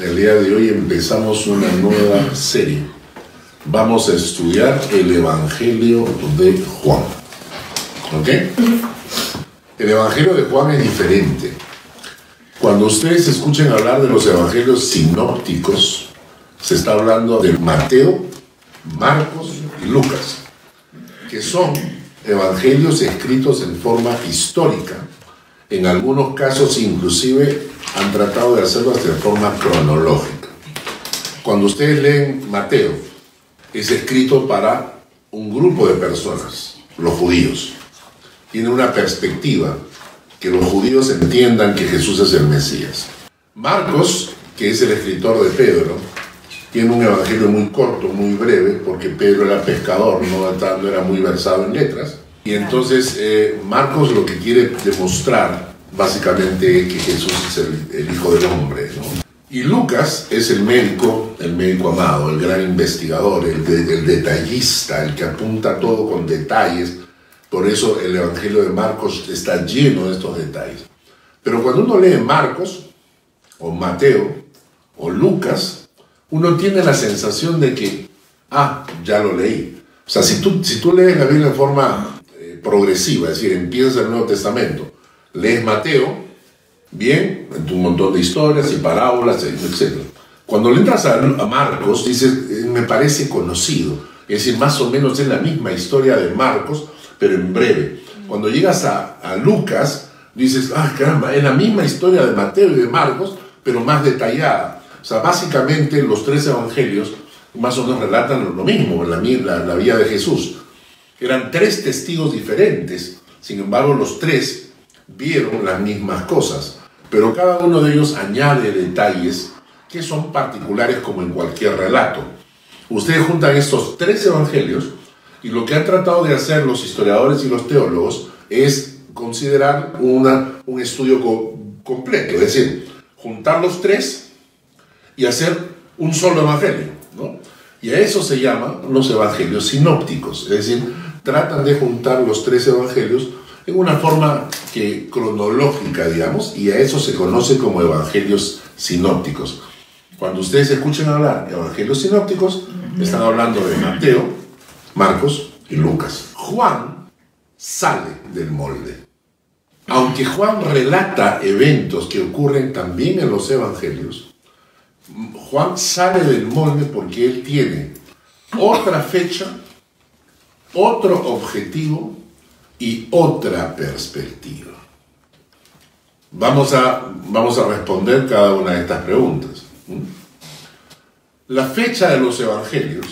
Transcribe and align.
el 0.00 0.14
día 0.14 0.34
de 0.34 0.54
hoy 0.54 0.68
empezamos 0.68 1.46
una 1.46 1.70
nueva 1.72 2.34
serie. 2.34 2.82
Vamos 3.64 4.10
a 4.10 4.14
estudiar 4.14 4.80
el 4.92 5.16
Evangelio 5.16 6.06
de 6.36 6.62
Juan. 6.82 7.02
¿Ok? 8.18 8.28
El 9.78 9.90
Evangelio 9.90 10.34
de 10.34 10.42
Juan 10.44 10.72
es 10.72 10.82
diferente. 10.82 11.54
Cuando 12.60 12.86
ustedes 12.86 13.26
escuchen 13.28 13.72
hablar 13.72 14.02
de 14.02 14.08
los 14.08 14.26
Evangelios 14.26 14.84
sinópticos, 14.86 16.08
se 16.60 16.74
está 16.74 16.92
hablando 16.92 17.38
de 17.38 17.54
Mateo, 17.54 18.26
Marcos 18.98 19.52
y 19.82 19.88
Lucas, 19.88 20.38
que 21.30 21.40
son 21.40 21.72
evangelios 22.24 23.00
escritos 23.02 23.62
en 23.62 23.76
forma 23.76 24.10
histórica. 24.28 24.96
En 25.70 25.86
algunos 25.86 26.34
casos 26.34 26.78
inclusive 26.78 27.75
han 27.96 28.12
tratado 28.12 28.56
de 28.56 28.62
hacerlo 28.62 28.92
de 28.92 29.12
forma 29.12 29.54
cronológica. 29.58 30.48
Cuando 31.42 31.66
ustedes 31.66 32.02
leen 32.02 32.50
Mateo, 32.50 32.92
es 33.72 33.90
escrito 33.90 34.46
para 34.46 35.00
un 35.30 35.54
grupo 35.54 35.86
de 35.88 35.94
personas, 35.94 36.76
los 36.98 37.14
judíos. 37.14 37.72
Tiene 38.52 38.68
una 38.68 38.92
perspectiva 38.92 39.76
que 40.40 40.50
los 40.50 40.64
judíos 40.64 41.10
entiendan 41.10 41.74
que 41.74 41.84
Jesús 41.84 42.20
es 42.20 42.32
el 42.34 42.46
Mesías. 42.46 43.06
Marcos, 43.54 44.30
que 44.56 44.70
es 44.70 44.82
el 44.82 44.92
escritor 44.92 45.42
de 45.42 45.50
Pedro, 45.50 45.96
tiene 46.72 46.92
un 46.92 47.02
evangelio 47.02 47.48
muy 47.48 47.68
corto, 47.68 48.08
muy 48.08 48.34
breve, 48.34 48.80
porque 48.84 49.08
Pedro 49.08 49.46
era 49.46 49.62
pescador, 49.62 50.20
no 50.22 50.88
era 50.88 51.00
muy 51.02 51.20
versado 51.20 51.64
en 51.64 51.72
letras. 51.72 52.18
Y 52.44 52.54
entonces 52.54 53.16
eh, 53.18 53.58
Marcos 53.64 54.12
lo 54.12 54.24
que 54.26 54.38
quiere 54.38 54.76
demostrar 54.84 55.75
básicamente 55.96 56.86
que 56.86 56.98
Jesús 56.98 57.32
es 57.48 57.58
el, 57.94 58.14
Hijo 58.14 58.32
del 58.32 58.44
Hombre. 58.46 58.90
Y 59.48 59.62
Lucas 59.62 60.26
es 60.30 60.50
el 60.50 60.62
médico, 60.62 61.36
el 61.38 61.54
médico 61.54 61.90
amado, 61.90 62.30
el 62.30 62.40
gran 62.40 62.62
investigador, 62.62 63.44
el, 63.46 63.64
detallista, 64.06 65.04
el 65.04 65.14
que 65.14 65.24
apunta 65.24 65.80
todo 65.80 66.10
con 66.10 66.26
detalles. 66.26 66.98
Por 67.48 67.66
eso 67.66 68.00
el 68.00 68.16
Evangelio 68.16 68.62
de 68.62 68.70
Marcos 68.70 69.28
está 69.30 69.64
lleno 69.64 70.06
de 70.06 70.14
estos 70.14 70.36
detalles. 70.36 70.84
Pero 71.42 71.62
cuando 71.62 71.84
uno 71.84 72.00
lee 72.00 72.18
Marcos, 72.18 72.86
o 73.58 73.70
Mateo, 73.70 74.44
o 74.98 75.08
Lucas, 75.08 75.88
uno 76.30 76.56
tiene 76.56 76.82
la 76.82 76.92
sensación 76.92 77.60
de 77.60 77.74
que, 77.74 78.08
ah, 78.50 78.84
ya 79.04 79.20
lo 79.20 79.36
leí. 79.36 79.80
O 80.06 80.10
sea, 80.10 80.22
si 80.22 80.40
tú, 80.40 80.62
si 80.62 80.80
tú 80.80 80.92
lees 80.92 81.16
la 81.16 81.24
Biblia 81.24 81.48
en 81.48 81.54
forma 81.54 82.20
eh, 82.38 82.60
progresiva, 82.62 83.30
es 83.30 83.40
decir, 83.40 83.56
empiezas 83.56 83.96
el 83.96 84.10
Nuevo 84.10 84.26
Testamento, 84.26 84.95
lees 85.36 85.64
Mateo, 85.64 86.24
bien, 86.90 87.48
en 87.54 87.74
un 87.74 87.82
montón 87.82 88.14
de 88.14 88.20
historias 88.20 88.72
y 88.72 88.76
parábolas, 88.76 89.42
etc. 89.44 89.98
Cuando 90.44 90.70
le 90.70 90.78
entras 90.78 91.06
a, 91.06 91.20
Marcos, 91.46 92.06
dices, 92.06 92.32
eh, 92.50 92.66
me 92.66 92.82
parece 92.82 93.28
conocido. 93.28 93.94
Es 94.28 94.44
decir, 94.44 94.58
más 94.58 94.80
o 94.80 94.90
menos 94.90 95.18
es 95.18 95.28
la 95.28 95.38
misma 95.38 95.72
historia 95.72 96.16
de 96.16 96.34
Marcos, 96.34 96.86
pero 97.18 97.34
en 97.34 97.52
breve. 97.52 98.00
Cuando 98.26 98.48
llegas 98.48 98.84
a, 98.84 99.18
a 99.20 99.36
Lucas, 99.36 100.10
dices, 100.34 100.72
ah, 100.74 100.92
caramba, 100.98 101.34
es 101.34 101.42
la 101.42 101.52
misma 101.52 101.84
historia 101.84 102.24
de 102.26 102.32
Mateo 102.32 102.70
y 102.70 102.74
de 102.74 102.88
Marcos, 102.88 103.36
pero 103.62 103.80
más 103.80 104.04
detallada. 104.04 104.82
O 105.00 105.04
sea, 105.04 105.18
básicamente 105.18 106.02
los 106.02 106.24
tres 106.24 106.46
evangelios 106.46 107.12
más 107.54 107.78
o 107.78 107.84
menos 107.84 108.00
relatan 108.00 108.56
lo 108.56 108.64
mismo, 108.64 109.04
la, 109.04 109.18
la, 109.18 109.58
la 109.58 109.74
vida 109.74 109.96
de 109.96 110.04
Jesús. 110.04 110.56
Eran 111.18 111.50
tres 111.50 111.82
testigos 111.82 112.32
diferentes, 112.32 113.20
sin 113.40 113.60
embargo 113.60 113.94
los 113.94 114.18
tres 114.18 114.65
vieron 115.06 115.64
las 115.64 115.80
mismas 115.80 116.24
cosas, 116.24 116.78
pero 117.10 117.34
cada 117.34 117.58
uno 117.58 117.80
de 117.80 117.92
ellos 117.92 118.14
añade 118.16 118.72
detalles 118.72 119.52
que 119.88 120.02
son 120.02 120.32
particulares 120.32 120.98
como 120.98 121.22
en 121.22 121.30
cualquier 121.30 121.76
relato. 121.76 122.20
Ustedes 122.90 123.26
juntan 123.26 123.56
estos 123.56 123.96
tres 123.96 124.24
evangelios 124.26 124.90
y 125.42 125.48
lo 125.48 125.64
que 125.64 125.74
han 125.74 125.84
tratado 125.84 126.24
de 126.24 126.34
hacer 126.34 126.66
los 126.66 126.84
historiadores 126.84 127.44
y 127.44 127.48
los 127.48 127.68
teólogos 127.68 128.28
es 128.50 128.98
considerar 129.14 129.94
una, 130.00 130.60
un 130.66 130.80
estudio 130.80 131.20
completo, 131.82 132.34
es 132.34 132.40
decir, 132.40 132.88
juntar 133.16 133.60
los 133.60 133.80
tres 133.80 134.32
y 135.16 135.24
hacer 135.24 135.56
un 135.98 136.12
solo 136.12 136.42
evangelio. 136.42 136.88
¿no? 137.16 137.38
Y 137.80 137.90
a 137.90 138.00
eso 138.00 138.22
se 138.22 138.40
llaman 138.40 138.80
los 138.90 139.10
evangelios 139.10 139.68
sinópticos, 139.68 140.44
es 140.44 140.66
decir, 140.66 140.94
tratan 141.22 141.64
de 141.64 141.74
juntar 141.74 142.22
los 142.22 142.44
tres 142.44 142.66
evangelios 142.68 143.28
en 143.66 143.76
una 143.76 143.96
forma 143.96 144.48
que, 144.72 145.08
cronológica, 145.10 146.06
digamos, 146.08 146.56
y 146.56 146.70
a 146.70 146.78
eso 146.78 147.00
se 147.00 147.14
conoce 147.14 147.58
como 147.58 147.82
evangelios 147.82 148.62
sinópticos. 148.76 149.62
Cuando 150.18 150.40
ustedes 150.40 150.70
escuchen 150.70 151.08
hablar 151.08 151.48
de 151.48 151.54
evangelios 151.54 152.00
sinópticos, 152.00 152.68
están 153.00 153.22
hablando 153.22 153.66
de 153.66 153.76
Mateo, 153.76 154.22
Marcos 154.94 155.50
y 155.68 155.76
Lucas. 155.76 156.30
Juan 156.34 157.08
sale 157.56 158.10
del 158.32 158.50
molde. 158.50 159.04
Aunque 159.88 160.24
Juan 160.24 160.64
relata 160.64 161.40
eventos 161.42 162.06
que 162.06 162.22
ocurren 162.22 162.72
también 162.72 163.20
en 163.20 163.30
los 163.30 163.50
evangelios, 163.50 164.34
Juan 165.50 165.76
sale 165.76 166.24
del 166.24 166.46
molde 166.46 166.86
porque 166.86 167.26
él 167.26 167.42
tiene 167.42 167.92
otra 168.58 169.00
fecha, 169.02 169.58
otro 170.74 171.28
objetivo 171.28 172.16
y 172.78 173.08
otra 173.10 173.74
perspectiva. 173.74 174.72
Vamos 176.32 176.74
a, 176.74 177.12
vamos 177.28 177.58
a 177.58 177.68
responder 177.68 178.26
cada 178.28 178.54
una 178.54 178.72
de 178.72 178.80
estas 178.82 179.02
preguntas. 179.04 179.62
La 181.48 181.66
fecha 181.66 182.10
de 182.10 182.20
los 182.20 182.38
evangelios, 182.40 183.06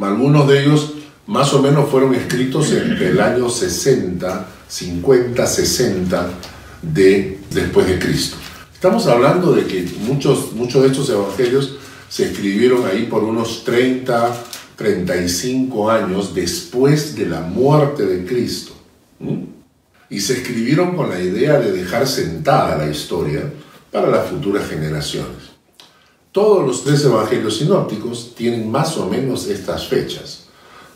algunos 0.00 0.48
de 0.48 0.62
ellos 0.62 0.94
más 1.26 1.52
o 1.54 1.62
menos 1.62 1.88
fueron 1.88 2.14
escritos 2.14 2.70
entre 2.72 3.10
el 3.10 3.20
año 3.20 3.48
60, 3.48 4.46
50, 4.68 5.46
60 5.46 6.28
de 6.82 7.38
después 7.50 7.86
de 7.86 7.98
Cristo. 7.98 8.36
Estamos 8.74 9.06
hablando 9.06 9.52
de 9.52 9.64
que 9.64 9.88
muchos, 10.00 10.52
muchos 10.52 10.82
de 10.82 10.88
estos 10.88 11.08
evangelios 11.08 11.76
se 12.08 12.30
escribieron 12.30 12.86
ahí 12.86 13.06
por 13.06 13.24
unos 13.24 13.64
30, 13.64 14.36
35 14.76 15.90
años 15.90 16.34
después 16.34 17.14
de 17.16 17.26
la 17.26 17.40
muerte 17.40 18.04
de 18.04 18.24
Cristo. 18.26 18.72
Y 20.10 20.20
se 20.20 20.34
escribieron 20.34 20.96
con 20.96 21.10
la 21.10 21.20
idea 21.20 21.58
de 21.58 21.72
dejar 21.72 22.06
sentada 22.06 22.76
la 22.76 22.90
historia 22.90 23.52
para 23.90 24.08
las 24.08 24.28
futuras 24.28 24.68
generaciones. 24.68 25.54
Todos 26.32 26.66
los 26.66 26.82
tres 26.82 27.04
evangelios 27.04 27.58
sinópticos 27.58 28.34
tienen 28.34 28.68
más 28.68 28.96
o 28.96 29.08
menos 29.08 29.46
estas 29.46 29.86
fechas, 29.86 30.46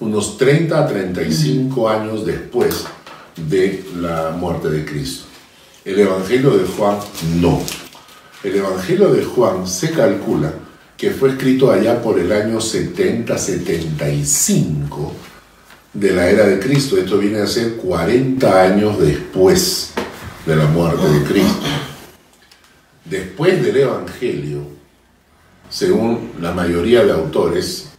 unos 0.00 0.36
30 0.36 0.78
a 0.78 0.86
35 0.86 1.88
años 1.88 2.26
después 2.26 2.84
de 3.36 3.84
la 4.00 4.30
muerte 4.30 4.68
de 4.68 4.84
Cristo. 4.84 5.24
El 5.84 6.00
Evangelio 6.00 6.50
de 6.50 6.66
Juan 6.66 6.98
no. 7.40 7.62
El 8.42 8.56
Evangelio 8.56 9.12
de 9.12 9.24
Juan 9.24 9.66
se 9.66 9.90
calcula 9.92 10.52
que 10.98 11.12
fue 11.12 11.30
escrito 11.30 11.70
allá 11.70 12.02
por 12.02 12.18
el 12.18 12.30
año 12.32 12.58
70-75 12.58 15.12
de 15.92 16.10
la 16.10 16.28
era 16.28 16.44
de 16.44 16.58
Cristo. 16.58 16.98
Esto 16.98 17.18
viene 17.18 17.38
a 17.38 17.46
ser 17.46 17.76
40 17.76 18.62
años 18.62 18.98
después 18.98 19.92
de 20.44 20.56
la 20.56 20.66
muerte 20.66 21.08
de 21.08 21.22
Cristo. 21.22 21.66
Después 23.04 23.62
del 23.62 23.76
Evangelio, 23.76 24.66
según 25.70 26.32
la 26.40 26.50
mayoría 26.52 27.04
de 27.04 27.12
autores, 27.12 27.90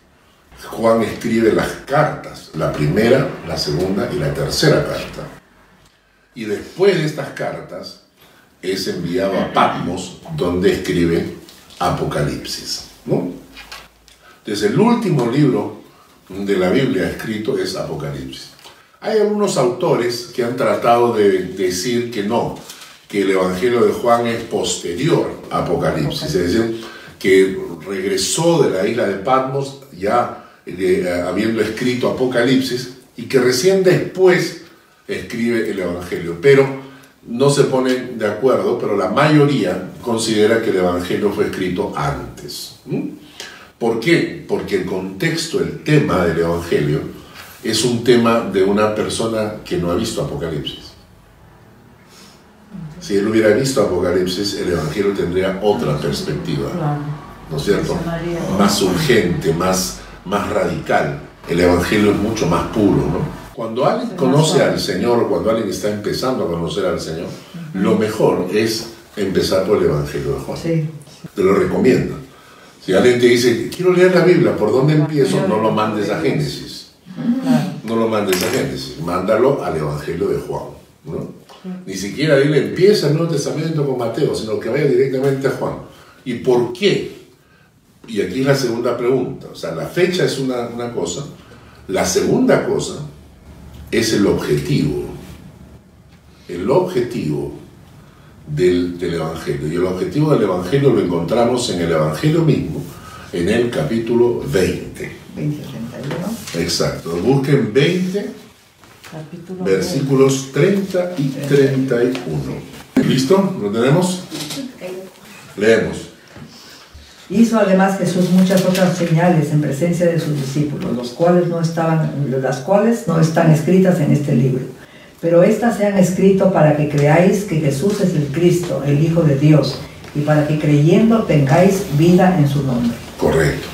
Juan 0.66 1.02
escribe 1.02 1.54
las 1.54 1.70
cartas, 1.86 2.52
la 2.56 2.74
primera, 2.74 3.30
la 3.48 3.58
segunda 3.58 4.10
y 4.14 4.20
la 4.20 4.34
tercera 4.34 4.86
carta. 4.86 5.26
Y 6.36 6.44
después 6.44 6.98
de 6.98 7.06
estas 7.06 7.30
cartas 7.30 8.02
es 8.62 8.90
enviado 8.90 9.40
a 9.40 9.54
Patmos, 9.54 10.18
donde 10.36 10.74
escribe 10.74 11.38
Apocalipsis. 11.80 12.89
¿No? 13.06 13.32
Entonces 14.40 14.72
el 14.72 14.80
último 14.80 15.30
libro 15.30 15.82
de 16.30 16.58
la 16.58 16.70
Biblia 16.70 17.10
escrito 17.10 17.58
es 17.58 17.76
Apocalipsis. 17.76 18.50
Hay 19.02 19.20
algunos 19.20 19.58
autores 19.58 20.32
que 20.36 20.44
han 20.44 20.58
tratado 20.58 21.14
de 21.14 21.44
decir 21.44 22.12
que 22.12 22.24
no, 22.24 22.58
que 23.08 23.22
el 23.22 23.32
Evangelio 23.32 23.86
de 23.86 23.94
Juan 23.94 24.28
es 24.28 24.44
posterior 24.44 25.42
a 25.50 25.60
Apocalipsis, 25.60 26.24
es 26.24 26.34
decir, 26.34 26.86
que 27.18 27.58
regresó 27.88 28.62
de 28.62 28.70
la 28.70 28.88
isla 28.88 29.08
de 29.08 29.16
Patmos 29.16 29.82
ya 29.98 30.46
eh, 30.66 31.24
habiendo 31.28 31.62
escrito 31.62 32.10
Apocalipsis 32.10 32.94
y 33.18 33.24
que 33.24 33.40
recién 33.40 33.84
después 33.84 34.62
escribe 35.08 35.70
el 35.70 35.80
Evangelio. 35.80 36.38
Pero 36.42 36.68
no 37.28 37.50
se 37.50 37.64
ponen 37.64 38.18
de 38.18 38.28
acuerdo, 38.28 38.78
pero 38.80 38.96
la 38.96 39.10
mayoría 39.10 39.90
considera 40.10 40.60
que 40.60 40.72
el 40.72 40.78
Evangelio 40.78 41.32
fue 41.32 41.46
escrito 41.46 41.94
antes. 41.96 42.78
¿Por 43.78 44.00
qué? 44.00 44.44
Porque 44.48 44.78
el 44.78 44.86
contexto, 44.88 45.60
el 45.60 45.84
tema 45.84 46.26
del 46.26 46.40
Evangelio, 46.40 47.02
es 47.64 47.86
un 47.86 48.04
tema 48.04 48.40
de 48.40 48.64
una 48.64 48.96
persona 48.96 49.58
que 49.64 49.78
no 49.78 49.92
ha 49.92 49.96
visto 49.96 50.24
Apocalipsis. 50.24 50.94
Si 53.00 53.18
él 53.18 53.28
hubiera 53.28 53.50
visto 53.50 53.84
Apocalipsis, 53.84 54.56
el 54.56 54.72
Evangelio 54.72 55.14
tendría 55.14 55.60
otra 55.62 55.96
perspectiva. 55.98 56.70
¿no 57.52 57.58
es 57.58 57.64
cierto? 57.64 57.96
Más 58.58 58.82
urgente, 58.82 59.54
más, 59.54 60.00
más 60.26 60.50
radical. 60.50 61.20
El 61.48 61.60
Evangelio 61.60 62.12
es 62.14 62.18
mucho 62.18 62.48
más 62.48 62.64
puro, 62.70 62.98
¿no? 62.98 63.40
Cuando 63.54 63.86
alguien 63.86 64.18
conoce 64.18 64.64
al 64.64 64.80
Señor, 64.80 65.30
cuando 65.30 65.52
alguien 65.52 65.70
está 65.70 65.92
empezando 65.92 66.46
a 66.46 66.48
conocer 66.48 66.88
al 66.88 67.00
Señor, 67.00 67.28
lo 67.74 67.96
mejor 67.96 68.48
es 68.52 68.94
empezar 69.16 69.66
por 69.66 69.78
el 69.78 69.86
Evangelio 69.86 70.34
de 70.34 70.40
Juan. 70.40 70.58
Sí. 70.58 70.86
Te 71.36 71.44
lo 71.44 71.54
recomiendo. 71.54 72.16
Si 72.84 72.94
alguien 72.94 73.20
te 73.20 73.28
dice, 73.28 73.70
quiero 73.76 73.94
leer 73.94 74.16
la 74.16 74.24
Biblia, 74.24 74.56
¿por 74.56 74.72
dónde 74.72 74.94
empiezo? 74.94 75.46
No 75.48 75.62
lo 75.62 75.72
mandes 75.72 76.10
a 76.10 76.22
Génesis. 76.22 76.92
No 77.84 77.96
lo 77.96 78.08
mandes 78.08 78.42
a 78.42 78.50
Génesis, 78.50 79.00
mándalo 79.02 79.64
al 79.64 79.78
Evangelio 79.78 80.30
de 80.30 80.38
Juan. 80.40 80.64
¿no? 81.06 81.40
Ni 81.86 81.94
siquiera 81.94 82.38
dile 82.38 82.70
empieza 82.70 83.08
el 83.08 83.16
Nuevo 83.16 83.34
Testamento 83.34 83.86
con 83.86 83.98
Mateo, 83.98 84.34
sino 84.34 84.60
que 84.60 84.70
vaya 84.70 84.86
directamente 84.86 85.48
a 85.48 85.52
Juan. 85.52 85.74
¿Y 86.24 86.36
por 86.36 86.72
qué? 86.74 87.20
Y 88.08 88.22
aquí 88.22 88.42
es 88.42 88.46
la 88.46 88.56
segunda 88.56 88.98
pregunta. 88.98 89.48
O 89.52 89.56
sea, 89.56 89.76
la 89.76 89.86
fecha 89.86 90.24
es 90.24 90.40
una, 90.40 90.68
una 90.68 90.94
cosa. 90.94 91.26
La 91.88 92.06
segunda 92.06 92.66
cosa 92.66 93.06
es 93.92 94.14
el 94.14 94.26
objetivo. 94.26 95.06
El 96.48 96.70
objetivo 96.70 97.54
del, 98.50 98.98
del 98.98 99.16
Evangelio. 99.16 99.68
Y 99.68 99.76
el 99.76 99.86
objetivo 99.86 100.34
del 100.34 100.44
Evangelio 100.44 100.92
lo 100.92 101.02
encontramos 101.02 101.70
en 101.70 101.82
el 101.82 101.92
Evangelio 101.92 102.44
mismo, 102.44 102.84
en 103.34 103.50
el 103.50 103.70
capítulo 103.70 104.44
20. 104.52 105.12
2031. 105.36 106.16
Exacto. 106.56 107.16
Busquen 107.18 107.74
20 107.74 108.50
Capítulo 109.12 109.64
versículos 109.64 110.52
30 110.54 111.14
y 111.18 111.30
31. 111.30 112.40
¿Listo? 113.08 113.58
¿Lo 113.60 113.72
tenemos? 113.72 114.22
Leemos. 115.58 116.10
Hizo 117.32 117.58
además 117.58 117.98
Jesús 117.98 118.30
muchas 118.30 118.64
otras 118.66 118.96
señales 118.96 119.52
en 119.52 119.62
presencia 119.62 120.06
de 120.06 120.20
sus 120.20 120.36
discípulos, 120.36 120.96
los 120.96 121.10
cuales 121.10 121.48
no 121.48 121.60
estaban, 121.60 122.12
las 122.40 122.58
cuales 122.58 123.08
no 123.08 123.20
están 123.20 123.50
escritas 123.50 124.00
en 124.00 124.12
este 124.12 124.36
libro. 124.36 124.62
Pero 125.22 125.44
estas 125.44 125.78
se 125.78 125.86
han 125.86 125.98
escrito 125.98 126.54
para 126.54 126.78
que 126.78 126.88
creáis 126.88 127.44
que 127.44 127.60
Jesús 127.60 128.00
es 128.00 128.16
el 128.16 128.28
Cristo, 128.28 128.84
el 128.86 129.04
Hijo 129.04 129.22
de 129.22 129.38
Dios, 129.38 129.80
y 130.16 130.22
para 130.22 130.48
que 130.48 130.58
creyendo 130.58 131.24
tengáis 131.24 131.86
vida 131.98 132.38
en 132.40 132.48
su 132.48 132.64
nombre. 132.64 132.96
Correcto. 133.20 133.68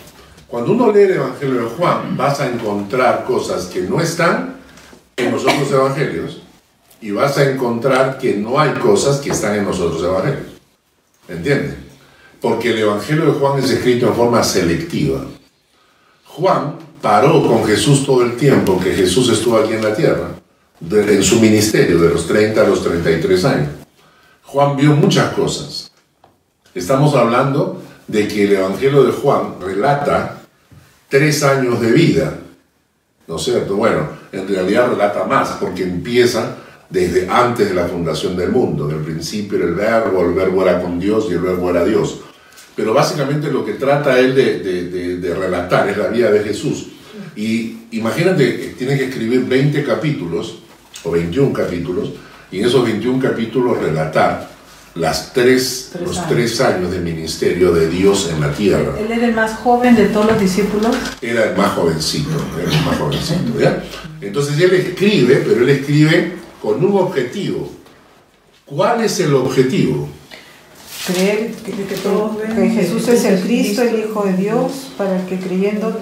Cuando 0.48 0.72
uno 0.72 0.92
lee 0.92 1.02
el 1.02 1.12
Evangelio 1.14 1.64
de 1.64 1.70
Juan, 1.70 2.18
vas 2.18 2.40
a 2.40 2.48
encontrar 2.48 3.26
cosas 3.26 3.66
que 3.66 3.82
no 3.82 4.02
están 4.02 4.56
en 5.18 5.32
los 5.32 5.44
otros 5.44 5.72
evangelios 5.72 6.42
y 7.02 7.12
vas 7.12 7.38
a 7.38 7.50
encontrar 7.50 8.18
que 8.18 8.36
no 8.36 8.60
hay 8.60 8.72
cosas 8.74 9.20
que 9.20 9.30
están 9.30 9.56
en 9.56 9.66
los 9.66 9.80
otros 9.80 10.04
evangelios. 10.04 10.54
¿Entienden? 11.28 11.78
Porque 12.42 12.72
el 12.72 12.80
Evangelio 12.80 13.26
de 13.26 13.40
Juan 13.40 13.60
es 13.60 13.70
escrito 13.70 14.08
en 14.08 14.16
forma 14.16 14.44
selectiva. 14.44 15.26
Juan 16.26 16.76
paró 17.02 17.48
con 17.48 17.66
Jesús 17.66 18.06
todo 18.06 18.24
el 18.24 18.36
tiempo 18.36 18.80
que 18.80 18.94
Jesús 18.94 19.30
estuvo 19.30 19.58
aquí 19.58 19.74
en 19.74 19.84
la 19.84 19.96
tierra, 19.96 20.30
de- 20.80 21.16
en 21.16 21.24
su 21.24 21.40
ministerio, 21.40 22.00
de 22.00 22.10
los 22.10 22.28
30 22.28 22.62
a 22.62 22.68
los 22.68 22.84
33 22.84 23.46
años. 23.46 23.70
Juan 24.44 24.76
vio 24.78 24.92
muchas 24.94 25.34
cosas. 25.34 25.92
Estamos 26.74 27.14
hablando 27.16 27.82
de 28.08 28.28
que 28.28 28.44
el 28.46 28.54
Evangelio 28.54 29.04
de 29.04 29.12
Juan 29.12 29.56
relata 29.62 30.42
tres 31.10 31.42
años 31.44 31.80
de 31.82 31.92
vida, 31.92 32.40
¿no 33.28 33.38
es 33.38 33.44
cierto? 33.44 33.76
Bueno, 33.76 34.08
en 34.32 34.48
realidad 34.48 34.90
relata 34.90 35.24
más 35.26 35.52
porque 35.60 35.84
empieza 35.84 36.58
desde 36.90 37.28
antes 37.30 37.70
de 37.70 37.74
la 37.76 37.86
fundación 37.86 38.36
del 38.38 38.52
mundo. 38.52 38.90
En 38.90 38.98
el 38.98 39.04
principio 39.04 39.58
era 39.58 39.68
el 39.68 39.74
verbo, 39.76 40.22
el 40.24 40.34
verbo 40.34 40.62
era 40.62 40.82
con 40.82 41.00
Dios 41.00 41.28
y 41.30 41.34
el 41.34 41.40
verbo 41.40 41.70
era 41.70 41.84
Dios. 41.84 42.20
Pero 42.76 42.94
básicamente 42.94 43.50
lo 43.50 43.66
que 43.66 43.74
trata 43.74 44.20
él 44.20 44.36
de, 44.36 44.60
de- 44.60 45.34
relatar 45.36 45.88
es 45.90 45.98
la 45.98 46.08
vida 46.10 46.30
de 46.30 46.42
Jesús. 46.44 46.88
Y 47.36 47.78
imagínate 47.92 48.76
tiene 48.78 48.98
que 48.98 49.06
escribir 49.06 49.46
20 49.46 49.84
capítulos 49.84 50.60
o 51.06 51.12
21 51.12 51.54
capítulos 51.54 52.10
y 52.52 52.60
en 52.60 52.66
esos 52.66 52.84
21 52.84 53.20
capítulos 53.22 53.78
relatar 53.80 54.50
las 54.96 55.34
tres, 55.34 55.90
Tres 55.92 56.04
los 56.08 56.18
años. 56.18 56.30
tres 56.30 56.62
años 56.62 56.92
de 56.92 57.00
ministerio 57.00 57.74
de 57.74 57.90
Dios 57.90 58.30
en 58.34 58.40
la 58.40 58.52
tierra. 58.52 58.94
Él 58.98 59.12
era 59.12 59.26
el 59.28 59.34
más 59.36 59.56
joven 59.60 59.94
de 59.96 60.06
todos 60.06 60.28
los 60.28 60.40
discípulos. 60.40 60.96
Era 61.22 61.50
el 61.52 61.58
más 61.58 61.72
jovencito, 61.74 62.30
era 62.58 62.72
el 62.72 62.86
más 62.86 62.98
jovencito, 62.98 63.60
¿ya? 63.60 63.84
Entonces 64.22 64.58
él 64.60 64.74
escribe, 64.74 65.44
pero 65.46 65.62
él 65.64 65.70
escribe 65.70 66.34
con 66.62 66.84
un 66.84 66.98
objetivo. 66.98 67.70
¿Cuál 68.66 69.04
es 69.04 69.20
el 69.20 69.34
objetivo? 69.36 70.08
Creer 71.08 71.52
que, 71.64 71.72
que 71.72 71.96
todo- 72.02 72.38
que 72.40 72.70
Jesús 72.70 73.08
es 73.10 73.26
el 73.26 73.42
Cristo, 73.42 73.82
el 73.84 74.00
Hijo 74.00 74.24
de 74.24 74.34
Dios, 74.38 74.92
para 74.98 75.24
que 75.28 75.38
creyendo 75.38 76.00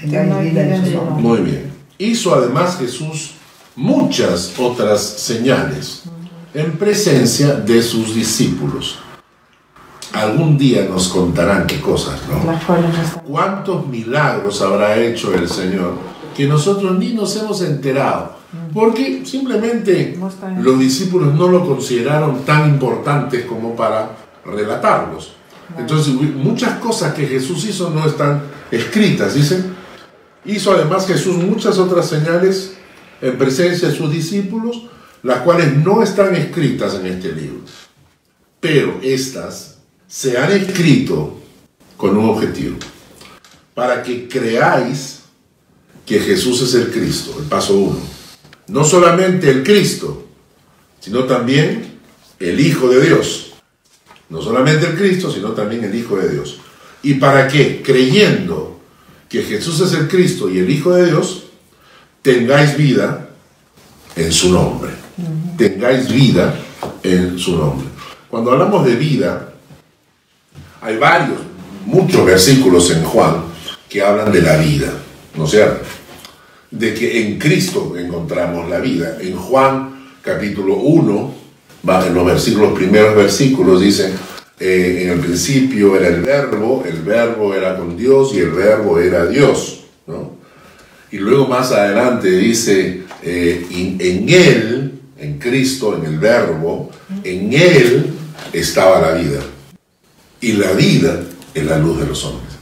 tengáis 0.00 0.52
vida 0.52 0.74
en 0.76 0.84
su 0.84 0.92
nombre. 0.94 1.22
Muy 1.22 1.38
bien. 1.38 1.72
Hizo 1.96 2.34
además 2.34 2.76
Jesús 2.76 3.35
muchas 3.76 4.54
otras 4.58 5.02
señales 5.02 6.02
en 6.54 6.72
presencia 6.72 7.54
de 7.54 7.82
sus 7.82 8.14
discípulos. 8.14 8.98
Algún 10.12 10.56
día 10.56 10.86
nos 10.88 11.08
contarán 11.08 11.66
qué 11.66 11.80
cosas, 11.80 12.20
¿no? 12.28 12.58
¿Cuántos 13.26 13.86
milagros 13.86 14.62
habrá 14.62 14.96
hecho 14.96 15.34
el 15.34 15.48
Señor 15.48 15.92
que 16.34 16.46
nosotros 16.46 16.98
ni 16.98 17.12
nos 17.12 17.36
hemos 17.36 17.60
enterado? 17.60 18.36
Porque 18.72 19.22
simplemente 19.26 20.18
los 20.58 20.78
discípulos 20.78 21.34
no 21.34 21.48
lo 21.48 21.66
consideraron 21.66 22.44
tan 22.44 22.70
importantes 22.70 23.44
como 23.44 23.76
para 23.76 24.16
relatarlos. 24.44 25.32
Entonces, 25.76 26.14
muchas 26.14 26.78
cosas 26.78 27.12
que 27.12 27.26
Jesús 27.26 27.66
hizo 27.66 27.90
no 27.90 28.06
están 28.06 28.42
escritas, 28.70 29.34
dicen. 29.34 29.74
Hizo 30.44 30.72
además 30.72 31.06
Jesús 31.08 31.36
muchas 31.36 31.76
otras 31.76 32.06
señales 32.06 32.76
en 33.20 33.38
presencia 33.38 33.88
de 33.88 33.96
sus 33.96 34.10
discípulos, 34.10 34.82
las 35.22 35.40
cuales 35.40 35.76
no 35.76 36.02
están 36.02 36.34
escritas 36.34 36.94
en 36.94 37.06
este 37.06 37.32
libro. 37.32 37.60
Pero 38.60 39.00
estas 39.02 39.78
se 40.06 40.38
han 40.38 40.52
escrito 40.52 41.40
con 41.96 42.16
un 42.16 42.28
objetivo, 42.28 42.76
para 43.74 44.02
que 44.02 44.28
creáis 44.28 45.20
que 46.04 46.20
Jesús 46.20 46.62
es 46.62 46.74
el 46.74 46.90
Cristo, 46.90 47.34
el 47.38 47.46
paso 47.46 47.76
uno. 47.76 47.98
No 48.68 48.84
solamente 48.84 49.50
el 49.50 49.62
Cristo, 49.62 50.26
sino 51.00 51.24
también 51.24 51.98
el 52.38 52.60
Hijo 52.60 52.88
de 52.88 53.04
Dios. 53.04 53.54
No 54.28 54.42
solamente 54.42 54.86
el 54.86 54.96
Cristo, 54.96 55.30
sino 55.30 55.52
también 55.52 55.84
el 55.84 55.94
Hijo 55.94 56.16
de 56.16 56.28
Dios. 56.28 56.58
¿Y 57.02 57.14
para 57.14 57.48
qué? 57.48 57.82
Creyendo 57.84 58.80
que 59.28 59.42
Jesús 59.42 59.80
es 59.80 59.92
el 59.92 60.08
Cristo 60.08 60.50
y 60.50 60.58
el 60.58 60.70
Hijo 60.70 60.92
de 60.94 61.06
Dios, 61.06 61.45
tengáis 62.30 62.76
vida 62.76 63.28
en 64.16 64.32
su 64.32 64.52
nombre. 64.52 64.90
Tengáis 65.56 66.08
vida 66.12 66.54
en 67.04 67.38
su 67.38 67.56
nombre. 67.56 67.86
Cuando 68.28 68.50
hablamos 68.50 68.84
de 68.84 68.96
vida, 68.96 69.52
hay 70.80 70.96
varios, 70.96 71.38
muchos 71.84 72.26
versículos 72.26 72.90
en 72.90 73.04
Juan 73.04 73.44
que 73.88 74.02
hablan 74.02 74.32
de 74.32 74.42
la 74.42 74.56
vida, 74.56 74.92
¿no 75.36 75.44
es 75.44 75.50
cierto? 75.52 75.84
De 76.68 76.92
que 76.94 77.22
en 77.28 77.38
Cristo 77.38 77.94
encontramos 77.96 78.68
la 78.68 78.80
vida. 78.80 79.18
En 79.20 79.36
Juan 79.36 80.08
capítulo 80.20 80.74
1, 80.78 81.32
va- 81.88 82.04
en 82.08 82.12
los 82.14 82.26
versículos, 82.26 82.70
los 82.70 82.78
primeros 82.78 83.14
versículos 83.14 83.80
dicen, 83.80 84.12
eh, 84.58 85.02
en 85.04 85.10
el 85.10 85.20
principio 85.20 85.94
era 85.96 86.08
el 86.08 86.22
verbo, 86.22 86.82
el 86.84 87.02
verbo 87.02 87.54
era 87.54 87.76
con 87.76 87.96
Dios 87.96 88.32
y 88.34 88.40
el 88.40 88.50
verbo 88.50 88.98
era 88.98 89.26
Dios, 89.26 89.84
¿no? 90.08 90.34
Y 91.16 91.18
luego 91.18 91.46
más 91.46 91.72
adelante 91.72 92.30
dice, 92.30 93.04
eh, 93.22 93.66
en 93.70 94.28
Él, 94.28 95.00
en 95.16 95.38
Cristo, 95.38 95.96
en 95.96 96.04
el 96.04 96.18
verbo, 96.18 96.90
en 97.24 97.54
Él 97.54 98.12
estaba 98.52 99.00
la 99.00 99.12
vida. 99.12 99.40
Y 100.42 100.52
la 100.52 100.72
vida 100.72 101.18
es 101.54 101.64
la 101.64 101.78
luz 101.78 102.00
de 102.00 102.06
los 102.06 102.22
hombres. 102.22 102.52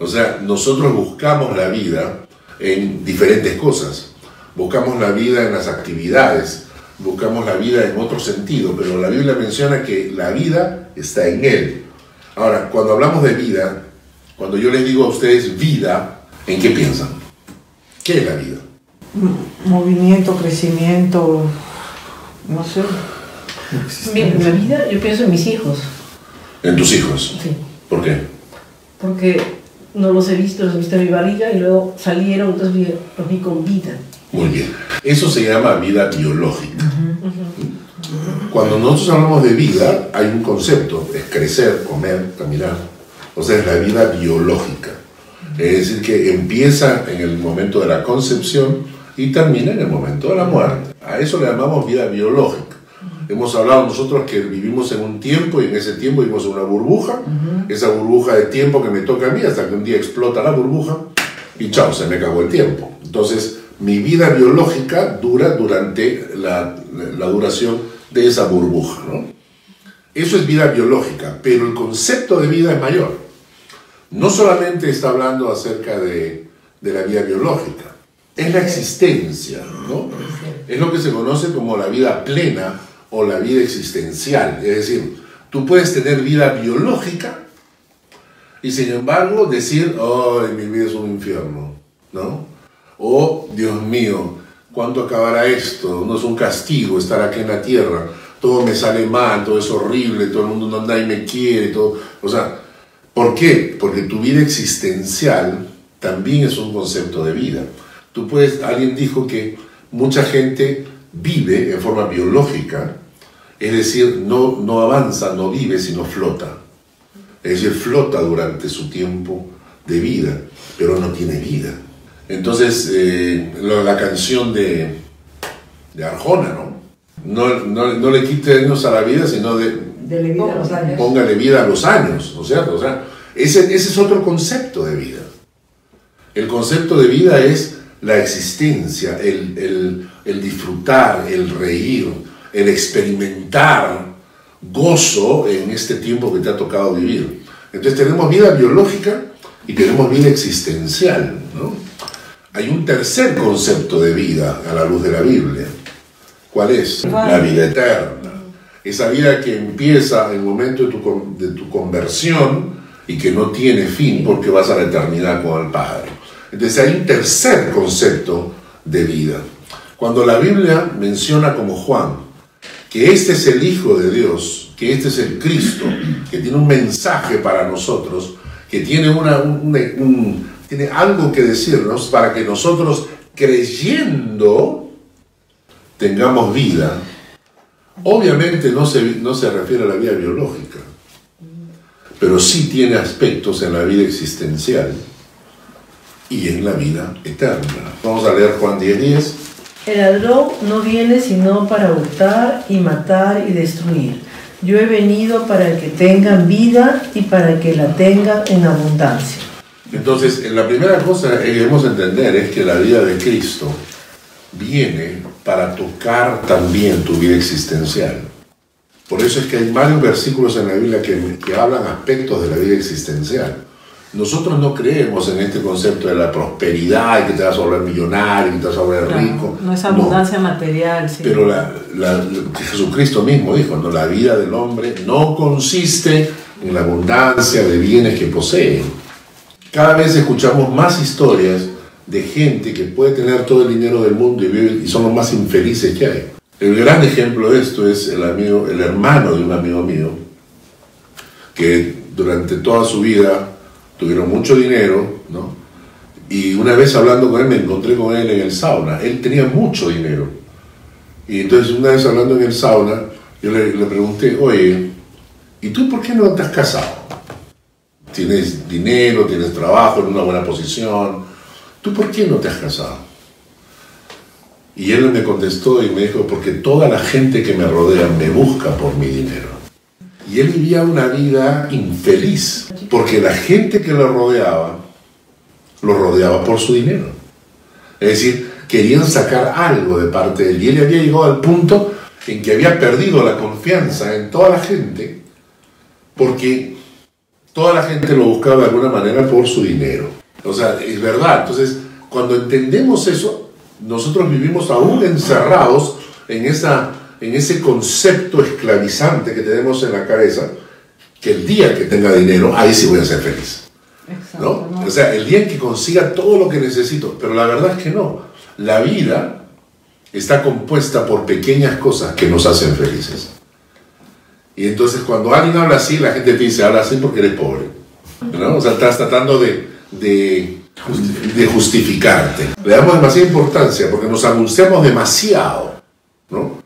O 0.00 0.08
sea, 0.08 0.40
nosotros 0.42 0.92
buscamos 0.92 1.56
la 1.56 1.68
vida 1.68 2.26
en 2.58 3.04
diferentes 3.04 3.56
cosas. 3.58 4.10
Buscamos 4.56 4.98
la 4.98 5.12
vida 5.12 5.46
en 5.46 5.52
las 5.52 5.68
actividades, 5.68 6.64
buscamos 6.98 7.46
la 7.46 7.54
vida 7.54 7.88
en 7.88 7.96
otro 7.96 8.18
sentido, 8.18 8.74
pero 8.76 9.00
la 9.00 9.08
Biblia 9.08 9.34
menciona 9.34 9.84
que 9.84 10.10
la 10.12 10.30
vida 10.30 10.88
está 10.96 11.28
en 11.28 11.44
Él. 11.44 11.84
Ahora, 12.34 12.70
cuando 12.70 12.94
hablamos 12.94 13.22
de 13.22 13.34
vida, 13.34 13.84
cuando 14.36 14.56
yo 14.56 14.72
les 14.72 14.84
digo 14.84 15.04
a 15.04 15.10
ustedes 15.10 15.56
vida, 15.56 16.22
¿en 16.48 16.60
qué 16.60 16.70
piensan? 16.70 17.23
¿Qué 18.04 18.18
es 18.18 18.26
la 18.26 18.36
vida? 18.36 18.58
Movimiento, 19.64 20.36
crecimiento, 20.36 21.42
no 22.48 22.64
sé. 22.64 22.82
Bien, 24.12 24.34
en 24.38 24.44
la 24.44 24.50
vida 24.50 24.90
yo 24.90 25.00
pienso 25.00 25.24
en 25.24 25.30
mis 25.30 25.46
hijos, 25.46 25.78
En 26.62 26.76
tus 26.76 26.92
hijos. 26.92 27.38
sí, 27.42 27.50
¿Por 27.88 28.02
qué? 28.04 28.18
porque 29.00 29.40
no 29.94 30.12
los 30.12 30.28
he 30.28 30.36
visto, 30.36 30.64
los 30.64 30.74
he 30.74 30.78
visto 30.78 30.96
en 30.96 31.04
mi 31.04 31.08
barriga 31.10 31.50
y 31.52 31.58
luego 31.60 31.94
salieron, 31.98 32.52
entonces 32.52 32.88
los 33.18 33.28
vi 33.28 33.38
con 33.38 33.64
vida. 33.64 33.96
Muy 34.32 34.48
bien. 34.48 34.72
Eso 35.02 35.30
se 35.30 35.44
llama 35.44 35.76
vida 35.76 36.08
biológica. 36.08 36.84
Cuando 38.50 38.78
nosotros 38.78 39.10
hablamos 39.10 39.42
de 39.42 39.52
vida, 39.54 40.08
hay 40.12 40.26
un 40.26 40.42
concepto, 40.42 41.08
es 41.14 41.24
crecer, 41.24 41.84
comer, 41.88 42.32
caminar. 42.38 42.76
O 43.34 43.42
sea, 43.42 43.58
es 43.58 43.66
la 43.66 43.74
vida 43.76 44.04
biológica. 44.18 44.90
Es 45.58 45.88
decir, 45.88 46.02
que 46.02 46.34
empieza 46.34 47.04
en 47.08 47.20
el 47.20 47.38
momento 47.38 47.80
de 47.80 47.86
la 47.86 48.02
concepción 48.02 48.78
y 49.16 49.30
termina 49.30 49.72
en 49.72 49.80
el 49.80 49.88
momento 49.88 50.28
de 50.28 50.36
la 50.36 50.44
muerte. 50.44 50.94
A 51.02 51.18
eso 51.18 51.38
le 51.38 51.46
llamamos 51.46 51.86
vida 51.86 52.06
biológica. 52.06 52.76
Hemos 53.28 53.54
hablado 53.54 53.86
nosotros 53.86 54.28
que 54.30 54.40
vivimos 54.40 54.92
en 54.92 55.00
un 55.00 55.20
tiempo 55.20 55.62
y 55.62 55.66
en 55.66 55.76
ese 55.76 55.94
tiempo 55.94 56.20
vivimos 56.20 56.44
en 56.44 56.52
una 56.52 56.62
burbuja, 56.62 57.22
esa 57.68 57.88
burbuja 57.88 58.34
de 58.34 58.46
tiempo 58.46 58.82
que 58.82 58.90
me 58.90 59.00
toca 59.00 59.28
a 59.28 59.30
mí 59.30 59.40
hasta 59.42 59.68
que 59.68 59.74
un 59.74 59.84
día 59.84 59.96
explota 59.96 60.42
la 60.42 60.50
burbuja 60.50 60.98
y 61.58 61.70
chao, 61.70 61.92
se 61.92 62.06
me 62.06 62.16
acabó 62.16 62.42
el 62.42 62.48
tiempo. 62.48 62.92
Entonces, 63.04 63.60
mi 63.80 63.98
vida 63.98 64.30
biológica 64.30 65.18
dura 65.22 65.56
durante 65.56 66.30
la, 66.36 66.76
la 67.16 67.26
duración 67.26 67.78
de 68.10 68.26
esa 68.26 68.46
burbuja. 68.46 69.02
¿no? 69.10 69.24
Eso 70.14 70.36
es 70.36 70.46
vida 70.46 70.66
biológica, 70.66 71.38
pero 71.42 71.66
el 71.66 71.74
concepto 71.74 72.40
de 72.40 72.48
vida 72.48 72.72
es 72.72 72.80
mayor. 72.80 73.23
No 74.14 74.30
solamente 74.30 74.88
está 74.88 75.08
hablando 75.08 75.50
acerca 75.50 75.98
de, 75.98 76.46
de 76.80 76.92
la 76.92 77.02
vida 77.02 77.22
biológica, 77.22 77.96
es 78.36 78.54
la 78.54 78.60
existencia, 78.60 79.60
¿no? 79.88 80.08
Es 80.68 80.78
lo 80.78 80.92
que 80.92 80.98
se 80.98 81.12
conoce 81.12 81.52
como 81.52 81.76
la 81.76 81.88
vida 81.88 82.24
plena 82.24 82.80
o 83.10 83.24
la 83.24 83.40
vida 83.40 83.60
existencial. 83.60 84.60
Es 84.64 84.76
decir, 84.76 85.16
tú 85.50 85.66
puedes 85.66 85.92
tener 85.92 86.20
vida 86.20 86.52
biológica 86.52 87.40
y 88.62 88.70
sin 88.70 88.92
embargo 88.92 89.46
decir, 89.46 89.96
oh, 89.98 90.42
mi 90.56 90.66
vida 90.66 90.86
es 90.86 90.94
un 90.94 91.10
infierno, 91.10 91.74
¿no? 92.12 92.46
O, 92.98 93.48
Dios 93.52 93.82
mío, 93.82 94.38
¿cuándo 94.72 95.02
acabará 95.02 95.44
esto? 95.44 96.04
No 96.06 96.16
es 96.16 96.22
un 96.22 96.36
castigo 96.36 97.00
estar 97.00 97.20
aquí 97.20 97.40
en 97.40 97.48
la 97.48 97.60
tierra, 97.60 98.06
todo 98.40 98.64
me 98.64 98.76
sale 98.76 99.06
mal, 99.06 99.44
todo 99.44 99.58
es 99.58 99.68
horrible, 99.72 100.28
todo 100.28 100.42
el 100.42 100.48
mundo 100.50 100.68
no 100.68 100.80
anda 100.82 100.96
y 100.96 101.04
me 101.04 101.24
quiere, 101.24 101.68
todo, 101.68 101.98
o 102.22 102.28
sea, 102.28 102.60
¿por 103.14 103.34
qué? 103.34 103.76
Porque 103.78 104.02
tu 104.02 104.20
vida 104.20 104.40
existencial 104.40 105.68
también 106.00 106.44
es 106.44 106.58
un 106.58 106.72
concepto 106.72 107.24
de 107.24 107.32
vida. 107.32 107.64
Tú 108.12 108.28
puedes, 108.28 108.62
alguien 108.62 108.94
dijo 108.94 109.26
que 109.26 109.56
mucha 109.90 110.22
gente 110.24 110.84
vive 111.12 111.72
en 111.72 111.80
forma 111.80 112.06
biológica, 112.06 112.96
es 113.58 113.72
decir, 113.72 114.22
no, 114.26 114.60
no 114.60 114.80
avanza, 114.80 115.34
no 115.34 115.50
vive, 115.50 115.78
sino 115.78 116.04
flota. 116.04 116.58
Es 117.42 117.62
decir, 117.62 117.72
flota 117.72 118.20
durante 118.20 118.68
su 118.68 118.90
tiempo 118.90 119.46
de 119.86 120.00
vida, 120.00 120.40
pero 120.76 120.98
no 120.98 121.08
tiene 121.08 121.38
vida. 121.38 121.72
Entonces, 122.28 122.90
eh, 122.92 123.52
la 123.60 123.96
canción 123.96 124.52
de, 124.52 124.94
de 125.94 126.04
Arjona, 126.04 126.52
¿no? 126.54 126.74
No, 127.24 127.64
no, 127.64 128.10
le 128.10 128.24
quite 128.24 128.64
años 128.64 128.84
a 128.84 128.90
la 128.90 129.00
vida, 129.02 129.26
sino 129.26 129.56
de, 129.56 129.78
vida 130.08 130.52
a 130.52 130.56
los 130.56 130.72
años. 130.72 130.98
Póngale 130.98 131.34
vida 131.34 131.64
a 131.64 131.66
los 131.66 131.84
años, 131.84 132.32
¿no 132.36 132.42
es 132.42 132.48
cierto? 132.48 132.74
O 132.74 132.80
sea, 132.80 133.04
ese, 133.34 133.60
ese 133.74 133.90
es 133.90 133.98
otro 133.98 134.22
concepto 134.22 134.84
de 134.84 134.96
vida. 134.96 135.20
El 136.34 136.48
concepto 136.48 137.00
de 137.00 137.08
vida 137.08 137.38
es 137.40 137.78
la 138.00 138.18
existencia, 138.18 139.18
el, 139.18 139.56
el, 139.56 140.10
el 140.24 140.42
disfrutar, 140.42 141.26
el 141.30 141.50
reír, 141.50 142.12
el 142.52 142.68
experimentar 142.68 144.14
gozo 144.72 145.48
en 145.48 145.70
este 145.70 145.96
tiempo 145.96 146.32
que 146.32 146.40
te 146.40 146.50
ha 146.50 146.56
tocado 146.56 146.94
vivir. 146.94 147.42
Entonces 147.72 147.98
tenemos 147.98 148.30
vida 148.30 148.50
biológica 148.50 149.22
y 149.66 149.74
tenemos 149.74 150.10
vida 150.10 150.28
existencial. 150.28 151.38
¿no? 151.54 151.74
Hay 152.52 152.68
un 152.68 152.84
tercer 152.84 153.34
concepto 153.34 154.00
de 154.00 154.12
vida 154.14 154.62
a 154.68 154.74
la 154.74 154.84
luz 154.84 155.02
de 155.02 155.10
la 155.10 155.20
Biblia. 155.20 155.66
¿Cuál 156.52 156.70
es? 156.70 157.04
La 157.04 157.38
vida 157.40 157.66
eterna. 157.66 158.23
Esa 158.84 159.08
vida 159.08 159.40
que 159.40 159.56
empieza 159.56 160.28
en 160.30 160.36
el 160.36 160.42
momento 160.42 160.84
de 160.84 160.92
tu, 160.92 161.36
de 161.38 161.48
tu 161.48 161.70
conversión 161.70 162.74
y 163.06 163.16
que 163.16 163.32
no 163.32 163.50
tiene 163.50 163.86
fin 163.86 164.22
porque 164.24 164.50
vas 164.50 164.70
a 164.70 164.76
la 164.76 164.82
eternidad 164.84 165.42
con 165.42 165.66
el 165.66 165.72
Padre. 165.72 166.10
Entonces 166.52 166.78
hay 166.78 167.00
un 167.00 167.06
tercer 167.06 167.70
concepto 167.70 168.52
de 168.84 169.04
vida. 169.04 169.38
Cuando 169.96 170.24
la 170.26 170.38
Biblia 170.38 170.90
menciona 170.98 171.54
como 171.54 171.74
Juan 171.74 172.24
que 172.94 173.10
este 173.10 173.32
es 173.32 173.48
el 173.48 173.64
Hijo 173.64 173.96
de 173.96 174.08
Dios, 174.08 174.72
que 174.76 174.92
este 174.92 175.08
es 175.08 175.18
el 175.18 175.40
Cristo, 175.40 175.84
que 176.30 176.38
tiene 176.38 176.56
un 176.56 176.66
mensaje 176.66 177.38
para 177.38 177.68
nosotros, 177.68 178.34
que 178.70 178.80
tiene, 178.80 179.08
una, 179.08 179.42
tiene 180.68 180.88
algo 180.88 181.32
que 181.32 181.42
decirnos 181.42 182.06
para 182.06 182.32
que 182.32 182.44
nosotros 182.44 183.06
creyendo 183.34 184.92
tengamos 185.98 186.54
vida. 186.54 187.02
Obviamente 188.02 188.70
no 188.70 188.84
se, 188.84 189.02
no 189.02 189.34
se 189.34 189.50
refiere 189.50 189.84
a 189.84 189.86
la 189.86 189.94
vida 189.94 190.12
biológica, 190.12 190.78
pero 192.18 192.38
sí 192.38 192.68
tiene 192.70 192.96
aspectos 192.96 193.62
en 193.62 193.72
la 193.72 193.84
vida 193.84 194.02
existencial 194.02 194.92
y 196.28 196.48
en 196.48 196.64
la 196.64 196.72
vida 196.72 197.14
eterna. 197.24 197.92
Vamos 198.02 198.26
a 198.26 198.34
leer 198.34 198.56
Juan 198.58 198.80
10:10. 198.80 198.98
10. 198.98 199.34
El 199.86 199.98
ladrón 199.98 200.48
no 200.68 200.80
viene 200.80 201.20
sino 201.20 201.68
para 201.68 201.92
hurtar 201.92 202.64
y 202.68 202.78
matar 202.78 203.46
y 203.48 203.52
destruir. 203.52 204.20
Yo 204.62 204.78
he 204.78 204.86
venido 204.86 205.46
para 205.46 205.78
que 205.78 205.88
tengan 205.88 206.48
vida 206.48 207.02
y 207.14 207.22
para 207.22 207.60
que 207.60 207.74
la 207.74 207.94
tengan 207.94 208.42
en 208.48 208.64
abundancia. 208.64 209.42
Entonces, 209.92 210.50
la 210.50 210.66
primera 210.66 210.98
cosa 211.00 211.38
que 211.38 211.52
debemos 211.52 211.84
entender 211.84 212.34
es 212.34 212.50
que 212.50 212.64
la 212.64 212.76
vida 212.76 213.04
de 213.04 213.18
Cristo 213.18 213.70
viene 214.52 215.18
para 215.44 215.76
tocar 215.76 216.42
también 216.42 217.04
tu 217.04 217.14
vida 217.14 217.36
existencial. 217.36 218.22
Por 219.08 219.20
eso 219.20 219.40
es 219.40 219.46
que 219.46 219.58
hay 219.58 219.70
varios 219.70 220.00
versículos 220.00 220.56
en 220.56 220.66
la 220.66 220.74
Biblia 220.74 221.02
que, 221.02 221.38
que 221.44 221.54
hablan 221.54 221.86
aspectos 221.86 222.42
de 222.42 222.48
la 222.48 222.56
vida 222.56 222.74
existencial. 222.74 223.64
Nosotros 224.14 224.58
no 224.60 224.74
creemos 224.74 225.28
en 225.28 225.40
este 225.40 225.60
concepto 225.60 226.06
de 226.06 226.14
la 226.14 226.30
prosperidad 226.30 227.26
que 227.26 227.32
te 227.32 227.42
vas 227.42 227.56
a 227.56 227.60
volver 227.60 227.80
millonario, 227.80 228.52
que 228.52 228.58
te 228.58 228.66
vas 228.68 228.76
a 228.76 228.80
volver 228.80 229.12
rico. 229.12 229.58
No 229.60 229.72
es 229.72 229.84
abundancia 229.84 230.38
material. 230.38 231.10
Sí. 231.10 231.20
Pero 231.24 231.46
la, 231.46 231.72
Jesucristo 232.70 233.22
mismo 233.22 233.56
dijo, 233.56 233.76
no, 233.76 233.90
la 233.90 234.06
vida 234.06 234.36
del 234.36 234.54
hombre 234.54 234.94
no 235.04 235.34
consiste 235.34 236.30
en 236.62 236.72
la 236.72 236.80
abundancia 236.80 237.64
de 237.64 237.76
bienes 237.76 238.18
que 238.18 238.26
posee. 238.26 238.84
Cada 239.72 239.94
vez 239.94 240.14
escuchamos 240.14 240.72
más 240.72 241.02
historias 241.02 241.62
de 242.06 242.22
gente 242.22 242.74
que 242.74 242.84
puede 242.84 243.12
tener 243.12 243.46
todo 243.46 243.62
el 243.66 243.74
dinero 243.74 244.02
del 244.02 244.14
mundo 244.14 244.44
y, 244.44 244.48
vive, 244.48 244.82
y 244.84 244.88
son 244.88 245.04
los 245.04 245.14
más 245.14 245.32
infelices 245.32 245.96
que 245.98 246.06
hay. 246.06 246.26
El 246.60 246.76
gran 246.76 247.02
ejemplo 247.02 247.50
de 247.50 247.60
esto 247.60 247.88
es 247.88 248.08
el, 248.08 248.22
amigo, 248.22 248.68
el 248.70 248.80
hermano 248.80 249.34
de 249.34 249.42
un 249.42 249.52
amigo 249.52 249.82
mío, 249.82 250.10
que 251.54 251.94
durante 252.14 252.56
toda 252.56 252.84
su 252.84 253.00
vida 253.00 253.56
tuvieron 253.98 254.28
mucho 254.28 254.56
dinero, 254.56 255.20
¿no? 255.30 255.64
Y 256.28 256.54
una 256.54 256.74
vez 256.74 256.94
hablando 256.94 257.30
con 257.30 257.40
él, 257.40 257.48
me 257.48 257.56
encontré 257.56 257.94
con 257.96 258.16
él 258.16 258.30
en 258.30 258.40
el 258.40 258.52
sauna. 258.52 259.00
Él 259.00 259.20
tenía 259.20 259.44
mucho 259.44 259.88
dinero. 259.88 260.28
Y 261.28 261.40
entonces 261.40 261.72
una 261.72 261.90
vez 261.90 262.04
hablando 262.06 262.36
en 262.36 262.44
el 262.44 262.52
sauna, 262.52 263.02
yo 263.42 263.50
le, 263.50 263.72
pregunté, 263.86 264.38
oye, 264.40 264.90
¿y 265.60 265.68
tú 265.68 265.88
por 265.88 266.00
qué 266.00 266.14
no 266.14 266.30
te 266.30 266.42
has 266.42 266.50
casado? 266.50 267.04
Tienes 268.12 268.68
dinero, 268.68 269.26
tienes 269.26 269.52
trabajo, 269.52 270.00
en 270.00 270.06
una 270.06 270.22
buena 270.22 270.44
posición. 270.44 271.24
¿Tú 271.84 271.92
por 271.92 272.10
qué 272.10 272.26
no 272.26 272.36
te 272.36 272.48
has 272.48 272.56
casado? 272.56 272.96
Y 274.74 274.92
él 274.92 275.10
me 275.10 275.22
contestó 275.22 275.82
y 275.82 275.90
me 275.90 276.06
dijo, 276.06 276.26
porque 276.26 276.52
toda 276.52 276.88
la 276.88 276.98
gente 276.98 277.42
que 277.42 277.52
me 277.52 277.66
rodea 277.66 278.08
me 278.08 278.30
busca 278.30 278.74
por 278.74 278.96
mi 278.96 279.06
dinero. 279.06 279.48
Y 280.32 280.40
él 280.40 280.48
vivía 280.48 280.82
una 280.82 281.08
vida 281.08 281.68
infeliz, 281.70 282.72
porque 282.88 283.20
la 283.20 283.34
gente 283.34 283.82
que 283.82 283.92
lo 283.92 284.08
rodeaba, 284.08 284.78
lo 285.82 285.92
rodeaba 285.92 286.42
por 286.42 286.58
su 286.58 286.72
dinero. 286.72 287.10
Es 288.00 288.08
decir, 288.08 288.50
querían 288.66 289.06
sacar 289.06 289.52
algo 289.54 289.98
de 289.98 290.10
parte 290.10 290.44
de 290.44 290.50
él. 290.52 290.62
Y 290.62 290.68
él 290.70 290.86
había 290.86 291.02
llegado 291.02 291.24
al 291.24 291.40
punto 291.42 291.92
en 292.26 292.40
que 292.40 292.54
había 292.54 292.80
perdido 292.80 293.22
la 293.22 293.36
confianza 293.36 294.16
en 294.16 294.30
toda 294.30 294.48
la 294.48 294.58
gente, 294.58 295.20
porque 296.16 296.76
toda 297.52 297.74
la 297.74 297.82
gente 297.82 298.16
lo 298.16 298.24
buscaba 298.24 298.62
de 298.62 298.70
alguna 298.70 298.88
manera 298.88 299.28
por 299.28 299.46
su 299.46 299.62
dinero. 299.62 300.23
O 300.44 300.52
sea, 300.52 300.78
es 300.80 301.00
verdad. 301.00 301.40
Entonces, 301.40 301.78
cuando 302.08 302.36
entendemos 302.36 303.06
eso, 303.06 303.50
nosotros 303.80 304.30
vivimos 304.30 304.70
aún 304.70 305.04
encerrados 305.04 305.96
en 306.28 306.46
esa 306.46 306.92
en 307.20 307.34
ese 307.34 307.60
concepto 307.60 308.42
esclavizante 308.42 309.34
que 309.34 309.42
tenemos 309.42 309.82
en 309.82 309.92
la 309.92 310.06
cabeza, 310.06 310.50
que 311.20 311.32
el 311.32 311.46
día 311.46 311.74
que 311.74 311.84
tenga 311.84 312.12
dinero, 312.12 312.54
ahí 312.54 312.74
sí 312.74 312.86
voy 312.86 312.98
a 312.98 313.04
ser 313.04 313.20
feliz. 313.20 313.62
¿no? 314.38 314.68
O 314.86 314.90
sea, 314.90 315.14
el 315.14 315.24
día 315.26 315.42
en 315.42 315.48
que 315.48 315.58
consiga 315.58 316.12
todo 316.12 316.38
lo 316.38 316.48
que 316.48 316.60
necesito, 316.60 317.16
pero 317.18 317.32
la 317.32 317.46
verdad 317.46 317.78
es 317.78 317.82
que 317.82 317.90
no. 317.90 318.22
La 318.58 318.80
vida 318.80 319.46
está 320.12 320.42
compuesta 320.42 321.06
por 321.06 321.24
pequeñas 321.24 321.78
cosas 321.78 322.14
que 322.14 322.28
nos 322.28 322.44
hacen 322.46 322.76
felices. 322.76 323.30
Y 324.56 324.68
entonces 324.68 325.00
cuando 325.00 325.34
alguien 325.34 325.56
habla 325.56 325.76
así, 325.76 325.98
la 325.98 326.12
gente 326.12 326.34
te 326.34 326.44
dice, 326.44 326.62
habla 326.62 326.82
así 326.82 326.96
porque 326.96 327.20
eres 327.20 327.32
pobre. 327.32 327.68
¿no? 328.38 328.56
O 328.56 328.60
sea, 328.60 328.72
estás 328.72 328.98
tratando 328.98 329.38
de, 329.38 329.66
de, 330.00 330.58
de 331.36 331.46
justificarte. 331.46 332.50
Le 332.64 332.76
damos 332.76 332.94
demasiada 332.94 333.28
importancia 333.28 333.90
porque 333.90 334.06
nos 334.06 334.24
anunciamos 334.24 334.82
demasiado. 334.82 335.82
¿no? 336.30 336.62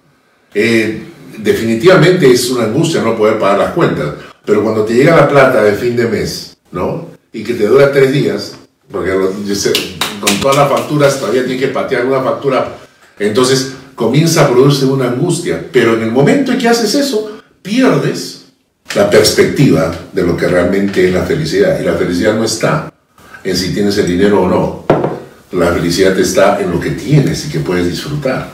Eh, 0.55 1.03
definitivamente 1.39 2.31
es 2.31 2.51
una 2.51 2.65
angustia 2.65 3.03
no 3.03 3.17
poder 3.17 3.39
pagar 3.39 3.59
las 3.59 3.73
cuentas, 3.73 4.15
pero 4.45 4.63
cuando 4.63 4.85
te 4.85 4.95
llega 4.95 5.17
la 5.17 5.29
plata 5.29 5.63
de 5.63 5.73
fin 5.73 5.97
de 5.97 6.07
mes, 6.07 6.57
¿no? 6.73 7.09
Y 7.33 7.45
que 7.45 7.55
te 7.55 7.67
dura 7.67 7.93
tres 7.93 8.13
días, 8.13 8.55
porque 8.91 9.13
con 10.21 10.41
todas 10.41 10.57
las 10.57 10.69
facturas 10.69 11.19
todavía 11.19 11.45
tienes 11.45 11.61
que 11.61 11.69
patear 11.69 12.07
una 12.07 12.23
factura, 12.23 12.77
entonces 13.19 13.75
comienza 13.95 14.45
a 14.45 14.49
producirse 14.49 14.87
una 14.87 15.09
angustia, 15.09 15.67
pero 15.73 15.95
en 15.95 16.03
el 16.03 16.13
momento 16.13 16.53
en 16.53 16.59
que 16.59 16.69
haces 16.69 16.95
eso, 16.95 17.41
pierdes 17.63 18.47
la 18.95 19.11
perspectiva 19.11 19.95
de 20.13 20.23
lo 20.23 20.37
que 20.37 20.49
realmente 20.49 21.07
es 21.07 21.13
la 21.13 21.25
felicidad. 21.25 21.79
Y 21.81 21.85
la 21.85 21.95
felicidad 21.95 22.35
no 22.35 22.45
está 22.45 22.93
en 23.51 23.57
si 23.57 23.73
tienes 23.73 23.97
el 23.99 24.07
dinero 24.07 24.43
o 24.43 24.49
no. 24.49 24.85
La 25.53 25.73
felicidad 25.73 26.19
está 26.19 26.61
en 26.61 26.71
lo 26.71 26.79
que 26.79 26.91
tienes 26.91 27.47
y 27.47 27.51
que 27.51 27.61
puedes 27.61 27.89
disfrutar. 27.89 28.51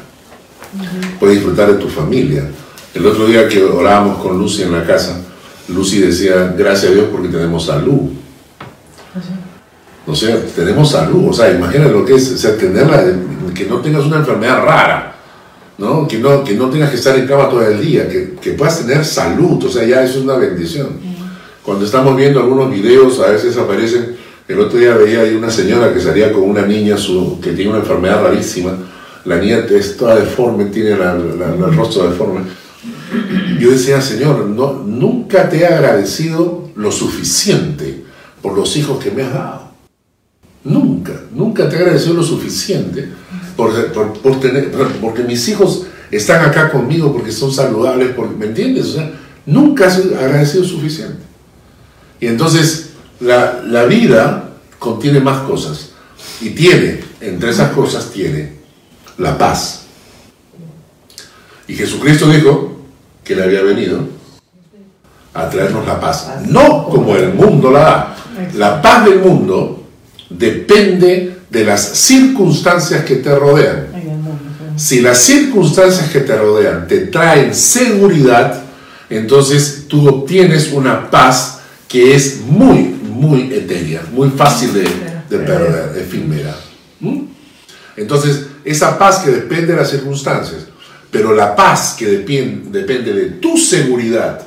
Puedes 1.19 1.37
disfrutar 1.37 1.73
de 1.73 1.79
tu 1.79 1.89
familia. 1.89 2.45
El 2.95 3.07
otro 3.07 3.27
día 3.27 3.49
que 3.49 3.63
orábamos 3.63 4.19
con 4.23 4.39
Lucy 4.39 4.63
en 4.63 4.73
la 4.73 4.85
casa, 4.85 5.21
Lucy 5.69 6.01
decía, 6.01 6.55
gracias 6.57 6.93
a 6.93 6.95
Dios 6.95 7.07
porque 7.11 7.29
tenemos 7.29 7.67
salud. 7.67 8.11
O 10.07 10.15
sea, 10.15 10.39
tenemos 10.55 10.91
salud. 10.91 11.29
O 11.29 11.33
sea, 11.33 11.51
imagina 11.51 11.89
lo 11.89 12.05
que 12.05 12.15
es, 12.15 12.33
o 12.33 12.39
sea, 12.39 12.57
tenerla, 12.57 13.05
que 13.55 13.67
no 13.67 13.81
tengas 13.81 14.05
una 14.05 14.19
enfermedad 14.19 14.65
rara, 14.65 15.17
¿no? 15.79 16.07
Que, 16.07 16.19
no, 16.19 16.45
que 16.45 16.55
no 16.55 16.71
tengas 16.71 16.91
que 16.91 16.97
estar 16.97 17.19
en 17.19 17.27
cama 17.27 17.49
todo 17.49 17.67
el 17.67 17.81
día, 17.81 18.09
que, 18.09 18.35
que 18.41 18.53
puedas 18.53 18.79
tener 18.79 19.05
salud. 19.05 19.65
O 19.65 19.69
sea, 19.69 19.85
ya 19.85 20.05
eso 20.05 20.19
es 20.19 20.25
una 20.25 20.37
bendición. 20.37 20.89
Cuando 21.65 21.85
estamos 21.85 22.17
viendo 22.17 22.41
algunos 22.41 22.71
videos, 22.71 23.19
a 23.21 23.31
veces 23.31 23.57
aparecen, 23.57 24.17
el 24.47 24.61
otro 24.61 24.79
día 24.79 24.95
veía 24.95 25.21
ahí 25.21 25.35
una 25.35 25.51
señora 25.51 25.93
que 25.93 26.01
salía 26.01 26.33
con 26.33 26.43
una 26.43 26.67
niña 26.67 26.99
su, 26.99 27.41
que 27.41 27.53
tiene 27.53 27.71
una 27.71 27.81
enfermedad 27.81 28.23
rarísima. 28.23 28.77
La 29.25 29.39
niña 29.39 29.65
es 29.71 29.97
toda 29.97 30.17
deforme, 30.17 30.67
tiene 30.67 30.91
el 30.91 31.75
rostro 31.75 32.11
deforme. 32.11 32.43
Yo 33.59 33.71
decía, 33.71 34.01
Señor, 34.03 34.47
no, 34.47 34.75
nunca 34.85 35.49
te 35.49 35.61
he 35.61 35.67
agradecido 35.67 36.69
lo 36.77 36.93
suficiente 36.93 38.05
por 38.43 38.55
los 38.55 38.77
hijos 38.77 39.03
que 39.03 39.11
me 39.11 39.23
has 39.23 39.33
dado. 39.33 39.71
Nunca, 40.65 41.13
nunca 41.33 41.69
te 41.69 41.77
he 41.77 41.79
agradecido 41.79 42.15
lo 42.15 42.23
suficiente 42.23 43.09
por, 43.57 43.73
por, 43.93 44.41
tener, 44.41 44.71
porque 45.01 45.23
mis 45.23 45.49
hijos 45.49 45.87
están 46.11 46.45
acá 46.45 46.71
conmigo 46.71 47.13
porque 47.13 47.33
son 47.33 47.51
saludables, 47.51 48.11
porque, 48.15 48.37
¿me 48.37 48.47
entiendes? 48.47 48.87
O 48.89 48.93
sea, 48.93 49.11
nunca 49.47 49.87
has 49.87 49.99
agradecido 49.99 50.65
suficiente. 50.65 51.23
Y 52.21 52.27
entonces 52.27 52.94
la, 53.25 53.63
la 53.65 53.85
vida 53.85 54.51
contiene 54.79 55.21
más 55.21 55.41
cosas. 55.41 55.91
Y 56.41 56.51
tiene, 56.51 57.01
entre 57.21 57.51
esas 57.51 57.73
cosas 57.73 58.11
tiene 58.11 58.53
la 59.19 59.37
paz. 59.37 59.83
Y 61.67 61.75
Jesucristo 61.75 62.29
dijo 62.29 62.81
que 63.23 63.35
le 63.35 63.45
había 63.45 63.63
venido 63.63 64.01
a 65.33 65.49
traernos 65.49 65.87
la 65.87 66.01
paz. 66.01 66.29
No 66.49 66.85
como 66.89 67.17
el 67.17 67.33
mundo 67.35 67.71
la 67.71 67.81
da. 67.81 68.17
La 68.55 68.83
paz 68.83 69.05
del 69.05 69.21
mundo 69.21 69.85
depende 70.29 71.39
de 71.49 71.65
las 71.65 71.81
circunstancias 71.81 73.05
que 73.05 73.17
te 73.17 73.35
rodean. 73.35 73.89
Si 74.77 75.01
las 75.01 75.19
circunstancias 75.19 76.11
que 76.11 76.21
te 76.21 76.37
rodean 76.37 76.89
te 76.89 77.07
traen 77.07 77.55
seguridad, 77.55 78.63
entonces 79.09 79.85
tú 79.89 80.09
obtienes 80.09 80.73
una 80.73 81.11
paz 81.11 81.61
que 81.87 82.15
es 82.15 82.41
muy, 82.41 82.94
muy 83.15 83.53
etérea, 83.53 84.03
muy 84.13 84.31
fácil 84.31 84.75
de, 84.75 84.89
perder, 85.29 85.97
efímera. 85.99 86.55
¿Mm? 87.01 87.21
Entonces, 87.97 88.47
esa 88.65 88.99
paz 88.99 89.19
que 89.19 89.31
depende 89.31 89.73
de 89.73 89.77
las 89.77 89.91
circunstancias, 89.91 90.67
pero 91.11 91.33
la 91.33 91.55
paz 91.55 91.95
que 91.97 92.07
depende, 92.07 92.81
depende 92.81 93.13
de 93.13 93.27
tu 93.31 93.57
seguridad, 93.57 94.47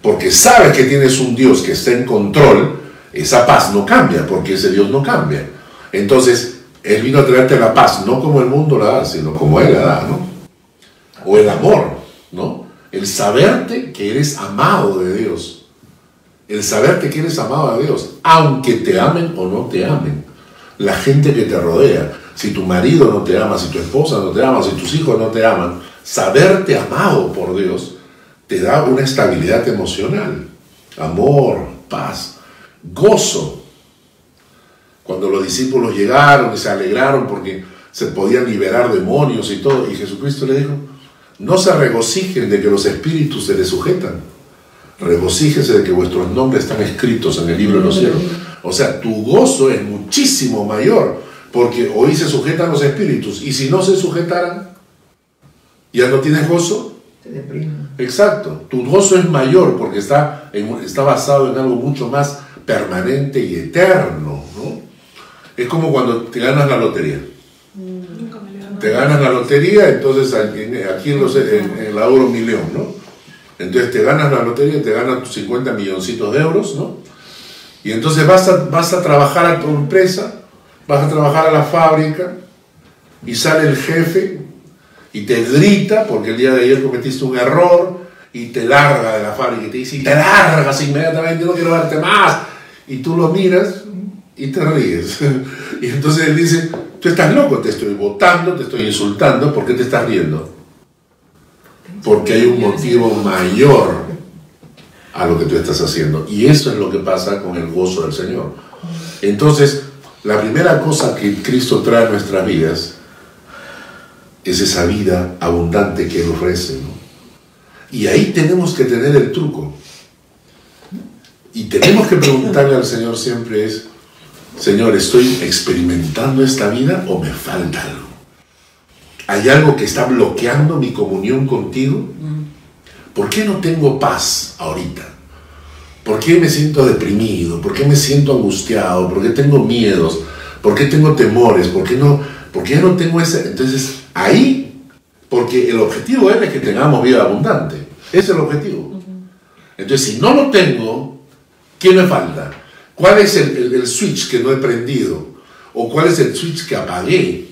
porque 0.00 0.30
sabes 0.30 0.76
que 0.76 0.84
tienes 0.84 1.20
un 1.20 1.34
Dios 1.34 1.62
que 1.62 1.72
está 1.72 1.92
en 1.92 2.04
control, 2.04 2.80
esa 3.12 3.46
paz 3.46 3.72
no 3.72 3.84
cambia, 3.84 4.26
porque 4.26 4.54
ese 4.54 4.70
Dios 4.70 4.88
no 4.90 5.02
cambia. 5.02 5.46
Entonces, 5.92 6.60
Él 6.82 7.02
vino 7.02 7.18
a 7.18 7.26
traerte 7.26 7.58
la 7.58 7.74
paz, 7.74 8.04
no 8.06 8.20
como 8.20 8.40
el 8.40 8.46
mundo 8.46 8.78
la 8.78 8.86
da, 8.86 9.04
sino 9.04 9.32
como 9.34 9.60
Él 9.60 9.72
la 9.72 9.80
da, 9.80 10.06
¿no? 10.08 10.26
O 11.24 11.36
el 11.36 11.48
amor, 11.48 11.98
¿no? 12.32 12.66
El 12.92 13.06
saberte 13.06 13.92
que 13.92 14.10
eres 14.10 14.38
amado 14.38 15.00
de 15.00 15.16
Dios. 15.16 15.65
El 16.48 16.62
saberte 16.62 17.10
que 17.10 17.20
eres 17.20 17.38
amado 17.38 17.76
de 17.76 17.84
Dios, 17.84 18.10
aunque 18.22 18.74
te 18.74 18.98
amen 19.00 19.34
o 19.36 19.46
no 19.46 19.66
te 19.66 19.84
amen. 19.84 20.24
La 20.78 20.94
gente 20.94 21.34
que 21.34 21.42
te 21.42 21.58
rodea, 21.58 22.12
si 22.34 22.52
tu 22.52 22.62
marido 22.62 23.10
no 23.10 23.22
te 23.22 23.36
ama, 23.36 23.58
si 23.58 23.68
tu 23.68 23.78
esposa 23.78 24.18
no 24.18 24.30
te 24.30 24.44
ama, 24.44 24.62
si 24.62 24.70
tus 24.70 24.94
hijos 24.94 25.18
no 25.18 25.26
te 25.26 25.44
aman, 25.44 25.80
saberte 26.04 26.78
amado 26.78 27.32
por 27.32 27.56
Dios 27.56 27.94
te 28.46 28.60
da 28.60 28.84
una 28.84 29.02
estabilidad 29.02 29.66
emocional, 29.68 30.46
amor, 30.98 31.66
paz, 31.88 32.36
gozo. 32.82 33.64
Cuando 35.02 35.28
los 35.28 35.44
discípulos 35.44 35.96
llegaron 35.96 36.54
y 36.54 36.56
se 36.56 36.68
alegraron 36.68 37.26
porque 37.26 37.64
se 37.90 38.06
podían 38.06 38.44
liberar 38.44 38.92
demonios 38.92 39.50
y 39.50 39.56
todo, 39.56 39.90
y 39.90 39.96
Jesucristo 39.96 40.46
le 40.46 40.58
dijo, 40.58 40.74
no 41.38 41.58
se 41.58 41.74
regocijen 41.74 42.48
de 42.48 42.60
que 42.60 42.70
los 42.70 42.86
espíritus 42.86 43.46
se 43.46 43.54
les 43.54 43.68
sujetan, 43.68 44.20
regocíjense 44.98 45.78
de 45.78 45.84
que 45.84 45.92
vuestros 45.92 46.30
nombres 46.30 46.64
están 46.64 46.82
escritos 46.82 47.38
en 47.42 47.50
el 47.50 47.58
libro 47.58 47.78
de 47.78 47.84
los 47.84 47.98
cielos. 47.98 48.22
O 48.62 48.72
sea, 48.72 49.00
tu 49.00 49.22
gozo 49.24 49.70
es 49.70 49.82
muchísimo 49.82 50.64
mayor, 50.64 51.22
porque 51.52 51.90
hoy 51.94 52.14
se 52.14 52.28
sujetan 52.28 52.70
los 52.70 52.82
espíritus, 52.82 53.42
y 53.42 53.52
si 53.52 53.70
no 53.70 53.82
se 53.82 53.96
sujetaran, 53.96 54.70
ya 55.92 56.08
no 56.08 56.20
tienes 56.20 56.48
gozo. 56.48 56.94
Exacto, 57.98 58.66
tu 58.68 58.84
gozo 58.84 59.18
es 59.18 59.28
mayor 59.28 59.76
porque 59.76 59.98
está, 59.98 60.50
está 60.84 61.02
basado 61.02 61.50
en 61.50 61.58
algo 61.58 61.76
mucho 61.76 62.08
más 62.08 62.40
permanente 62.64 63.40
y 63.40 63.56
eterno. 63.56 64.44
¿no? 64.56 64.80
Es 65.56 65.66
como 65.66 65.90
cuando 65.90 66.22
te 66.24 66.40
ganas 66.40 66.68
la 66.68 66.76
lotería. 66.76 67.20
Te 68.80 68.90
ganas 68.90 69.20
la 69.20 69.30
lotería, 69.30 69.88
entonces 69.88 70.34
aquí 70.34 71.12
en, 71.12 71.20
los, 71.20 71.34
en, 71.36 71.94
la 71.94 72.06
Euro 72.06 72.28
Millón, 72.28 72.72
¿no? 72.74 73.05
Entonces 73.58 73.90
te 73.90 74.02
ganas 74.02 74.32
la 74.32 74.42
lotería, 74.42 74.82
te 74.82 74.92
ganas 74.92 75.22
tus 75.22 75.34
50 75.34 75.72
milloncitos 75.72 76.32
de 76.32 76.40
euros, 76.40 76.74
¿no? 76.76 76.98
Y 77.84 77.92
entonces 77.92 78.26
vas 78.26 78.48
a, 78.48 78.64
vas 78.64 78.92
a 78.92 79.02
trabajar 79.02 79.46
a 79.46 79.60
tu 79.60 79.68
empresa, 79.68 80.42
vas 80.86 81.04
a 81.04 81.08
trabajar 81.08 81.46
a 81.46 81.52
la 81.52 81.62
fábrica, 81.62 82.32
y 83.24 83.34
sale 83.34 83.68
el 83.68 83.76
jefe 83.76 84.38
y 85.12 85.22
te 85.22 85.44
grita 85.44 86.06
porque 86.06 86.30
el 86.30 86.36
día 86.36 86.52
de 86.52 86.62
ayer 86.62 86.82
cometiste 86.82 87.24
un 87.24 87.36
error 87.36 88.00
y 88.32 88.46
te 88.46 88.64
larga 88.64 89.16
de 89.16 89.22
la 89.22 89.32
fábrica 89.32 89.66
y 89.66 89.70
te 89.70 89.78
dice, 89.78 89.98
te 89.98 90.14
largas 90.14 90.82
inmediatamente, 90.82 91.44
no 91.44 91.52
quiero 91.52 91.72
verte 91.72 91.96
más, 91.96 92.38
y 92.86 92.98
tú 92.98 93.16
lo 93.16 93.28
miras 93.28 93.84
y 94.36 94.48
te 94.48 94.64
ríes. 94.64 95.18
Y 95.80 95.88
entonces 95.88 96.28
él 96.28 96.36
dice, 96.36 96.70
tú 97.00 97.10
estás 97.10 97.34
loco, 97.34 97.58
te 97.58 97.68
estoy 97.68 97.92
votando, 97.92 98.54
te 98.54 98.62
estoy 98.62 98.86
insultando, 98.86 99.52
¿por 99.52 99.66
qué 99.66 99.74
te 99.74 99.82
estás 99.82 100.06
riendo? 100.06 100.55
Porque 102.06 102.34
hay 102.34 102.46
un 102.46 102.60
motivo 102.60 103.12
mayor 103.16 104.06
a 105.12 105.26
lo 105.26 105.36
que 105.36 105.46
tú 105.46 105.56
estás 105.56 105.80
haciendo. 105.80 106.24
Y 106.30 106.46
eso 106.46 106.70
es 106.70 106.78
lo 106.78 106.88
que 106.88 107.00
pasa 107.00 107.42
con 107.42 107.56
el 107.56 107.66
gozo 107.66 108.02
del 108.02 108.12
Señor. 108.12 108.54
Entonces, 109.22 109.82
la 110.22 110.40
primera 110.40 110.80
cosa 110.82 111.16
que 111.16 111.42
Cristo 111.42 111.80
trae 111.82 112.06
a 112.06 112.10
nuestras 112.10 112.46
vidas 112.46 112.94
es 114.44 114.60
esa 114.60 114.86
vida 114.86 115.34
abundante 115.40 116.06
que 116.06 116.22
Él 116.22 116.30
ofrece. 116.30 116.78
Y 117.90 118.06
ahí 118.06 118.26
tenemos 118.32 118.74
que 118.74 118.84
tener 118.84 119.16
el 119.16 119.32
truco. 119.32 119.74
Y 121.54 121.64
tenemos 121.64 122.06
que 122.06 122.18
preguntarle 122.18 122.76
al 122.76 122.86
Señor 122.86 123.18
siempre 123.18 123.64
es, 123.64 123.86
Señor, 124.60 124.94
¿estoy 124.94 125.40
experimentando 125.42 126.44
esta 126.44 126.68
vida 126.68 127.04
o 127.08 127.18
me 127.18 127.32
falta 127.32 127.82
algo? 127.82 128.05
¿Hay 129.26 129.48
algo 129.48 129.76
que 129.76 129.84
está 129.84 130.04
bloqueando 130.04 130.76
mi 130.76 130.92
comunión 130.92 131.46
contigo? 131.46 132.08
¿Por 133.14 133.28
qué 133.28 133.44
no 133.44 133.56
tengo 133.56 133.98
paz 133.98 134.54
ahorita? 134.58 135.02
¿Por 136.04 136.20
qué 136.20 136.38
me 136.38 136.48
siento 136.48 136.86
deprimido? 136.86 137.60
¿Por 137.60 137.72
qué 137.72 137.84
me 137.84 137.96
siento 137.96 138.32
angustiado? 138.36 139.08
¿Por 139.08 139.22
qué 139.22 139.30
tengo 139.30 139.58
miedos? 139.58 140.20
¿Por 140.62 140.74
qué 140.74 140.86
tengo 140.86 141.14
temores? 141.14 141.68
¿Por 141.68 141.82
qué 141.82 141.96
no, 141.96 142.20
por 142.52 142.62
qué 142.62 142.76
no 142.76 142.94
tengo 142.94 143.20
ese? 143.20 143.48
Entonces, 143.48 144.02
ahí, 144.14 144.82
porque 145.28 145.70
el 145.70 145.80
objetivo 145.80 146.30
es 146.30 146.50
que 146.50 146.60
tengamos 146.60 147.02
vida 147.02 147.22
abundante. 147.22 147.76
Ese 148.12 148.18
es 148.18 148.28
el 148.28 148.40
objetivo. 148.40 149.00
Entonces, 149.76 150.06
si 150.06 150.20
no 150.20 150.34
lo 150.34 150.50
tengo, 150.50 151.16
¿Qué 151.78 151.92
me 151.92 152.06
falta? 152.06 152.50
¿Cuál 152.94 153.18
es 153.18 153.36
el, 153.36 153.86
switch 153.86 154.30
que 154.30 154.40
no 154.40 154.50
he 154.52 154.56
prendido? 154.56 155.26
¿O 155.74 155.90
cuál 155.90 156.08
es 156.08 156.18
el 156.18 156.34
switch 156.34 156.66
que 156.66 156.76
apagué? 156.76 157.46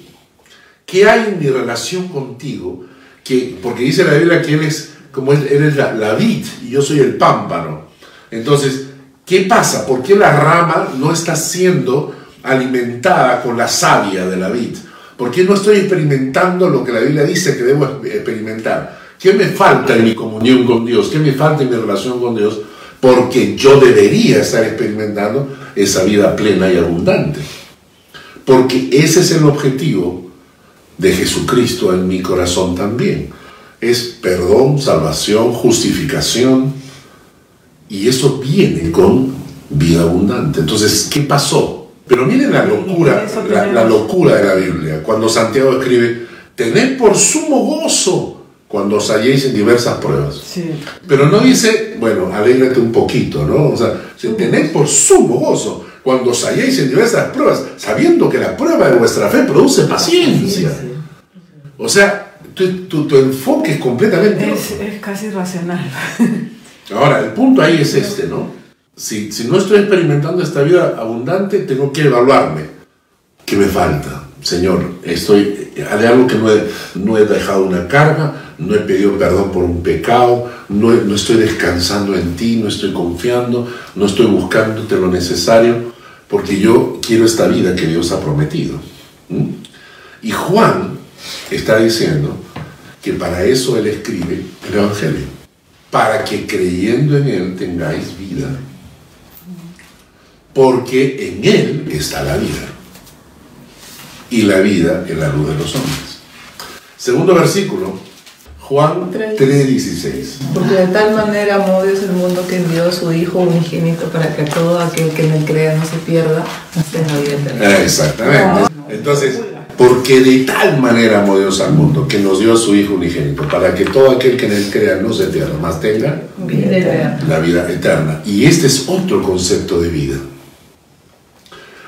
¿Qué 0.94 1.10
hay 1.10 1.30
en 1.32 1.40
mi 1.40 1.48
relación 1.48 2.06
contigo? 2.06 2.84
Que, 3.24 3.58
porque 3.60 3.82
dice 3.82 4.04
la 4.04 4.14
Biblia 4.14 4.40
que 4.40 4.54
eres 4.54 4.92
como 5.10 5.32
eres 5.32 5.74
la, 5.74 5.92
la 5.92 6.14
vid 6.14 6.46
y 6.62 6.70
yo 6.70 6.82
soy 6.82 7.00
el 7.00 7.16
pámpano. 7.16 7.88
Entonces, 8.30 8.90
¿qué 9.26 9.40
pasa? 9.40 9.88
¿Por 9.88 10.04
qué 10.04 10.14
la 10.14 10.38
rama 10.38 10.90
no 10.96 11.12
está 11.12 11.34
siendo 11.34 12.14
alimentada 12.44 13.42
con 13.42 13.58
la 13.58 13.66
savia 13.66 14.24
de 14.28 14.36
la 14.36 14.48
vid? 14.50 14.76
¿Por 15.16 15.32
qué 15.32 15.42
no 15.42 15.54
estoy 15.54 15.78
experimentando 15.78 16.68
lo 16.68 16.84
que 16.84 16.92
la 16.92 17.00
Biblia 17.00 17.24
dice 17.24 17.56
que 17.56 17.64
debo 17.64 18.00
experimentar? 18.04 19.16
¿Qué 19.18 19.32
me 19.32 19.46
falta 19.46 19.96
en 19.96 20.04
mi 20.04 20.14
comunión 20.14 20.64
con 20.64 20.86
Dios? 20.86 21.08
¿Qué 21.08 21.18
me 21.18 21.32
falta 21.32 21.64
en 21.64 21.70
mi 21.70 21.76
relación 21.76 22.20
con 22.20 22.36
Dios? 22.36 22.60
Porque 23.00 23.56
yo 23.56 23.80
debería 23.80 24.42
estar 24.42 24.62
experimentando 24.62 25.56
esa 25.74 26.04
vida 26.04 26.36
plena 26.36 26.72
y 26.72 26.76
abundante. 26.76 27.40
Porque 28.44 28.90
ese 28.92 29.22
es 29.22 29.32
el 29.32 29.42
objetivo 29.42 30.24
de 30.98 31.12
Jesucristo 31.12 31.92
en 31.92 32.06
mi 32.06 32.22
corazón 32.22 32.74
también. 32.74 33.30
Es 33.80 34.16
perdón, 34.20 34.80
salvación, 34.80 35.52
justificación. 35.52 36.72
Y 37.88 38.08
eso 38.08 38.38
viene 38.38 38.90
con 38.90 39.34
vida 39.70 40.02
abundante. 40.02 40.60
Entonces, 40.60 41.08
¿qué 41.12 41.20
pasó? 41.22 41.88
Pero 42.06 42.26
miren 42.26 42.52
la 42.52 42.64
locura, 42.64 43.26
la, 43.48 43.66
la 43.66 43.84
locura 43.84 44.36
de 44.36 44.44
la 44.44 44.54
Biblia. 44.54 45.02
Cuando 45.02 45.28
Santiago 45.28 45.78
escribe, 45.78 46.26
tened 46.54 46.98
por 46.98 47.16
sumo 47.16 47.64
gozo 47.64 48.42
cuando 48.68 48.96
os 48.96 49.10
halléis 49.10 49.44
en 49.44 49.54
diversas 49.54 49.98
pruebas. 49.98 50.36
Sí. 50.44 50.64
Pero 51.06 51.28
no 51.28 51.40
dice, 51.40 51.96
bueno, 51.98 52.32
alégrate 52.32 52.80
un 52.80 52.92
poquito, 52.92 53.46
¿no? 53.46 53.68
O 53.68 53.76
sea, 53.76 54.00
tened 54.36 54.72
por 54.72 54.88
sumo 54.88 55.38
gozo 55.38 55.86
cuando 56.04 56.30
os 56.30 56.44
halléis 56.44 56.78
en 56.78 56.90
diversas 56.90 57.30
pruebas, 57.30 57.64
sabiendo 57.78 58.28
que 58.28 58.38
la 58.38 58.56
prueba 58.56 58.88
de 58.90 58.96
vuestra 58.96 59.28
fe 59.28 59.42
produce 59.44 59.84
paciencia. 59.84 60.70
O 61.78 61.88
sea, 61.88 62.36
tu, 62.54 62.82
tu- 62.86 63.06
tu 63.08 63.16
enfoque 63.16 63.72
es 63.72 63.78
completamente 63.80 64.52
Es, 64.52 64.72
es 64.72 65.00
casi 65.00 65.30
racional. 65.30 65.80
Ahora, 66.94 67.20
el 67.20 67.30
punto 67.32 67.62
ahí 67.62 67.78
es 67.80 67.94
este, 67.94 68.26
¿no? 68.26 68.52
Si, 68.94 69.32
si 69.32 69.48
no 69.48 69.56
estoy 69.58 69.78
experimentando 69.80 70.42
esta 70.42 70.62
vida 70.62 70.94
abundante, 70.98 71.60
tengo 71.60 71.90
que 71.92 72.02
evaluarme. 72.02 72.62
¿Qué 73.44 73.56
me 73.56 73.66
falta? 73.66 74.24
Señor, 74.42 74.96
estoy, 75.02 75.70
hay 75.90 76.04
algo 76.06 76.26
que 76.26 76.34
no 76.36 76.52
he, 76.52 76.64
no 76.96 77.16
he 77.16 77.24
dejado 77.24 77.64
una 77.64 77.88
carga, 77.88 78.54
no 78.58 78.74
he 78.74 78.80
pedido 78.80 79.12
perdón 79.18 79.50
por 79.50 79.64
un 79.64 79.82
pecado, 79.82 80.50
no, 80.68 80.90
no 80.92 81.14
estoy 81.14 81.36
descansando 81.36 82.14
en 82.14 82.36
ti, 82.36 82.56
no 82.56 82.68
estoy 82.68 82.92
confiando, 82.92 83.66
no 83.94 84.04
estoy 84.06 84.26
buscándote 84.26 84.96
lo 84.96 85.08
necesario, 85.08 85.93
porque 86.34 86.58
yo 86.58 86.98
quiero 87.00 87.26
esta 87.26 87.46
vida 87.46 87.76
que 87.76 87.86
Dios 87.86 88.10
ha 88.10 88.20
prometido. 88.20 88.80
Y 90.20 90.32
Juan 90.32 90.98
está 91.48 91.76
diciendo 91.76 92.36
que 93.00 93.12
para 93.12 93.44
eso 93.44 93.78
él 93.78 93.86
escribe 93.86 94.42
el 94.68 94.74
Evangelio, 94.74 95.26
para 95.92 96.24
que 96.24 96.44
creyendo 96.44 97.16
en 97.18 97.28
él 97.28 97.54
tengáis 97.56 98.18
vida, 98.18 98.48
porque 100.52 101.28
en 101.28 101.44
él 101.44 101.88
está 101.92 102.24
la 102.24 102.36
vida 102.36 102.66
y 104.28 104.42
la 104.42 104.58
vida 104.58 105.06
en 105.08 105.20
la 105.20 105.28
luz 105.28 105.50
de 105.50 105.54
los 105.54 105.72
hombres. 105.76 106.18
Segundo 106.96 107.32
versículo, 107.32 107.96
Juan 108.68 109.10
3:16. 109.12 110.38
Porque 110.54 110.74
de 110.74 110.86
tal 110.86 111.14
manera 111.14 111.56
amó 111.56 111.82
Dios 111.82 112.02
el 112.02 112.12
mundo 112.12 112.46
que 112.48 112.56
envió 112.56 112.86
a 112.88 112.92
su 112.92 113.12
Hijo 113.12 113.40
unigénito 113.40 114.06
para 114.06 114.34
que 114.34 114.44
todo 114.44 114.80
aquel 114.80 115.10
que 115.10 115.26
en 115.26 115.32
él 115.32 115.44
crea 115.44 115.76
no 115.76 115.84
se 115.84 115.96
pierda, 115.98 116.42
mas 116.74 116.86
tenga 116.86 117.20
vida 117.20 117.34
eterna. 117.34 117.78
Exactamente. 117.82 118.70
Entonces, 118.88 119.40
porque 119.76 120.20
de 120.20 120.44
tal 120.44 120.80
manera 120.80 121.22
amó 121.22 121.38
Dios 121.38 121.60
al 121.60 121.74
mundo 121.74 122.08
que 122.08 122.18
nos 122.20 122.38
dio 122.38 122.54
a 122.54 122.56
su 122.56 122.74
Hijo 122.74 122.94
unigénito, 122.94 123.42
para 123.48 123.74
que 123.74 123.84
todo 123.84 124.12
aquel 124.12 124.38
que 124.38 124.46
en 124.46 124.52
él 124.52 124.70
crea 124.72 124.96
no 124.96 125.12
se 125.12 125.24
pierda, 125.24 125.58
más 125.58 125.78
tenga 125.80 126.22
Vida 126.38 126.76
eterna. 126.78 127.18
la 127.28 127.38
vida 127.40 127.70
eterna. 127.70 128.22
Y 128.24 128.46
este 128.46 128.66
es 128.68 128.88
otro 128.88 129.22
concepto 129.22 129.78
de 129.78 129.90
vida. 129.90 130.16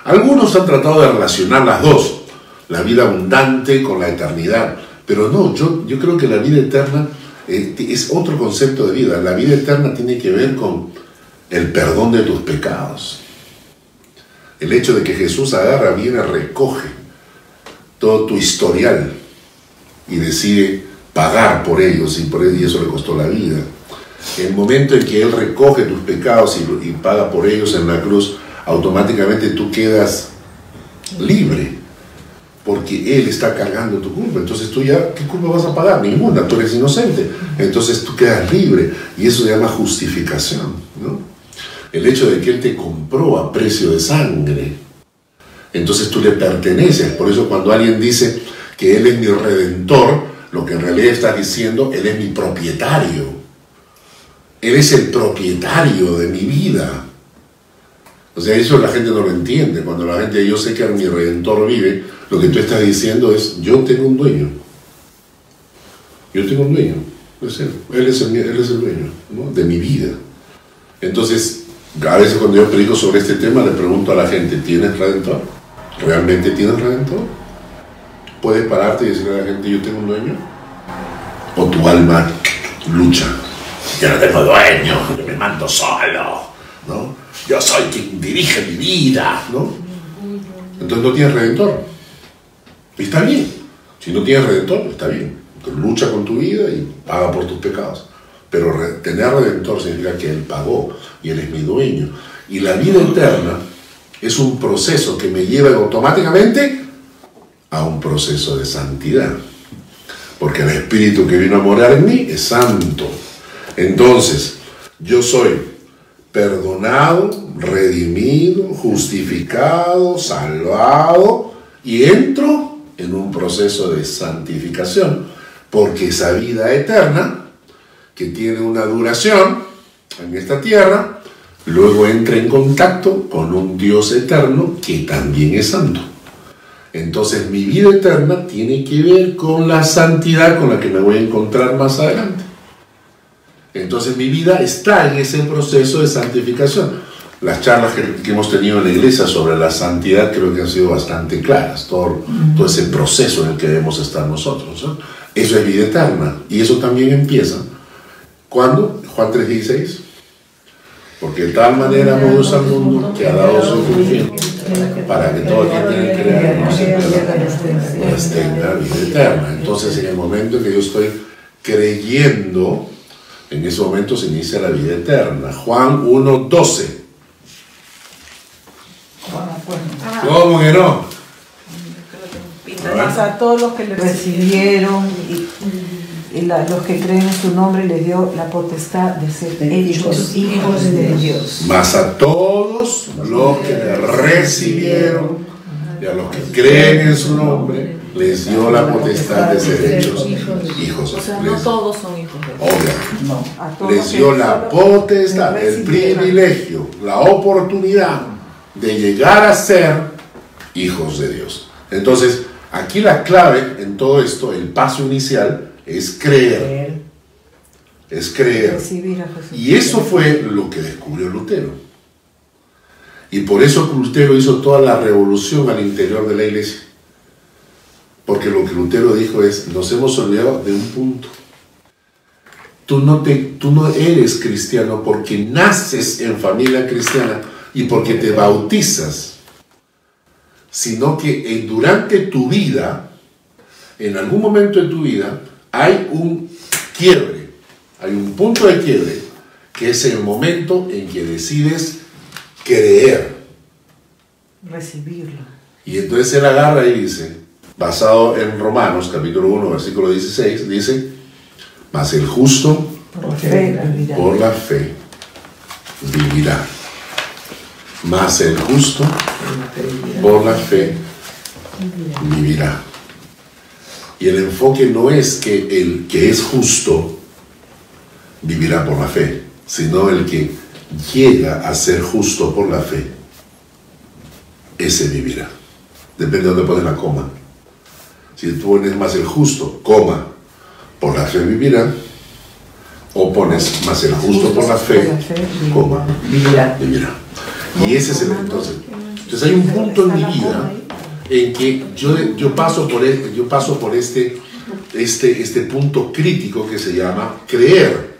Algunos 0.04 0.54
han 0.54 0.66
tratado 0.66 1.00
de 1.00 1.08
relacionar 1.08 1.64
las 1.64 1.80
dos, 1.80 2.20
la 2.68 2.82
vida 2.82 3.04
abundante 3.04 3.82
con 3.82 3.98
la 3.98 4.08
eternidad, 4.08 4.76
pero 5.06 5.30
no, 5.30 5.54
yo, 5.54 5.86
yo 5.86 5.98
creo 5.98 6.16
que 6.16 6.26
la 6.26 6.38
vida 6.38 6.58
eterna 6.58 7.08
eh, 7.48 7.74
es 7.78 8.10
otro 8.12 8.36
concepto 8.36 8.88
de 8.88 8.92
vida. 8.92 9.18
La 9.18 9.34
vida 9.34 9.54
eterna 9.54 9.94
tiene 9.94 10.18
que 10.18 10.30
ver 10.30 10.56
con 10.56 10.90
el 11.48 11.70
perdón 11.72 12.12
de 12.12 12.22
tus 12.22 12.40
pecados. 12.40 13.20
El 14.58 14.72
hecho 14.72 14.94
de 14.94 15.04
que 15.04 15.14
Jesús 15.14 15.54
agarra, 15.54 15.92
viene, 15.92 16.22
recoge 16.22 16.88
todo 17.98 18.26
tu 18.26 18.36
historial 18.36 19.12
y 20.08 20.16
decide 20.16 20.84
pagar 21.12 21.62
por 21.62 21.80
ellos 21.80 22.18
y, 22.18 22.24
por 22.24 22.44
eso 22.44 22.82
le 22.82 22.88
costó 22.88 23.16
la 23.16 23.28
vida. 23.28 23.58
El 24.38 24.54
momento 24.54 24.94
en 24.94 25.04
que 25.04 25.22
Él 25.22 25.30
recoge 25.30 25.84
tus 25.84 26.00
pecados 26.00 26.58
y 26.82 26.90
paga 26.92 27.30
por 27.30 27.46
ellos 27.46 27.74
en 27.74 27.86
la 27.86 28.00
cruz, 28.00 28.36
automáticamente 28.64 29.50
tú 29.50 29.70
quedas 29.70 30.30
libre, 31.20 31.78
porque 32.66 33.16
Él 33.16 33.28
está 33.28 33.54
cargando 33.54 33.98
tu 33.98 34.12
culpa. 34.12 34.40
Entonces 34.40 34.72
tú 34.72 34.82
ya, 34.82 35.14
¿qué 35.14 35.24
culpa 35.24 35.48
vas 35.48 35.64
a 35.64 35.74
pagar? 35.74 36.02
Ninguna, 36.02 36.48
tú 36.48 36.56
eres 36.56 36.74
inocente. 36.74 37.30
Entonces 37.56 38.02
tú 38.02 38.16
quedas 38.16 38.52
libre 38.52 38.92
y 39.16 39.28
eso 39.28 39.44
se 39.44 39.50
llama 39.50 39.68
justificación. 39.68 40.74
¿no? 41.00 41.20
El 41.92 42.04
hecho 42.06 42.28
de 42.28 42.40
que 42.40 42.50
Él 42.50 42.60
te 42.60 42.74
compró 42.74 43.38
a 43.38 43.52
precio 43.52 43.92
de 43.92 44.00
sangre, 44.00 44.72
entonces 45.72 46.10
tú 46.10 46.20
le 46.20 46.32
perteneces. 46.32 47.12
Por 47.12 47.30
eso 47.30 47.48
cuando 47.48 47.70
alguien 47.70 48.00
dice 48.00 48.42
que 48.76 48.96
Él 48.96 49.06
es 49.06 49.20
mi 49.20 49.28
redentor, 49.28 50.24
lo 50.50 50.66
que 50.66 50.74
en 50.74 50.80
realidad 50.80 51.12
está 51.12 51.32
diciendo, 51.34 51.92
Él 51.94 52.04
es 52.04 52.18
mi 52.18 52.30
propietario. 52.30 53.36
Él 54.60 54.74
es 54.74 54.92
el 54.92 55.10
propietario 55.10 56.18
de 56.18 56.26
mi 56.26 56.40
vida. 56.40 57.04
O 58.34 58.40
sea, 58.40 58.56
eso 58.56 58.76
la 58.78 58.88
gente 58.88 59.10
no 59.10 59.20
lo 59.20 59.30
entiende. 59.30 59.82
Cuando 59.82 60.04
la 60.04 60.20
gente, 60.20 60.44
yo 60.44 60.56
sé 60.56 60.74
que 60.74 60.84
mi 60.86 61.06
redentor 61.06 61.66
vive, 61.68 62.15
lo 62.30 62.40
que 62.40 62.48
tú 62.48 62.58
estás 62.58 62.80
diciendo 62.80 63.32
es, 63.32 63.60
yo 63.60 63.78
tengo 63.80 64.08
un 64.08 64.16
dueño. 64.16 64.48
Yo 66.34 66.46
tengo 66.46 66.62
un 66.62 66.74
dueño. 66.74 66.94
Es 67.40 67.60
él. 67.60 67.70
Él 67.92 68.06
es 68.08 68.20
el, 68.22 68.36
él 68.36 68.60
es 68.60 68.70
el 68.70 68.80
dueño 68.80 69.10
¿no? 69.30 69.50
de 69.52 69.64
mi 69.64 69.78
vida. 69.78 70.12
Entonces, 71.00 71.64
a 72.08 72.16
veces 72.16 72.34
cuando 72.38 72.56
yo 72.56 72.68
predico 72.68 72.94
sobre 72.94 73.20
este 73.20 73.34
tema, 73.34 73.64
le 73.64 73.72
pregunto 73.72 74.12
a 74.12 74.14
la 74.16 74.26
gente, 74.26 74.56
¿tienes 74.58 74.98
redentor? 74.98 75.42
¿Realmente 76.04 76.50
tienes 76.50 76.80
redentor? 76.80 77.20
¿Puedes 78.42 78.66
pararte 78.66 79.04
y 79.04 79.08
decirle 79.08 79.34
a 79.34 79.38
la 79.38 79.44
gente, 79.44 79.70
yo 79.70 79.80
tengo 79.80 79.98
un 79.98 80.06
dueño? 80.08 80.36
¿O 81.56 81.64
tu 81.66 81.88
alma 81.88 82.30
lucha? 82.92 83.26
Yo 84.00 84.10
no 84.10 84.16
tengo 84.16 84.44
dueño, 84.44 85.16
yo 85.16 85.26
me 85.26 85.36
mando 85.36 85.68
solo, 85.68 86.42
¿no? 86.86 87.14
Yo 87.48 87.60
soy 87.60 87.84
quien 87.84 88.20
dirige 88.20 88.60
mi 88.62 88.76
vida, 88.76 89.42
¿no? 89.52 89.72
Entonces 90.80 91.06
no 91.06 91.12
tienes 91.12 91.32
redentor. 91.32 91.95
Está 92.98 93.22
bien. 93.22 93.46
Si 94.00 94.12
no 94.12 94.22
tienes 94.22 94.46
redentor, 94.46 94.86
está 94.90 95.08
bien. 95.08 95.36
Lucha 95.76 96.10
con 96.10 96.24
tu 96.24 96.38
vida 96.38 96.68
y 96.70 96.86
paga 97.06 97.32
por 97.32 97.46
tus 97.46 97.58
pecados. 97.58 98.06
Pero 98.50 98.72
tener 99.02 99.32
redentor 99.32 99.82
significa 99.82 100.16
que 100.16 100.30
Él 100.30 100.44
pagó 100.48 100.96
y 101.22 101.30
Él 101.30 101.40
es 101.40 101.50
mi 101.50 101.62
dueño. 101.62 102.10
Y 102.48 102.60
la 102.60 102.74
vida 102.74 103.02
eterna 103.02 103.58
es 104.20 104.38
un 104.38 104.58
proceso 104.58 105.18
que 105.18 105.28
me 105.28 105.44
lleva 105.44 105.74
automáticamente 105.76 106.84
a 107.70 107.84
un 107.84 108.00
proceso 108.00 108.56
de 108.56 108.64
santidad. 108.64 109.34
Porque 110.38 110.62
el 110.62 110.70
Espíritu 110.70 111.26
que 111.26 111.36
vino 111.36 111.56
a 111.56 111.62
morar 111.62 111.92
en 111.92 112.04
mí 112.04 112.26
es 112.30 112.42
santo. 112.42 113.10
Entonces, 113.76 114.58
yo 115.00 115.22
soy 115.22 115.58
perdonado, 116.30 117.30
redimido, 117.58 118.68
justificado, 118.68 120.18
salvado 120.18 121.54
y 121.82 122.04
entro 122.04 122.65
en 122.96 123.14
un 123.14 123.30
proceso 123.30 123.92
de 123.92 124.04
santificación. 124.04 125.26
Porque 125.70 126.08
esa 126.08 126.32
vida 126.32 126.72
eterna, 126.72 127.46
que 128.14 128.26
tiene 128.26 128.60
una 128.60 128.84
duración 128.84 129.64
en 130.22 130.36
esta 130.36 130.60
tierra, 130.60 131.20
luego 131.66 132.06
entra 132.06 132.36
en 132.36 132.48
contacto 132.48 133.28
con 133.28 133.52
un 133.52 133.76
Dios 133.76 134.12
eterno 134.12 134.78
que 134.84 135.00
también 135.00 135.54
es 135.54 135.70
santo. 135.70 136.00
Entonces 136.92 137.50
mi 137.50 137.64
vida 137.64 137.90
eterna 137.90 138.46
tiene 138.46 138.82
que 138.82 139.02
ver 139.02 139.36
con 139.36 139.68
la 139.68 139.84
santidad 139.84 140.58
con 140.58 140.70
la 140.70 140.80
que 140.80 140.88
me 140.88 141.00
voy 141.00 141.18
a 141.18 141.20
encontrar 141.20 141.74
más 141.76 141.98
adelante. 141.98 142.42
Entonces 143.74 144.16
mi 144.16 144.30
vida 144.30 144.62
está 144.62 145.12
en 145.12 145.18
ese 145.18 145.40
proceso 145.40 146.00
de 146.00 146.06
santificación. 146.06 147.00
Las 147.40 147.60
charlas 147.60 147.94
que, 147.94 148.22
que 148.22 148.30
hemos 148.30 148.50
tenido 148.50 148.78
en 148.78 148.84
la 148.84 148.90
iglesia 148.90 149.26
sobre 149.26 149.56
la 149.56 149.70
santidad 149.70 150.32
creo 150.32 150.54
que 150.54 150.62
han 150.62 150.68
sido 150.68 150.90
bastante 150.90 151.40
claras, 151.42 151.86
todo, 151.86 152.24
todo 152.56 152.66
ese 152.66 152.84
proceso 152.84 153.44
en 153.44 153.52
el 153.52 153.56
que 153.58 153.68
debemos 153.68 153.98
estar 153.98 154.26
nosotros. 154.26 154.82
¿no? 154.82 154.98
Eso 155.34 155.58
es 155.58 155.66
vida 155.66 155.84
eterna 155.84 156.36
y 156.48 156.60
eso 156.60 156.78
también 156.78 157.12
empieza. 157.12 157.56
¿Cuándo? 158.48 159.02
Juan 159.14 159.32
3:16. 159.32 160.00
Porque 161.20 161.46
de 161.46 161.52
tal 161.52 161.76
manera 161.76 162.16
amó 162.16 162.30
Dios 162.32 162.52
al 162.52 162.62
mundo 162.62 163.12
que 163.16 163.26
ha 163.26 163.34
dado 163.34 163.62
su 163.62 164.00
Hijo 164.00 164.34
para 165.06 165.34
que 165.34 165.40
todo 165.40 165.62
aquel 165.62 165.88
que 165.88 165.94
en 165.94 166.04
él 166.04 166.22
crea 166.22 166.64
no 166.64 166.72
se 166.72 166.84
pierda, 166.84 167.34
mas 168.10 168.30
tenga 168.30 168.74
vida 168.74 169.08
eterna. 169.08 169.56
Entonces, 169.58 169.98
en 169.98 170.06
el 170.06 170.16
momento 170.16 170.56
en 170.56 170.64
que 170.64 170.72
yo 170.72 170.80
estoy 170.80 171.10
creyendo, 171.62 172.88
en 173.50 173.64
ese 173.64 173.82
momento 173.82 174.16
se 174.16 174.26
inicia 174.26 174.60
la 174.60 174.70
vida 174.70 174.94
eterna. 174.94 175.52
Juan 175.52 176.04
1:12. 176.06 176.95
¿Cómo 180.26 180.60
que 180.60 180.72
no? 180.72 181.00
Más 182.96 183.18
a 183.18 183.38
todos 183.38 183.60
los 183.60 183.72
que 183.74 183.84
le 183.86 183.94
recibieron 183.96 185.04
y, 185.30 186.38
y 186.38 186.42
la- 186.42 186.66
los 186.68 186.82
que 186.82 187.00
creen 187.00 187.22
en 187.22 187.32
su 187.32 187.54
nombre 187.54 187.84
les 187.86 188.04
dio 188.04 188.32
la 188.36 188.46
potestad 188.50 189.16
de 189.16 189.30
ser 189.32 189.58
De 189.58 189.80
hechos 189.90 190.34
hijos- 190.34 190.36
hijos 190.36 190.84
de 190.84 191.16
Dios. 191.16 191.62
Mas 191.66 191.94
a 191.94 192.16
todos 192.18 193.08
los 193.28 193.58
que 193.58 193.72
le 193.72 193.96
recibieron 193.96 195.38
y 196.00 196.06
a 196.06 196.12
los 196.14 196.30
que 196.30 196.42
creen 196.52 197.08
en 197.08 197.16
su 197.16 197.36
nombre, 197.36 197.96
les 198.14 198.48
dio 198.48 198.70
la 198.70 198.92
potestad 198.92 199.50
de 199.50 199.60
ser 199.60 199.84
hechos 199.98 200.26
hijos. 200.78 201.14
O 201.14 201.20
sea, 201.20 201.40
no 201.40 201.52
todos 201.58 201.96
son 201.96 202.18
hijos 202.18 202.40
de 202.40 202.46
Dios. 202.46 202.60
Obviamente. 202.60 203.24
No. 203.24 203.44
A 203.62 203.68
todos 203.70 203.92
les 203.92 204.12
dio 204.12 204.32
la 204.36 204.68
potestad, 204.68 205.56
el 205.62 205.82
privilegio, 205.82 206.86
la 207.02 207.18
oportunidad 207.20 208.20
de 208.80 208.98
llegar 208.98 209.44
a 209.44 209.54
ser 209.54 209.94
hijos 210.74 211.18
de 211.18 211.32
Dios. 211.34 211.68
Entonces, 211.90 212.42
aquí 212.72 213.00
la 213.00 213.22
clave 213.22 213.76
en 213.82 213.96
todo 213.96 214.22
esto, 214.22 214.52
el 214.52 214.68
paso 214.68 215.04
inicial, 215.04 215.72
es 215.86 216.18
creer, 216.20 216.58
Creer. 216.58 217.00
es 218.10 218.28
creer. 218.30 218.78
Y 219.52 219.74
eso 219.74 220.00
fue 220.00 220.42
lo 220.42 220.68
que 220.68 220.82
descubrió 220.82 221.28
Lutero. 221.28 221.70
Y 223.30 223.40
por 223.40 223.62
eso 223.62 223.92
Lutero 223.96 224.36
hizo 224.36 224.60
toda 224.60 224.80
la 224.80 225.00
revolución 225.00 225.68
al 225.70 225.80
interior 225.80 226.28
de 226.28 226.34
la 226.34 226.44
iglesia. 226.44 226.80
Porque 228.24 228.50
lo 228.50 228.64
que 228.64 228.72
Lutero 228.72 229.14
dijo 229.14 229.42
es, 229.42 229.68
nos 229.68 229.90
hemos 229.92 230.18
olvidado 230.18 230.62
de 230.64 230.72
un 230.72 230.82
punto. 230.88 231.28
Tú 232.86 233.00
no, 233.00 233.22
te, 233.22 233.34
tú 233.58 233.72
no 233.72 233.88
eres 233.88 234.36
cristiano 234.36 235.02
porque 235.04 235.38
naces 235.38 236.20
en 236.20 236.38
familia 236.38 236.86
cristiana 236.88 237.40
y 237.76 237.82
porque 237.84 238.14
te 238.14 238.30
bautizas, 238.30 239.34
sino 240.70 241.18
que 241.18 241.66
durante 241.68 242.20
tu 242.20 242.48
vida, 242.48 243.10
en 243.98 244.16
algún 244.16 244.40
momento 244.40 244.80
de 244.80 244.88
tu 244.88 245.02
vida, 245.02 245.42
hay 245.70 246.08
un 246.10 246.48
quiebre, 246.96 247.50
hay 248.00 248.12
un 248.12 248.32
punto 248.32 248.66
de 248.66 248.80
quiebre, 248.80 249.18
que 249.74 249.90
es 249.90 250.06
el 250.06 250.20
momento 250.20 250.88
en 250.90 251.06
que 251.06 251.22
decides 251.22 251.98
creer. 252.64 253.34
Recibirlo. 254.66 255.42
Y 255.84 255.98
entonces 255.98 256.32
él 256.32 256.46
agarra 256.46 256.86
y 256.86 257.00
dice, 257.00 257.36
basado 257.76 258.38
en 258.38 258.58
Romanos 258.58 259.10
capítulo 259.12 259.48
1, 259.48 259.68
versículo 259.68 260.10
16, 260.10 260.66
dice, 260.66 261.10
mas 261.92 262.14
el 262.14 262.24
justo 262.24 262.90
Por 263.20 263.36
fe 263.36 263.78
por 264.16 264.40
la 264.40 264.50
fe 264.50 264.94
vivirá. 266.00 266.75
Mas 268.06 268.40
el 268.40 268.56
justo 268.58 269.04
por 270.22 270.44
la 270.44 270.54
fe 270.54 270.94
vivirá. 272.22 272.82
Y 274.18 274.28
el 274.28 274.38
enfoque 274.38 274.86
no 274.86 275.10
es 275.10 275.36
que 275.36 275.82
el 275.82 276.06
que 276.08 276.30
es 276.30 276.42
justo 276.42 277.18
vivirá 278.42 278.84
por 278.86 278.98
la 278.98 279.08
fe, 279.08 279.42
sino 279.66 280.08
el 280.08 280.24
que 280.24 280.50
llega 281.12 281.68
a 281.68 281.74
ser 281.74 282.00
justo 282.00 282.54
por 282.54 282.70
la 282.70 282.80
fe, 282.80 283.06
ese 284.78 285.08
vivirá. 285.08 285.48
Depende 286.16 286.48
de 286.48 286.54
dónde 286.54 286.62
pones 286.62 286.84
la 286.84 286.94
coma. 286.94 287.28
Si 288.36 288.52
tú 288.52 288.68
pones 288.68 288.96
más 288.96 289.14
el 289.16 289.24
justo, 289.24 289.80
coma, 289.82 290.26
por 291.00 291.16
la 291.16 291.24
fe 291.24 291.40
vivirá, 291.40 291.92
o 293.14 293.32
pones 293.32 293.84
más 293.84 294.02
el 294.04 294.14
justo 294.14 294.52
por 294.54 294.68
la 294.68 294.76
fe, 294.76 295.10
coma, 295.74 296.06
Vivirá. 296.28 296.76
vivirá. 296.80 297.14
Y 297.84 297.94
ese 297.94 298.12
es 298.12 298.22
el 298.22 298.32
entonces. 298.32 298.76
Entonces 299.24 299.42
hay 299.42 299.54
un 299.54 299.66
punto 299.66 300.04
en 300.04 300.14
mi 300.14 300.24
vida 300.24 300.72
en 301.28 301.52
que 301.52 301.84
yo, 301.96 302.16
yo 302.36 302.54
paso 302.54 302.86
por 302.86 303.04
este, 303.04 303.34
yo 303.34 303.48
paso 303.48 303.78
por 303.78 303.94
este, 303.94 304.40
este, 304.94 305.42
este 305.42 305.62
punto 305.62 306.12
crítico 306.12 306.68
que 306.68 306.78
se 306.78 306.94
llama 306.94 307.40
creer. 307.46 308.16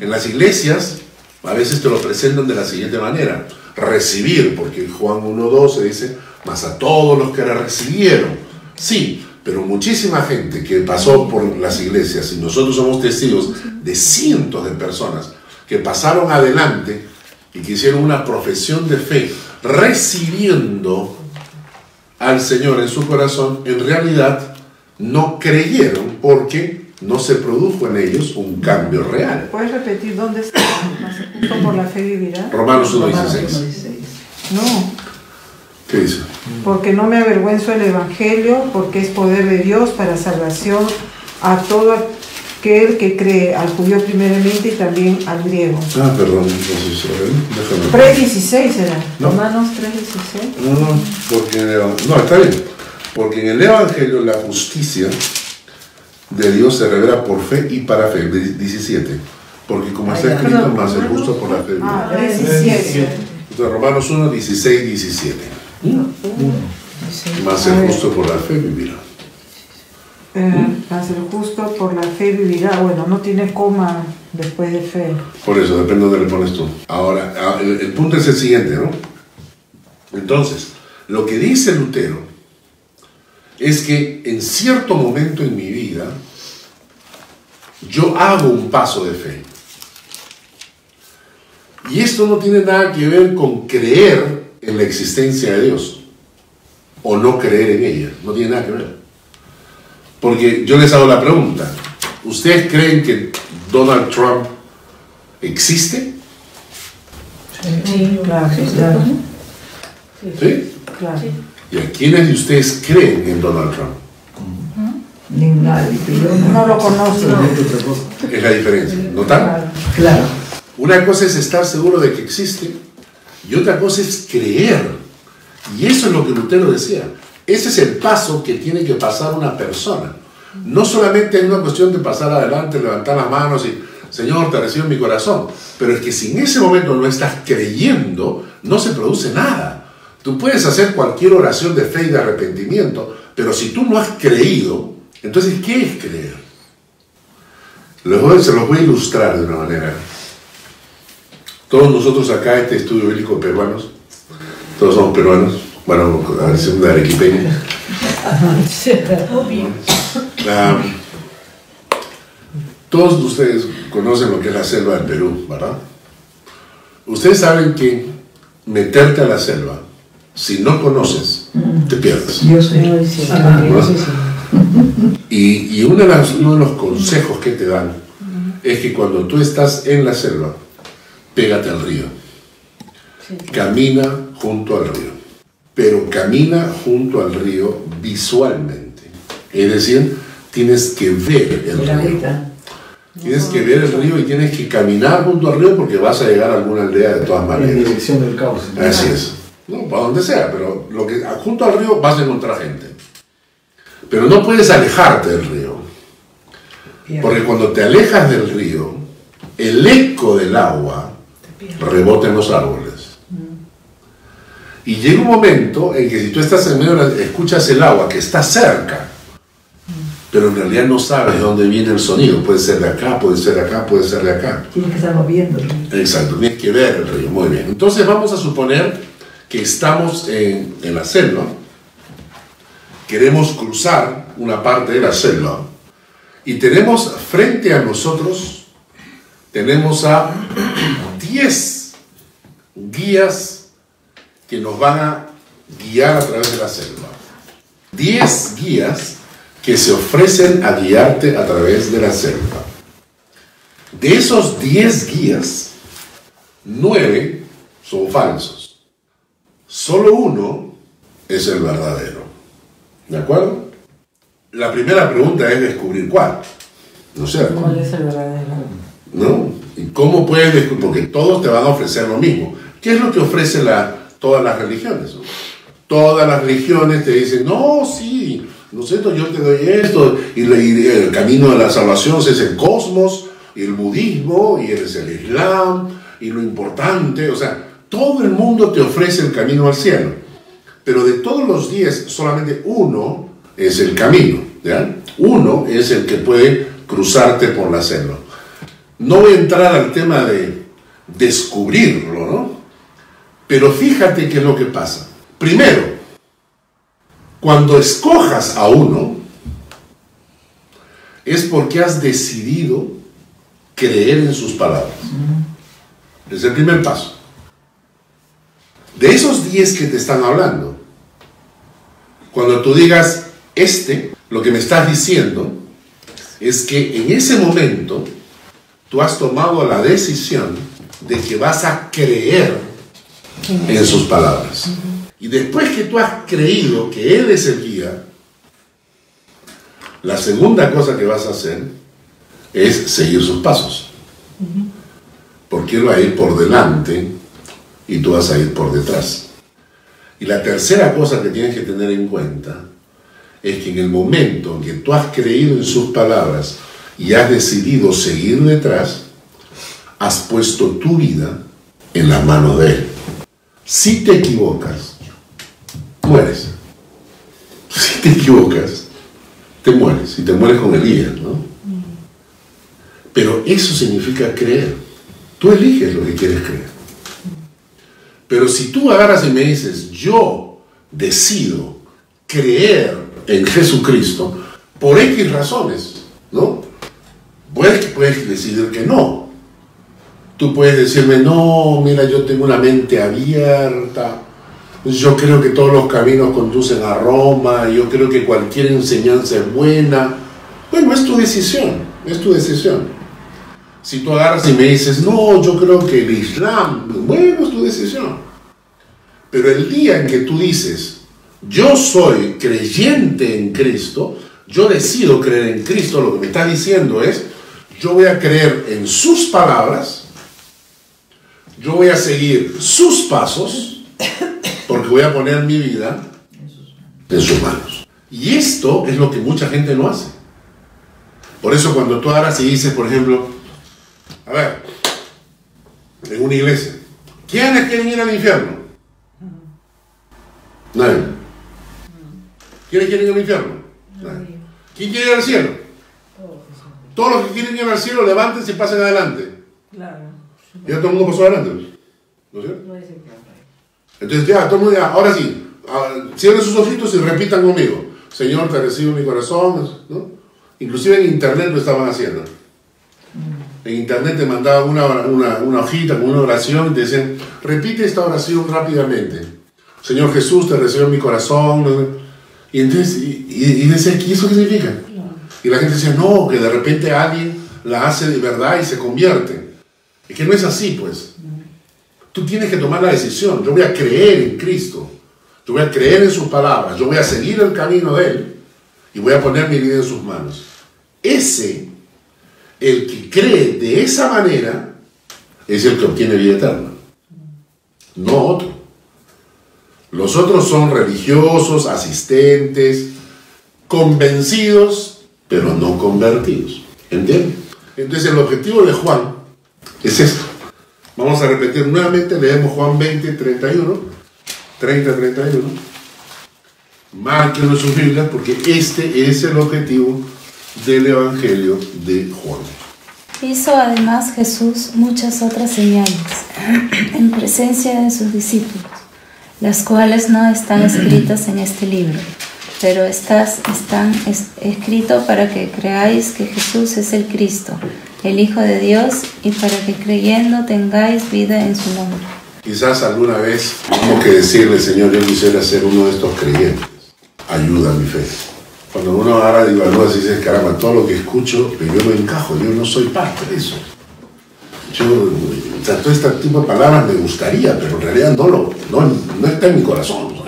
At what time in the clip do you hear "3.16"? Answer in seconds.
48.14-48.76, 49.78-50.64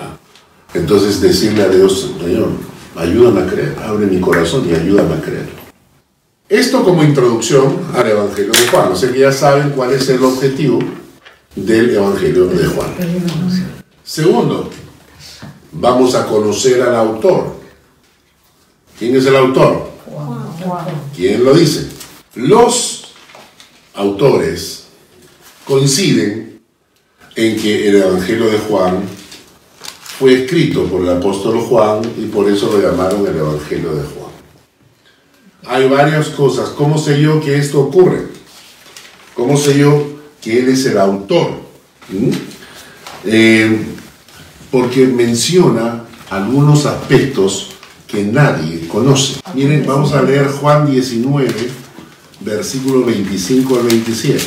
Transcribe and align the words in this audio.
Entonces 0.73 1.19
decirle 1.19 1.63
a 1.63 1.67
Dios, 1.67 2.11
Señor, 2.23 2.49
ayúdame 2.95 3.41
a 3.41 3.47
creer, 3.47 3.75
abre 3.83 4.05
mi 4.05 4.19
corazón 4.19 4.67
y 4.69 4.73
ayúdame 4.73 5.15
a 5.15 5.21
creer. 5.21 5.60
Esto 6.51 6.83
como 6.83 7.01
introducción 7.01 7.79
al 7.95 8.09
Evangelio 8.09 8.51
de 8.51 8.67
Juan. 8.67 8.91
O 8.91 8.95
sea 8.97 9.09
que 9.09 9.19
ya 9.19 9.31
saben 9.31 9.69
cuál 9.69 9.93
es 9.93 10.09
el 10.09 10.21
objetivo 10.21 10.79
del 11.55 11.95
Evangelio 11.95 12.45
de 12.47 12.65
Juan. 12.65 12.89
Segundo, 14.03 14.69
vamos 15.71 16.13
a 16.13 16.27
conocer 16.27 16.81
al 16.81 16.93
autor. 16.93 17.55
¿Quién 18.99 19.15
es 19.15 19.25
el 19.27 19.37
autor? 19.37 19.91
¿Quién 21.15 21.45
lo 21.45 21.53
dice? 21.53 21.87
Los 22.35 23.13
autores 23.93 24.87
coinciden 25.65 26.59
en 27.33 27.55
que 27.61 27.87
el 27.87 27.95
Evangelio 27.95 28.51
de 28.51 28.57
Juan 28.57 29.03
fue 30.19 30.43
escrito 30.43 30.83
por 30.83 30.99
el 30.99 31.11
apóstol 31.11 31.61
Juan 31.61 32.01
y 32.17 32.25
por 32.25 32.49
eso 32.51 32.69
lo 32.73 32.81
llamaron 32.81 33.25
el 33.25 33.37
Evangelio 33.37 33.95
de 33.95 34.03
Juan. 34.03 34.20
Hay 35.65 35.87
varias 35.87 36.29
cosas. 36.29 36.69
¿Cómo 36.69 36.97
sé 36.97 37.21
yo 37.21 37.39
que 37.39 37.57
esto 37.57 37.81
ocurre? 37.81 38.27
¿Cómo 39.35 39.57
sé 39.57 39.77
yo 39.77 40.07
que 40.41 40.59
él 40.59 40.69
es 40.69 40.85
el 40.85 40.97
autor? 40.97 41.51
¿Mm? 42.09 42.29
Eh, 43.25 43.85
porque 44.71 45.05
menciona 45.05 46.03
algunos 46.29 46.85
aspectos 46.85 47.71
que 48.07 48.23
nadie 48.23 48.87
conoce. 48.87 49.39
Miren, 49.53 49.85
vamos 49.85 50.13
a 50.13 50.21
leer 50.21 50.47
Juan 50.47 50.89
19, 50.89 51.53
versículo 52.41 53.05
25 53.05 53.79
al 53.79 53.83
27. 53.83 54.43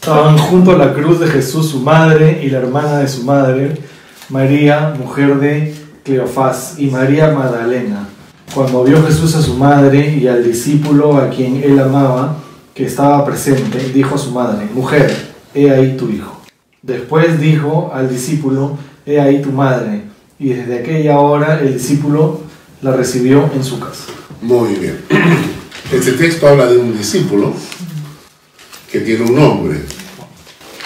Estaban 0.00 0.38
junto 0.38 0.72
a 0.72 0.78
la 0.78 0.94
cruz 0.94 1.18
de 1.20 1.26
Jesús 1.26 1.70
su 1.70 1.80
madre 1.80 2.40
y 2.44 2.50
la 2.50 2.58
hermana 2.58 2.98
de 2.98 3.08
su 3.08 3.24
madre, 3.24 3.76
María, 4.28 4.94
mujer 4.98 5.38
de 5.38 5.74
Cleofás, 6.04 6.74
y 6.78 6.86
María 6.86 7.32
Magdalena. 7.32 8.08
Cuando 8.54 8.84
vio 8.84 9.04
Jesús 9.06 9.34
a 9.34 9.42
su 9.42 9.54
madre 9.54 10.16
y 10.16 10.26
al 10.26 10.42
discípulo 10.42 11.16
a 11.16 11.28
quien 11.30 11.62
él 11.62 11.78
amaba, 11.78 12.36
que 12.74 12.86
estaba 12.86 13.24
presente, 13.24 13.90
dijo 13.92 14.14
a 14.14 14.18
su 14.18 14.30
madre, 14.30 14.68
Mujer, 14.72 15.34
he 15.54 15.70
ahí 15.70 15.96
tu 15.96 16.08
hijo. 16.08 16.40
Después 16.82 17.40
dijo 17.40 17.90
al 17.92 18.08
discípulo, 18.08 18.78
He 19.04 19.20
ahí 19.20 19.42
tu 19.42 19.50
madre. 19.50 20.02
Y 20.38 20.50
desde 20.50 20.78
aquella 20.78 21.18
hora 21.18 21.60
el 21.60 21.74
discípulo 21.74 22.40
la 22.82 22.92
recibió 22.92 23.50
en 23.54 23.64
su 23.64 23.80
casa. 23.80 24.04
Muy 24.40 24.74
bien. 24.74 24.98
Este 25.92 26.12
texto 26.12 26.46
habla 26.46 26.66
de 26.66 26.76
un 26.76 26.96
discípulo 26.96 27.54
que 28.92 29.00
tiene 29.00 29.24
un 29.24 29.34
nombre. 29.34 29.80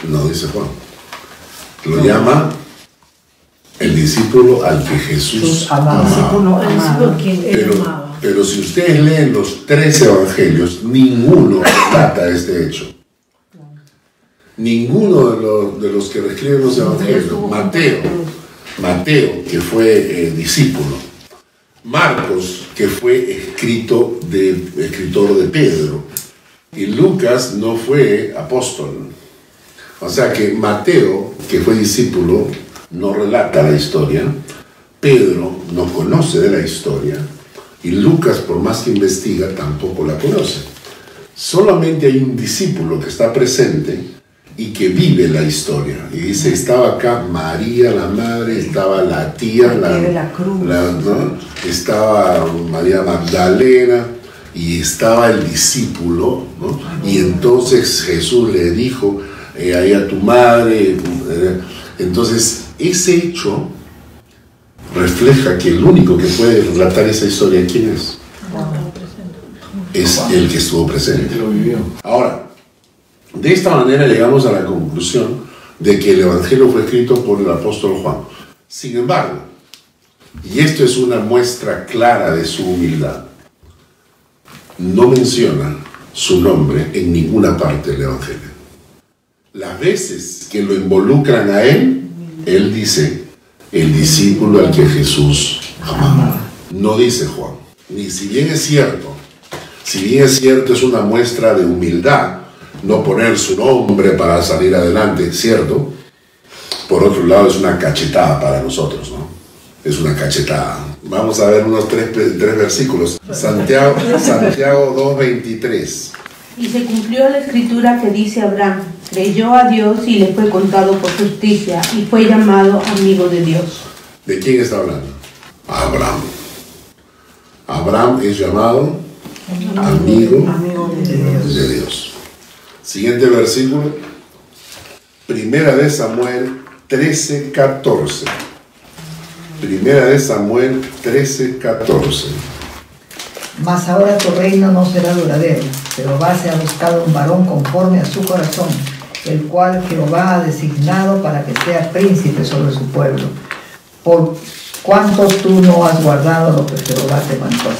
No 0.09 0.29
dice 0.29 0.47
Juan. 0.47 0.69
Lo 1.85 2.05
llama 2.05 2.51
el 3.83 3.97
discípulo 3.97 4.65
al 4.65 4.83
que 4.85 4.97
Jesús 4.97 5.67
amaba. 5.71 6.09
Pero, 7.51 7.73
amaba. 7.75 8.19
pero 8.21 8.45
si 8.45 8.61
ustedes 8.61 9.01
leen 9.01 9.33
los 9.33 9.67
tres 9.67 10.01
evangelios, 10.03 10.85
ninguno 10.85 11.63
trata 11.91 12.29
este 12.31 12.67
hecho. 12.67 12.95
Ninguno 14.57 15.31
de 15.31 15.43
los, 15.43 15.83
de 15.83 15.93
los 15.93 16.09
que 16.11 16.21
describen 16.21 16.61
los 16.61 16.79
evangelios, 16.79 17.51
Mateo, 17.51 18.03
Mateo, 18.79 19.45
que 19.51 19.61
fue 19.61 20.27
eh, 20.27 20.31
discípulo, 20.31 20.97
Marcos, 21.85 22.67
que 22.77 22.87
fue 22.87 23.33
escrito 23.33 24.21
de, 24.29 24.51
escritor 24.79 25.37
de 25.37 25.49
Pedro, 25.49 26.05
y 26.77 26.87
Lucas 26.87 27.55
no 27.55 27.77
fue 27.77 28.33
apóstol. 28.39 29.09
O 30.01 30.09
sea 30.09 30.33
que 30.33 30.53
Mateo, 30.53 31.35
que 31.51 31.61
fue 31.61 31.75
discípulo, 31.75 32.47
no 32.93 33.15
relata 33.15 33.63
la 33.63 33.77
historia, 33.77 34.23
Pedro 35.01 35.57
no 35.75 35.85
conoce 35.93 36.41
de 36.41 36.51
la 36.51 36.65
historia, 36.65 37.17
y 37.83 37.91
Lucas, 37.93 38.39
por 38.39 38.61
más 38.61 38.81
que 38.83 38.91
investiga, 38.93 39.49
tampoco 39.57 40.07
la 40.07 40.17
conoce. 40.19 40.61
Solamente 41.35 42.07
hay 42.07 42.19
un 42.19 42.37
discípulo 42.37 43.01
que 43.01 43.09
está 43.09 43.33
presente 43.33 43.99
y 44.57 44.67
que 44.67 44.91
vive 44.91 45.29
la 45.29 45.43
historia. 45.43 45.97
Y 46.13 46.19
dice, 46.19 46.53
estaba 46.53 46.93
acá 46.95 47.25
María, 47.29 47.91
la 47.91 48.07
madre, 48.09 48.61
estaba 48.61 49.03
la 49.03 49.33
tía, 49.35 49.73
la, 49.75 49.99
la 49.99 50.31
cruz. 50.33 50.65
la- 50.67 50.93
¿no? 50.93 51.37
estaba 51.69 52.47
María 52.71 53.03
Magdalena 53.03 54.07
y 54.55 54.81
estaba 54.81 55.31
el 55.31 55.49
discípulo. 55.49 56.45
¿no? 56.61 56.79
Y 57.05 57.19
entonces 57.19 58.03
Jesús 58.03 58.53
le 58.53 58.71
dijo, 58.73 59.21
eh, 59.57 59.75
ahí 59.75 59.95
a 59.95 60.07
tu 60.07 60.17
madre. 60.17 60.97
eh, 61.31 61.61
entonces, 61.99 62.62
ese 62.91 63.15
hecho 63.15 63.69
refleja 64.95 65.59
que 65.59 65.69
el 65.69 65.85
único 65.85 66.17
que 66.17 66.27
puede 66.27 66.63
relatar 66.63 67.09
esa 67.09 67.27
historia, 67.27 67.67
¿quién 67.67 67.91
es? 67.91 68.19
Es 69.93 70.23
el 70.31 70.49
que 70.49 70.59
estuvo 70.59 70.87
presente. 70.87 71.37
Ahora, 72.03 72.51
de 73.35 73.53
esta 73.53 73.75
manera 73.75 74.07
llegamos 74.07 74.47
a 74.47 74.53
la 74.53 74.65
conclusión 74.65 75.45
de 75.79 75.99
que 75.99 76.13
el 76.13 76.21
Evangelio 76.21 76.69
fue 76.69 76.83
escrito 76.83 77.23
por 77.25 77.41
el 77.41 77.51
apóstol 77.51 77.97
Juan. 78.03 78.19
Sin 78.69 78.97
embargo, 78.97 79.41
y 80.45 80.61
esto 80.61 80.85
es 80.85 80.97
una 80.97 81.19
muestra 81.19 81.85
clara 81.85 82.35
de 82.35 82.45
su 82.45 82.65
humildad, 82.65 83.25
no 84.79 85.09
menciona 85.09 85.77
su 86.13 86.41
nombre 86.41 86.91
en 86.93 87.13
ninguna 87.13 87.57
parte 87.57 87.93
del 87.93 88.03
Evangelio. 88.03 88.53
Las 89.55 89.79
veces 89.79 90.49
que 90.51 90.63
lo 90.63 90.75
involucran 90.75 91.51
a 91.51 91.63
él, 91.63 92.11
él 92.47 92.75
dice, 92.75 93.25
el 93.71 93.93
discípulo 93.93 94.61
al 94.61 94.71
que 94.71 94.87
Jesús 94.87 95.61
amaba. 95.83 96.41
No 96.71 96.97
dice 96.97 97.27
Juan. 97.27 97.55
Ni 97.89 98.11
si 98.11 98.29
bien 98.29 98.49
es 98.49 98.63
cierto, 98.63 99.15
si 99.85 100.05
bien 100.05 100.25
es 100.25 100.39
cierto, 100.39 100.73
es 100.73 100.83
una 100.83 101.01
muestra 101.03 101.55
de 101.55 101.65
humildad 101.65 102.43
no 102.83 103.03
poner 103.03 103.39
su 103.39 103.57
nombre 103.57 104.11
para 104.11 104.43
salir 104.43 104.75
adelante, 104.75 105.33
¿cierto? 105.33 105.93
Por 106.89 107.05
otro 107.05 107.25
lado, 107.27 107.49
es 107.49 107.57
una 107.57 107.79
cachetada 107.79 108.41
para 108.41 108.63
nosotros, 108.63 109.11
¿no? 109.11 109.29
Es 109.85 109.99
una 110.01 110.15
cachetada. 110.17 110.85
Vamos 111.05 111.41
a 111.41 111.51
ver 111.51 111.65
unos 111.65 111.89
tres, 111.89 112.13
tres 112.13 112.39
versículos. 112.57 113.21
Santiago, 113.33 113.97
Santiago 114.19 115.17
2.23. 115.19 116.22
Y 116.57 116.69
se 116.69 116.85
cumplió 116.85 117.29
la 117.29 117.39
escritura 117.39 118.01
que 118.01 118.11
dice 118.11 118.43
Abraham, 118.43 118.83
creyó 119.11 119.55
a 119.55 119.69
Dios 119.69 120.07
y 120.07 120.19
le 120.19 120.35
fue 120.35 120.51
contado 120.51 120.99
por 120.99 121.11
justicia 121.17 121.81
y 121.97 122.05
fue 122.05 122.27
llamado 122.27 122.83
amigo 122.97 123.29
de 123.29 123.43
Dios. 123.43 123.81
¿De 124.27 124.39
quién 124.39 124.61
está 124.61 124.79
hablando? 124.79 125.07
Abraham. 125.67 126.21
Abraham 127.67 128.21
es 128.23 128.39
llamado 128.39 129.01
amigo 129.77 130.95
de 131.05 131.69
Dios. 131.75 132.13
Siguiente 132.83 133.27
versículo. 133.27 133.95
Primera 135.27 135.75
de 135.77 135.89
Samuel 135.89 136.63
13, 136.89 137.53
14. 137.53 138.27
Primera 139.61 140.07
de 140.07 140.19
Samuel 140.19 140.83
13, 141.03 141.59
14. 141.59 142.27
Mas 143.65 143.89
ahora 143.89 144.19
tu 144.19 144.31
reino 144.33 144.73
no 144.73 144.85
será 144.85 145.15
duradero. 145.15 145.63
Jehová 145.97 146.35
se 146.37 146.49
ha 146.49 146.55
buscado 146.55 147.05
un 147.05 147.13
varón 147.13 147.45
conforme 147.45 148.01
a 148.01 148.05
su 148.05 148.25
corazón, 148.25 148.69
el 149.27 149.43
cual 149.43 149.85
Jehová 149.89 150.37
ha 150.37 150.45
designado 150.45 151.23
para 151.23 151.45
que 151.45 151.53
sea 151.65 151.91
príncipe 151.93 152.45
sobre 152.45 152.73
su 152.73 152.87
pueblo. 152.87 153.25
Por 154.03 154.37
cuanto 154.83 155.27
tú 155.27 155.61
no 155.61 155.85
has 155.85 156.03
guardado 156.03 156.57
lo 156.57 156.67
que 156.67 156.77
Jehová 156.77 157.21
te 157.29 157.37
mandó. 157.37 157.71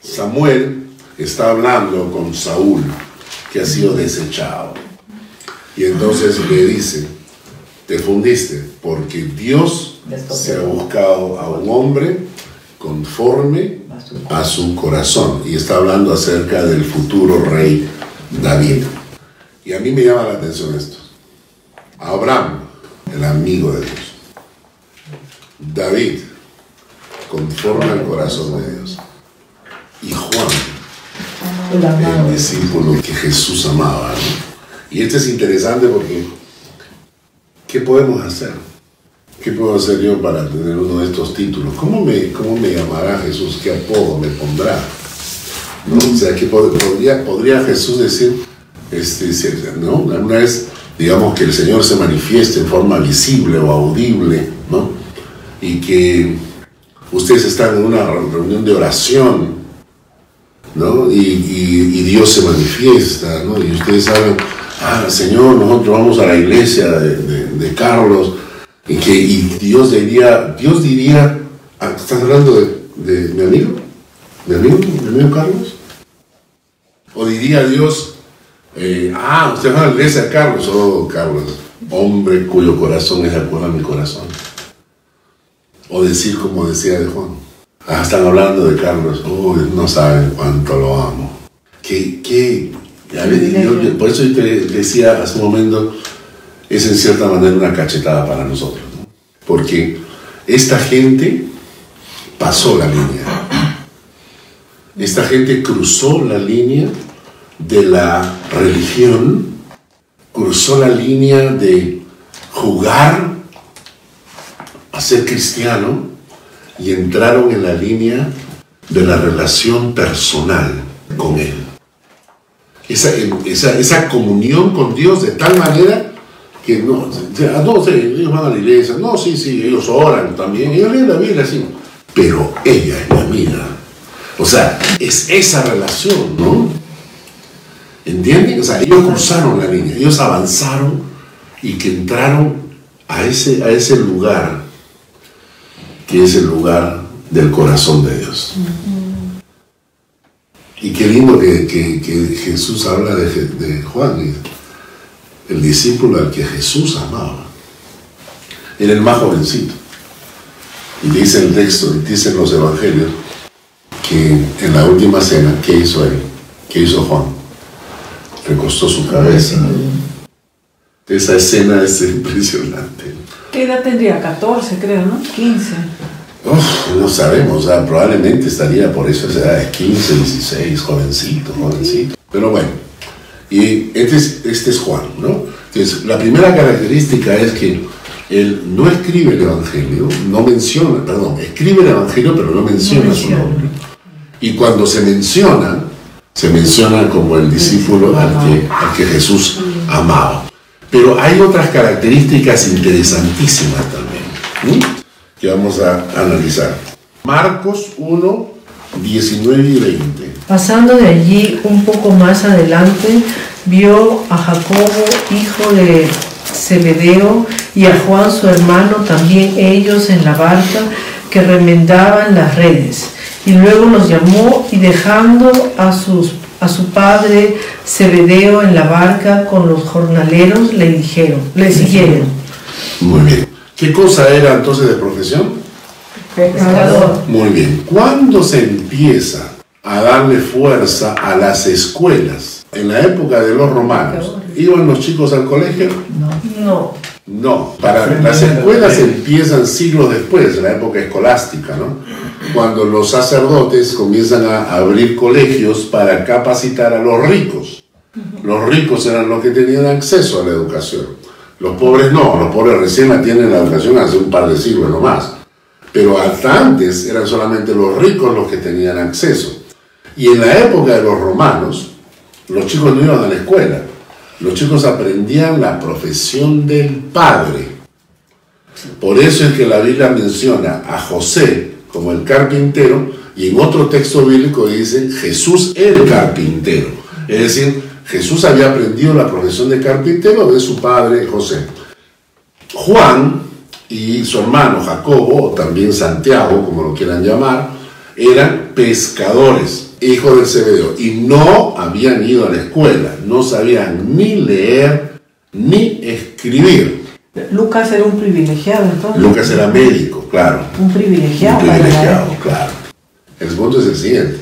Samuel 0.00 0.86
está 1.18 1.50
hablando 1.50 2.10
con 2.12 2.32
Saúl, 2.32 2.84
que 3.52 3.60
ha 3.60 3.66
sido 3.66 3.94
desechado. 3.94 4.74
Y 5.76 5.84
entonces 5.84 6.38
le 6.48 6.66
dice, 6.66 7.08
te 7.86 7.98
fundiste, 7.98 8.64
porque 8.80 9.24
Dios 9.24 10.00
se 10.30 10.56
ha 10.56 10.60
buscado 10.60 11.38
a 11.38 11.50
un 11.50 11.68
hombre 11.68 12.29
conforme 12.80 13.82
a 14.30 14.42
su 14.42 14.74
corazón. 14.74 15.42
Y 15.44 15.54
está 15.54 15.76
hablando 15.76 16.14
acerca 16.14 16.64
del 16.64 16.82
futuro 16.82 17.44
rey 17.44 17.86
David. 18.42 18.84
Y 19.64 19.74
a 19.74 19.80
mí 19.80 19.92
me 19.92 20.02
llama 20.02 20.22
la 20.24 20.32
atención 20.32 20.74
esto. 20.74 20.96
Abraham, 21.98 22.60
el 23.14 23.22
amigo 23.22 23.70
de 23.72 23.80
Dios. 23.82 24.00
David, 25.58 26.20
conforme 27.30 27.84
al 27.84 28.04
corazón 28.04 28.62
de 28.62 28.76
Dios. 28.76 28.98
Y 30.02 30.12
Juan, 30.12 30.48
El 31.72 32.32
discípulo 32.32 32.94
que 33.02 33.12
Jesús 33.12 33.66
amaba. 33.66 34.08
¿no? 34.08 34.16
Y 34.90 35.02
esto 35.02 35.18
es 35.18 35.28
interesante 35.28 35.86
porque, 35.86 36.26
¿qué 37.66 37.80
podemos 37.82 38.22
hacer? 38.22 38.69
¿Qué 39.42 39.52
puedo 39.52 39.76
hacer 39.76 40.00
yo 40.00 40.20
para 40.20 40.46
tener 40.48 40.76
uno 40.76 41.00
de 41.00 41.06
estos 41.06 41.32
títulos? 41.34 41.72
¿Cómo 41.74 42.04
me, 42.04 42.30
cómo 42.32 42.56
me 42.58 42.72
llamará 42.74 43.18
Jesús? 43.24 43.58
¿Qué 43.62 43.72
apodo 43.74 44.18
me 44.18 44.28
pondrá? 44.28 44.78
¿No? 45.86 45.96
O 45.96 46.16
sea, 46.16 46.34
que 46.34 46.50
pod- 46.50 46.76
podría, 46.76 47.24
podría 47.24 47.62
Jesús 47.64 48.00
decir, 48.00 48.42
este, 48.90 49.26
¿no? 49.80 49.96
Una 49.96 50.38
vez, 50.38 50.66
digamos, 50.98 51.34
que 51.38 51.44
el 51.44 51.54
Señor 51.54 51.82
se 51.82 51.96
manifieste 51.96 52.60
en 52.60 52.66
forma 52.66 52.98
visible 52.98 53.58
o 53.58 53.70
audible, 53.70 54.48
¿no? 54.70 54.90
Y 55.62 55.80
que 55.80 56.36
ustedes 57.10 57.46
están 57.46 57.78
en 57.78 57.84
una 57.86 58.04
reunión 58.04 58.62
de 58.62 58.72
oración, 58.74 59.54
¿no? 60.74 61.10
Y, 61.10 61.16
y- 61.18 62.02
Dios 62.10 62.28
se 62.30 62.42
manifiesta, 62.42 63.42
¿no? 63.44 63.58
Y 63.58 63.70
ustedes 63.70 64.04
saben, 64.04 64.36
ah, 64.82 65.06
Señor, 65.08 65.54
nosotros 65.56 65.98
vamos 65.98 66.18
a 66.18 66.26
la 66.26 66.36
iglesia 66.36 66.88
de 66.90 67.74
Carlos, 67.74 68.34
que 68.96 69.14
y 69.14 69.58
Dios 69.60 69.92
diría, 69.92 70.56
Dios 70.58 70.82
diría, 70.82 71.38
ah, 71.78 71.92
¿estás 71.96 72.20
hablando 72.22 72.60
de, 72.60 72.80
de 72.96 73.34
mi 73.34 73.42
amigo? 73.42 73.76
¿Mi 74.46 74.54
amigo? 74.54 74.78
¿Mi 74.78 75.08
amigo 75.08 75.30
Carlos? 75.30 75.74
O 77.14 77.26
diría 77.26 77.64
Dios, 77.66 78.14
eh, 78.76 79.12
ah, 79.16 79.52
usted 79.54 79.74
va 79.74 79.82
a 79.82 79.86
la 79.86 79.92
iglesia 79.92 80.30
Carlos, 80.30 80.68
oh, 80.72 81.08
Carlos, 81.08 81.58
hombre 81.90 82.46
cuyo 82.46 82.78
corazón 82.78 83.26
es 83.26 83.34
acuerdo 83.34 83.66
a 83.66 83.70
mi 83.70 83.82
corazón. 83.82 84.26
O 85.88 86.04
decir 86.04 86.38
como 86.38 86.68
decía 86.68 87.00
de 87.00 87.06
Juan, 87.06 87.30
ah, 87.88 88.02
están 88.02 88.26
hablando 88.26 88.66
de 88.66 88.80
Carlos, 88.80 89.22
oh, 89.26 89.56
no 89.56 89.88
saben 89.88 90.30
cuánto 90.36 90.78
lo 90.78 91.02
amo. 91.02 91.30
Que, 91.82 92.22
que, 92.22 92.72
por 93.98 94.08
eso 94.08 94.22
yo 94.22 94.34
te 94.36 94.42
decía 94.66 95.20
hace 95.20 95.40
un 95.40 95.46
momento, 95.46 95.96
es 96.70 96.86
en 96.86 96.94
cierta 96.94 97.26
manera 97.26 97.52
una 97.52 97.74
cachetada 97.74 98.24
para 98.24 98.44
nosotros, 98.44 98.84
¿no? 98.96 99.06
porque 99.44 99.98
esta 100.46 100.78
gente 100.78 101.44
pasó 102.38 102.78
la 102.78 102.86
línea. 102.86 103.24
Esta 104.96 105.24
gente 105.24 105.62
cruzó 105.62 106.24
la 106.24 106.38
línea 106.38 106.88
de 107.58 107.82
la 107.82 108.36
religión, 108.52 109.46
cruzó 110.32 110.78
la 110.78 110.88
línea 110.88 111.52
de 111.52 112.02
jugar 112.52 113.34
a 114.92 115.00
ser 115.00 115.24
cristiano 115.24 116.08
y 116.78 116.92
entraron 116.92 117.50
en 117.50 117.62
la 117.64 117.74
línea 117.74 118.28
de 118.88 119.02
la 119.02 119.16
relación 119.16 119.92
personal 119.94 120.72
con 121.16 121.38
Él. 121.38 121.54
Esa, 122.88 123.10
esa, 123.44 123.78
esa 123.78 124.08
comunión 124.08 124.74
con 124.74 124.94
Dios 124.94 125.22
de 125.22 125.32
tal 125.32 125.56
manera 125.58 126.09
que 126.64 126.78
no, 126.80 127.08
ellos 127.38 128.30
van 128.32 128.46
a 128.46 128.50
la 128.50 128.58
iglesia, 128.58 128.96
no, 128.98 129.16
sí, 129.16 129.36
sí, 129.36 129.62
ellos 129.62 129.88
oran 129.88 130.36
también, 130.36 130.72
ellos 130.72 130.92
leen 130.92 131.08
la 131.08 131.16
Biblia, 131.16 131.44
sí, 131.46 131.64
pero 132.14 132.52
ella 132.64 132.96
es 133.02 133.10
mi 133.10 133.18
amiga. 133.20 133.66
O 134.38 134.44
sea, 134.44 134.78
es 134.98 135.28
esa 135.30 135.62
relación, 135.62 136.36
¿no? 136.38 136.68
¿Entienden? 138.04 138.60
O 138.60 138.62
sea, 138.64 138.80
ellos 138.80 139.04
cruzaron 139.06 139.58
la 139.58 139.66
línea, 139.66 139.96
ellos 139.96 140.18
avanzaron 140.18 141.02
y 141.62 141.74
que 141.74 141.88
entraron 141.88 142.54
a 143.08 143.24
ese, 143.24 143.62
a 143.62 143.68
ese 143.70 143.96
lugar, 143.96 144.62
que 146.06 146.24
es 146.24 146.34
el 146.36 146.46
lugar 146.46 147.02
del 147.30 147.50
corazón 147.50 148.04
de 148.04 148.18
Dios. 148.18 148.54
Y 150.82 150.90
qué 150.92 151.06
lindo 151.06 151.38
que, 151.38 151.66
que- 151.66 152.00
que 152.00 152.34
Jesús 152.36 152.86
habla 152.86 153.14
de, 153.14 153.44
de 153.46 153.82
Juan, 153.82 154.18
y 154.20 154.34
el 155.50 155.60
discípulo 155.60 156.18
al 156.18 156.30
que 156.30 156.44
Jesús 156.44 156.96
amaba. 156.96 157.44
Era 158.78 158.92
el 158.92 159.00
más 159.00 159.18
jovencito. 159.18 159.74
Y 161.02 161.10
dice 161.10 161.42
el 161.42 161.54
texto, 161.54 161.92
dicen 161.92 162.36
los 162.36 162.52
evangelios, 162.52 163.10
que 164.08 164.44
en 164.64 164.74
la 164.74 164.84
última 164.84 165.20
cena, 165.20 165.54
¿qué 165.64 165.74
hizo 165.74 166.04
él? 166.04 166.22
¿Qué 166.68 166.80
hizo 166.80 167.02
Juan? 167.02 167.24
Recostó 168.46 168.88
su 168.88 169.08
cabeza. 169.08 169.56
Esa 171.08 171.36
escena 171.36 171.82
es 171.82 172.00
impresionante. 172.02 173.14
¿Qué 173.50 173.64
edad 173.64 173.82
tendría? 173.82 174.22
14, 174.22 174.76
creo, 174.80 175.04
¿no? 175.04 175.20
15. 175.20 175.74
Uf, 176.44 176.96
no 176.96 177.08
sabemos, 177.08 177.66
probablemente 177.86 178.46
estaría 178.46 178.92
por 178.92 179.10
eso 179.10 179.28
esa 179.28 179.40
edad 179.40 179.58
de 179.58 179.70
15, 179.72 180.14
16, 180.14 180.80
jovencito, 180.80 181.52
jovencito. 181.52 182.14
Pero 182.30 182.50
bueno, 182.50 182.68
y 183.50 183.90
este 183.94 184.16
es, 184.16 184.42
este 184.44 184.70
es 184.70 184.78
Juan, 184.78 185.02
¿no? 185.18 185.44
Entonces, 185.72 186.04
la 186.04 186.18
primera 186.18 186.54
característica 186.54 187.34
es 187.34 187.52
que 187.52 187.80
él 188.30 188.62
no 188.76 188.88
escribe 188.88 189.34
el 189.34 189.42
Evangelio, 189.42 190.08
no 190.28 190.42
menciona, 190.42 191.04
perdón, 191.04 191.38
escribe 191.40 191.82
el 191.82 191.88
Evangelio, 191.88 192.34
pero 192.36 192.52
no 192.52 192.62
menciona 192.62 193.12
su 193.12 193.30
nombre. 193.30 193.68
Y 194.40 194.54
cuando 194.54 194.86
se 194.86 195.02
menciona, 195.02 195.84
se 196.32 196.48
menciona 196.48 197.08
como 197.08 197.36
el 197.36 197.50
discípulo 197.50 198.18
al 198.18 198.30
que, 198.30 198.68
al 198.72 198.96
que 198.96 199.04
Jesús 199.04 199.58
amaba. 199.88 200.44
Pero 200.90 201.20
hay 201.20 201.40
otras 201.40 201.70
características 201.70 202.68
interesantísimas 202.68 203.84
también, 203.92 204.24
¿sí? 204.80 204.86
que 205.40 205.48
vamos 205.48 205.80
a 205.80 206.04
analizar. 206.16 206.76
Marcos 207.24 207.92
1, 207.96 208.50
19 209.02 209.68
y 209.68 209.80
20. 209.80 210.30
Pasando 210.46 210.96
de 210.96 211.08
allí 211.08 211.60
un 211.64 211.84
poco 211.84 212.10
más 212.10 212.44
adelante, 212.44 213.22
vio 213.66 214.24
a 214.28 214.36
Jacobo, 214.36 215.04
hijo 215.30 215.72
de 215.72 216.08
Zebedeo, 216.52 217.46
y 217.74 217.86
a 217.86 217.96
Juan 218.06 218.30
su 218.32 218.48
hermano, 218.48 218.96
también 219.06 219.54
ellos 219.56 220.10
en 220.10 220.24
la 220.24 220.34
barca, 220.34 220.80
que 221.30 221.40
remendaban 221.40 222.34
las 222.34 222.56
redes. 222.56 223.10
Y 223.46 223.52
luego 223.52 223.86
los 223.86 224.08
llamó 224.08 224.66
y 224.72 224.78
dejando 224.78 225.50
a, 225.78 225.92
sus, 225.92 226.32
a 226.60 226.68
su 226.68 226.86
padre 226.86 227.56
Zebedeo 227.86 228.62
en 228.62 228.74
la 228.74 228.84
barca 228.84 229.46
con 229.46 229.68
los 229.68 229.84
jornaleros, 229.84 230.74
le 230.74 230.90
dijeron, 230.92 231.40
le 231.54 231.72
siguieron. 231.72 232.24
Muy 233.00 233.20
bien. 233.20 233.48
¿Qué 233.76 233.92
cosa 233.92 234.28
era 234.28 234.54
entonces 234.54 234.88
de 234.88 234.94
profesión? 234.94 235.59
Pescador. 236.34 237.22
Muy 237.28 237.48
bien. 237.50 237.84
¿Cuándo 237.86 238.42
se 238.42 238.64
empieza 238.64 239.52
a 239.82 240.02
darle 240.02 240.38
fuerza 240.38 241.14
a 241.14 241.36
las 241.36 241.66
escuelas? 241.66 242.64
En 242.72 242.88
la 242.88 243.00
época 243.00 243.40
de 243.40 243.54
los 243.54 243.70
romanos. 243.70 244.36
¿Iban 244.56 244.86
los 244.86 245.00
chicos 245.00 245.32
al 245.32 245.46
colegio? 245.46 245.88
No, 246.58 246.94
No, 247.26 247.76
para 247.80 248.06
las 248.20 248.42
escuelas 248.42 248.98
empiezan 248.98 249.66
siglos 249.66 250.12
después, 250.12 250.56
en 250.56 250.64
la 250.64 250.72
época 250.72 250.98
escolástica, 250.98 251.76
¿no? 251.76 251.98
Cuando 252.52 252.84
los 252.84 253.10
sacerdotes 253.10 253.94
comienzan 253.94 254.44
a 254.46 254.74
abrir 254.74 255.16
colegios 255.16 255.80
para 255.90 256.24
capacitar 256.24 256.92
a 256.92 257.02
los 257.02 257.28
ricos. 257.28 257.84
Los 258.42 258.68
ricos 258.68 259.06
eran 259.06 259.28
los 259.28 259.42
que 259.42 259.50
tenían 259.50 259.86
acceso 259.86 260.40
a 260.40 260.44
la 260.44 260.50
educación. 260.50 261.06
Los 261.60 261.76
pobres 261.76 262.12
no, 262.12 262.36
los 262.40 262.52
pobres 262.54 262.78
recién 262.78 263.08
la 263.08 263.22
tienen 263.22 263.50
la 263.50 263.58
educación 263.58 263.98
hace 263.98 264.16
un 264.16 264.30
par 264.30 264.48
de 264.48 264.56
siglos 264.56 264.90
nomás. 264.90 265.39
Pero 265.92 266.18
hasta 266.18 266.66
antes 266.66 267.06
eran 267.06 267.26
solamente 267.26 267.74
los 267.74 267.98
ricos 267.98 268.34
los 268.34 268.48
que 268.48 268.58
tenían 268.58 268.98
acceso. 268.98 269.62
Y 270.16 270.28
en 270.28 270.40
la 270.40 270.58
época 270.58 270.96
de 270.96 271.02
los 271.02 271.18
romanos, 271.18 271.92
los 272.48 272.66
chicos 272.66 272.94
no 272.94 273.02
iban 273.02 273.24
a 273.24 273.28
la 273.28 273.34
escuela. 273.34 273.82
Los 274.40 274.54
chicos 274.54 274.84
aprendían 274.84 275.60
la 275.60 275.78
profesión 275.78 276.66
del 276.66 276.88
padre. 277.12 277.68
Por 279.00 279.18
eso 279.18 279.44
es 279.44 279.54
que 279.54 279.66
la 279.66 279.80
Biblia 279.80 280.08
menciona 280.10 280.82
a 280.88 280.98
José 280.98 281.72
como 281.92 282.12
el 282.12 282.24
carpintero 282.24 283.10
y 283.36 283.48
en 283.48 283.60
otro 283.60 283.88
texto 283.88 284.24
bíblico 284.24 284.66
dice 284.66 285.10
Jesús 285.10 285.72
el 285.76 286.08
carpintero. 286.08 286.88
Es 287.28 287.40
decir, 287.40 287.82
Jesús 288.06 288.44
había 288.44 288.70
aprendido 288.70 289.14
la 289.14 289.30
profesión 289.30 289.68
de 289.68 289.80
carpintero 289.80 290.50
de 290.50 290.60
su 290.60 290.80
padre 290.80 291.26
José. 291.26 291.66
Juan 292.74 293.42
y 293.90 294.24
su 294.24 294.38
hermano 294.38 294.82
Jacobo, 294.82 295.50
o 295.50 295.50
también 295.50 295.92
Santiago, 295.92 296.64
como 296.64 296.82
lo 296.84 296.94
quieran 296.94 297.24
llamar, 297.24 297.70
eran 298.16 298.70
pescadores, 298.74 299.90
hijos 300.00 300.36
del 300.36 300.46
Zebedeo, 300.46 300.94
y 300.98 301.22
no 301.26 301.74
habían 301.76 302.26
ido 302.26 302.46
a 302.46 302.50
la 302.50 302.62
escuela, 302.62 303.16
no 303.26 303.42
sabían 303.42 304.16
ni 304.16 304.36
leer 304.36 305.20
ni 305.52 306.00
escribir. 306.02 307.00
Lucas 307.52 307.90
era 307.92 308.04
un 308.04 308.18
privilegiado 308.18 308.84
entonces. 308.84 309.22
Lucas 309.22 309.50
era 309.50 309.66
médico, 309.66 310.26
claro. 310.30 310.60
Un 310.78 310.92
privilegiado. 310.92 311.58
Un 311.58 311.70
privilegiado, 311.70 312.36
claro. 312.42 312.72
El 313.40 313.48
punto 313.48 313.80
es 313.80 313.86
el 313.86 313.96
siguiente. 313.96 314.36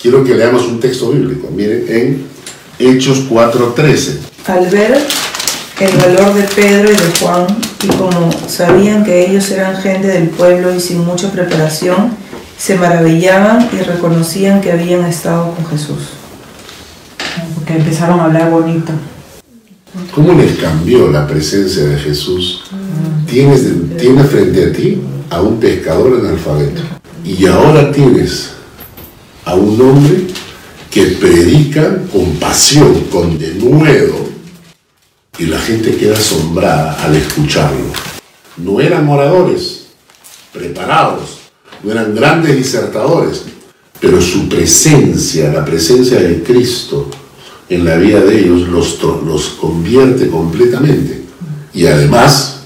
Quiero 0.00 0.22
que 0.24 0.34
leamos 0.34 0.66
un 0.66 0.78
texto 0.78 1.10
bíblico. 1.10 1.48
Miren, 1.54 1.84
en 1.88 2.26
Hechos 2.78 3.28
4.13. 3.30 4.18
Al 4.46 4.66
ver 4.66 4.98
el 5.80 5.96
valor 5.96 6.34
de 6.34 6.42
Pedro 6.42 6.90
y 6.90 6.94
de 6.94 7.18
Juan, 7.20 7.46
y 7.82 7.86
como 7.88 8.30
sabían 8.46 9.04
que 9.04 9.28
ellos 9.28 9.50
eran 9.50 9.76
gente 9.76 10.08
del 10.08 10.28
pueblo 10.28 10.74
y 10.74 10.80
sin 10.80 11.04
mucha 11.04 11.30
preparación, 11.32 12.10
se 12.58 12.76
maravillaban 12.76 13.68
y 13.72 13.82
reconocían 13.82 14.60
que 14.60 14.72
habían 14.72 15.04
estado 15.04 15.54
con 15.54 15.66
Jesús. 15.66 16.10
Porque 17.54 17.74
empezaron 17.74 18.20
a 18.20 18.24
hablar 18.24 18.50
bonito. 18.50 18.92
¿Cómo 20.14 20.34
les 20.34 20.58
cambió 20.58 21.10
la 21.10 21.26
presencia 21.26 21.84
de 21.84 21.98
Jesús? 21.98 22.62
Tienes, 23.26 23.64
tienes 23.98 24.26
frente 24.26 24.66
a 24.66 24.72
ti 24.72 25.02
a 25.30 25.40
un 25.40 25.58
pescador 25.58 26.20
analfabeto 26.20 26.82
y 27.24 27.46
ahora 27.46 27.90
tienes 27.90 28.50
a 29.44 29.54
un 29.54 29.80
hombre 29.80 30.26
que 30.90 31.02
predica 31.20 31.98
con 32.12 32.36
pasión, 32.36 33.04
con 33.10 33.38
denuedo 33.38 34.31
y 35.42 35.46
la 35.46 35.58
gente 35.58 35.96
queda 35.96 36.14
asombrada 36.14 37.02
al 37.02 37.16
escucharlo. 37.16 37.86
No 38.58 38.80
eran 38.80 39.08
oradores 39.08 39.86
preparados, 40.52 41.38
no 41.82 41.90
eran 41.90 42.14
grandes 42.14 42.56
disertadores, 42.56 43.42
pero 44.00 44.20
su 44.20 44.48
presencia, 44.48 45.52
la 45.52 45.64
presencia 45.64 46.20
de 46.20 46.44
Cristo 46.44 47.08
en 47.68 47.84
la 47.84 47.96
vida 47.96 48.20
de 48.20 48.38
ellos 48.38 48.68
los, 48.68 49.02
los 49.02 49.48
convierte 49.60 50.28
completamente. 50.28 51.24
Y 51.74 51.86
además, 51.86 52.60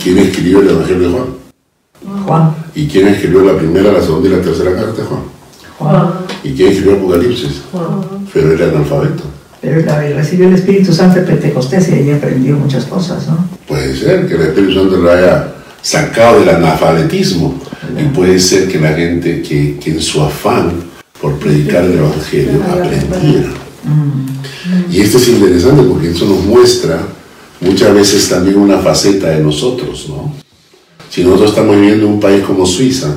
¿quién 0.00 0.18
escribió 0.18 0.60
el 0.60 0.68
Evangelio 0.68 1.08
de 1.08 1.14
Juan? 1.14 2.24
Juan. 2.24 2.54
¿Y 2.76 2.86
quién 2.86 3.08
escribió 3.08 3.42
la 3.42 3.58
primera, 3.58 3.90
la 3.90 4.00
segunda 4.00 4.28
y 4.28 4.32
la 4.32 4.42
tercera 4.42 4.76
carta 4.76 5.02
de 5.02 5.08
Juan? 5.08 5.22
Juan. 5.76 6.12
¿Y 6.44 6.54
quién 6.54 6.68
escribió 6.70 6.98
Apocalipsis? 6.98 7.62
Pero 8.32 8.52
era 8.52 8.66
analfabeto. 8.66 9.33
Pero 9.64 9.80
él 9.80 9.88
había- 9.88 10.14
recibió 10.16 10.46
el 10.48 10.54
Espíritu 10.56 10.92
Santo 10.92 11.20
de 11.20 11.26
Pentecostés 11.26 11.88
y 11.88 11.92
ahí 11.94 12.10
aprendió 12.10 12.54
muchas 12.56 12.84
cosas, 12.84 13.26
¿no? 13.26 13.48
Puede 13.66 13.96
ser 13.96 14.28
que 14.28 14.34
el 14.34 14.42
Espíritu 14.42 14.74
Santo 14.74 14.96
lo 14.98 15.10
haya 15.10 15.54
sacado 15.80 16.40
del 16.40 16.50
analfabetismo. 16.50 17.58
Y 17.98 18.04
puede 18.14 18.38
ser 18.40 18.68
que 18.68 18.78
la 18.78 18.92
gente 18.92 19.40
que, 19.40 19.78
que 19.82 19.90
en 19.92 20.00
su 20.02 20.20
afán 20.22 20.72
por 21.20 21.38
predicar 21.38 21.84
el 21.84 21.94
Evangelio 21.98 22.60
aprendiera. 22.70 23.48
Y 24.90 25.00
esto 25.00 25.16
es 25.18 25.28
interesante 25.28 25.82
porque 25.84 26.10
eso 26.10 26.26
nos 26.26 26.44
muestra 26.44 27.00
muchas 27.60 27.94
veces 27.94 28.28
también 28.28 28.58
una 28.58 28.78
faceta 28.78 29.28
de 29.30 29.42
nosotros, 29.42 30.06
¿no? 30.08 30.32
Si 31.10 31.22
nosotros 31.22 31.50
estamos 31.50 31.76
viviendo 31.76 32.06
en 32.06 32.12
un 32.14 32.20
país 32.20 32.42
como 32.44 32.66
Suiza 32.66 33.14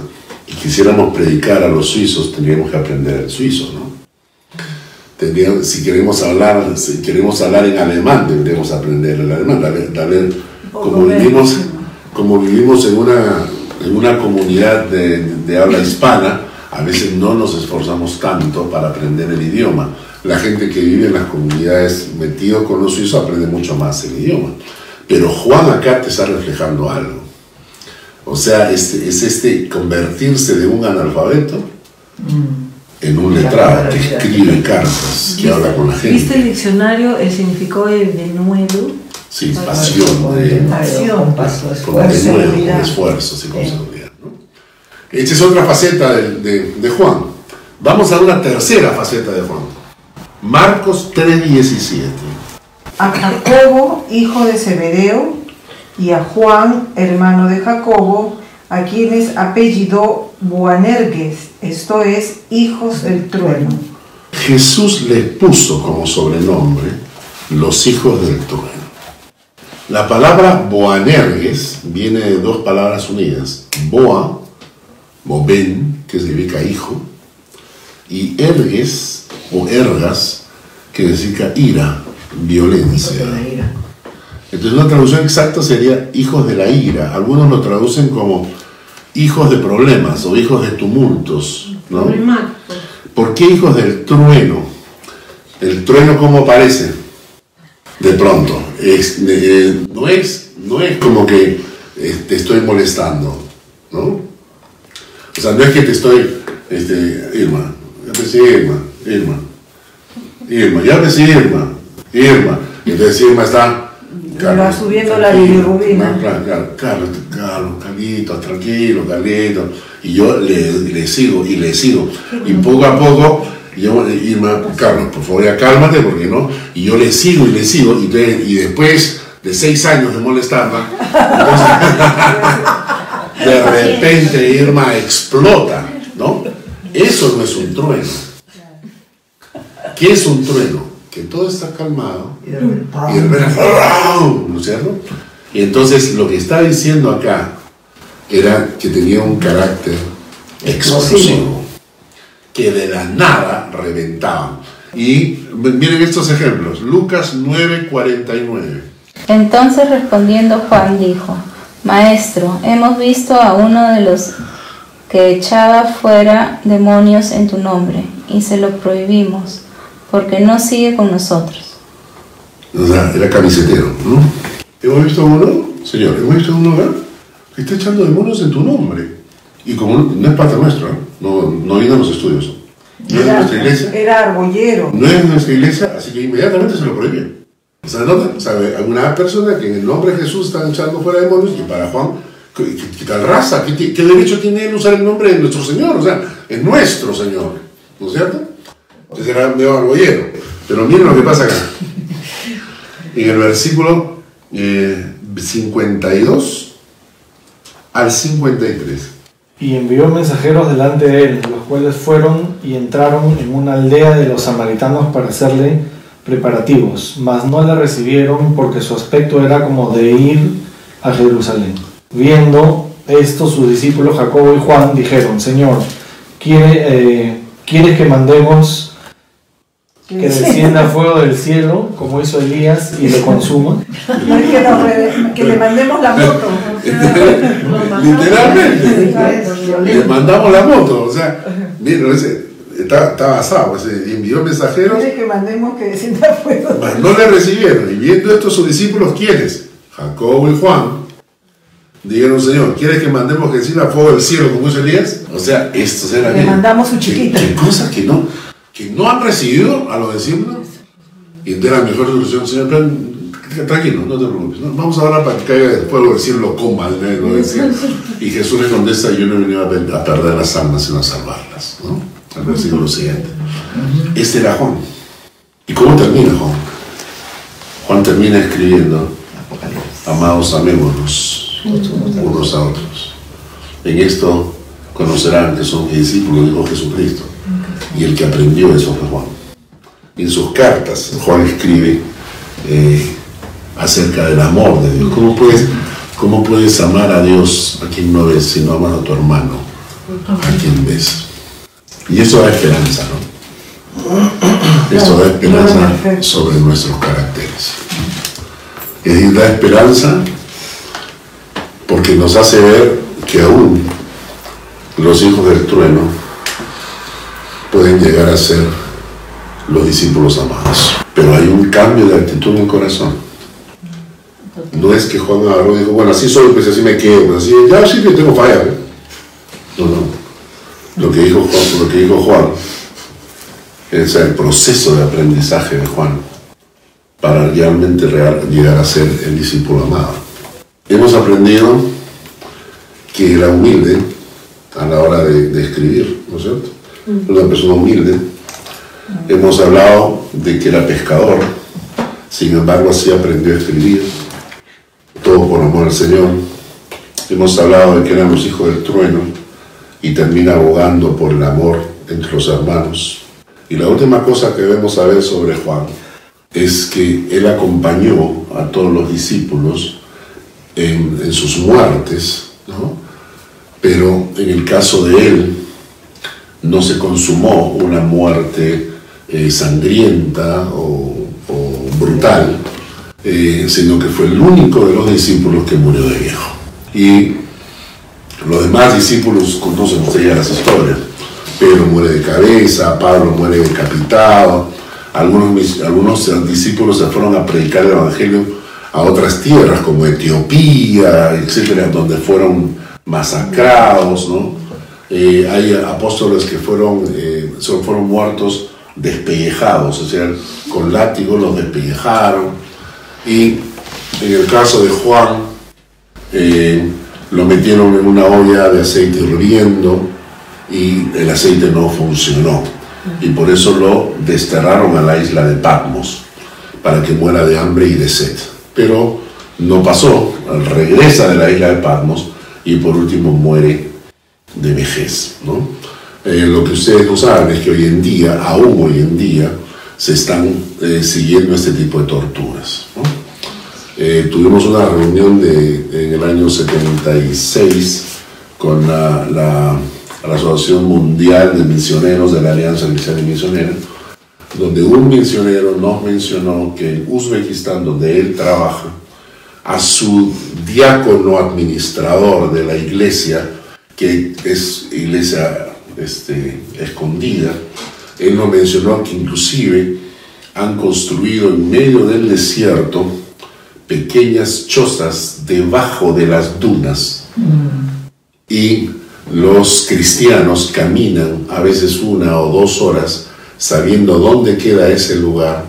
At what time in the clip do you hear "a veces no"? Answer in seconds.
16.72-17.34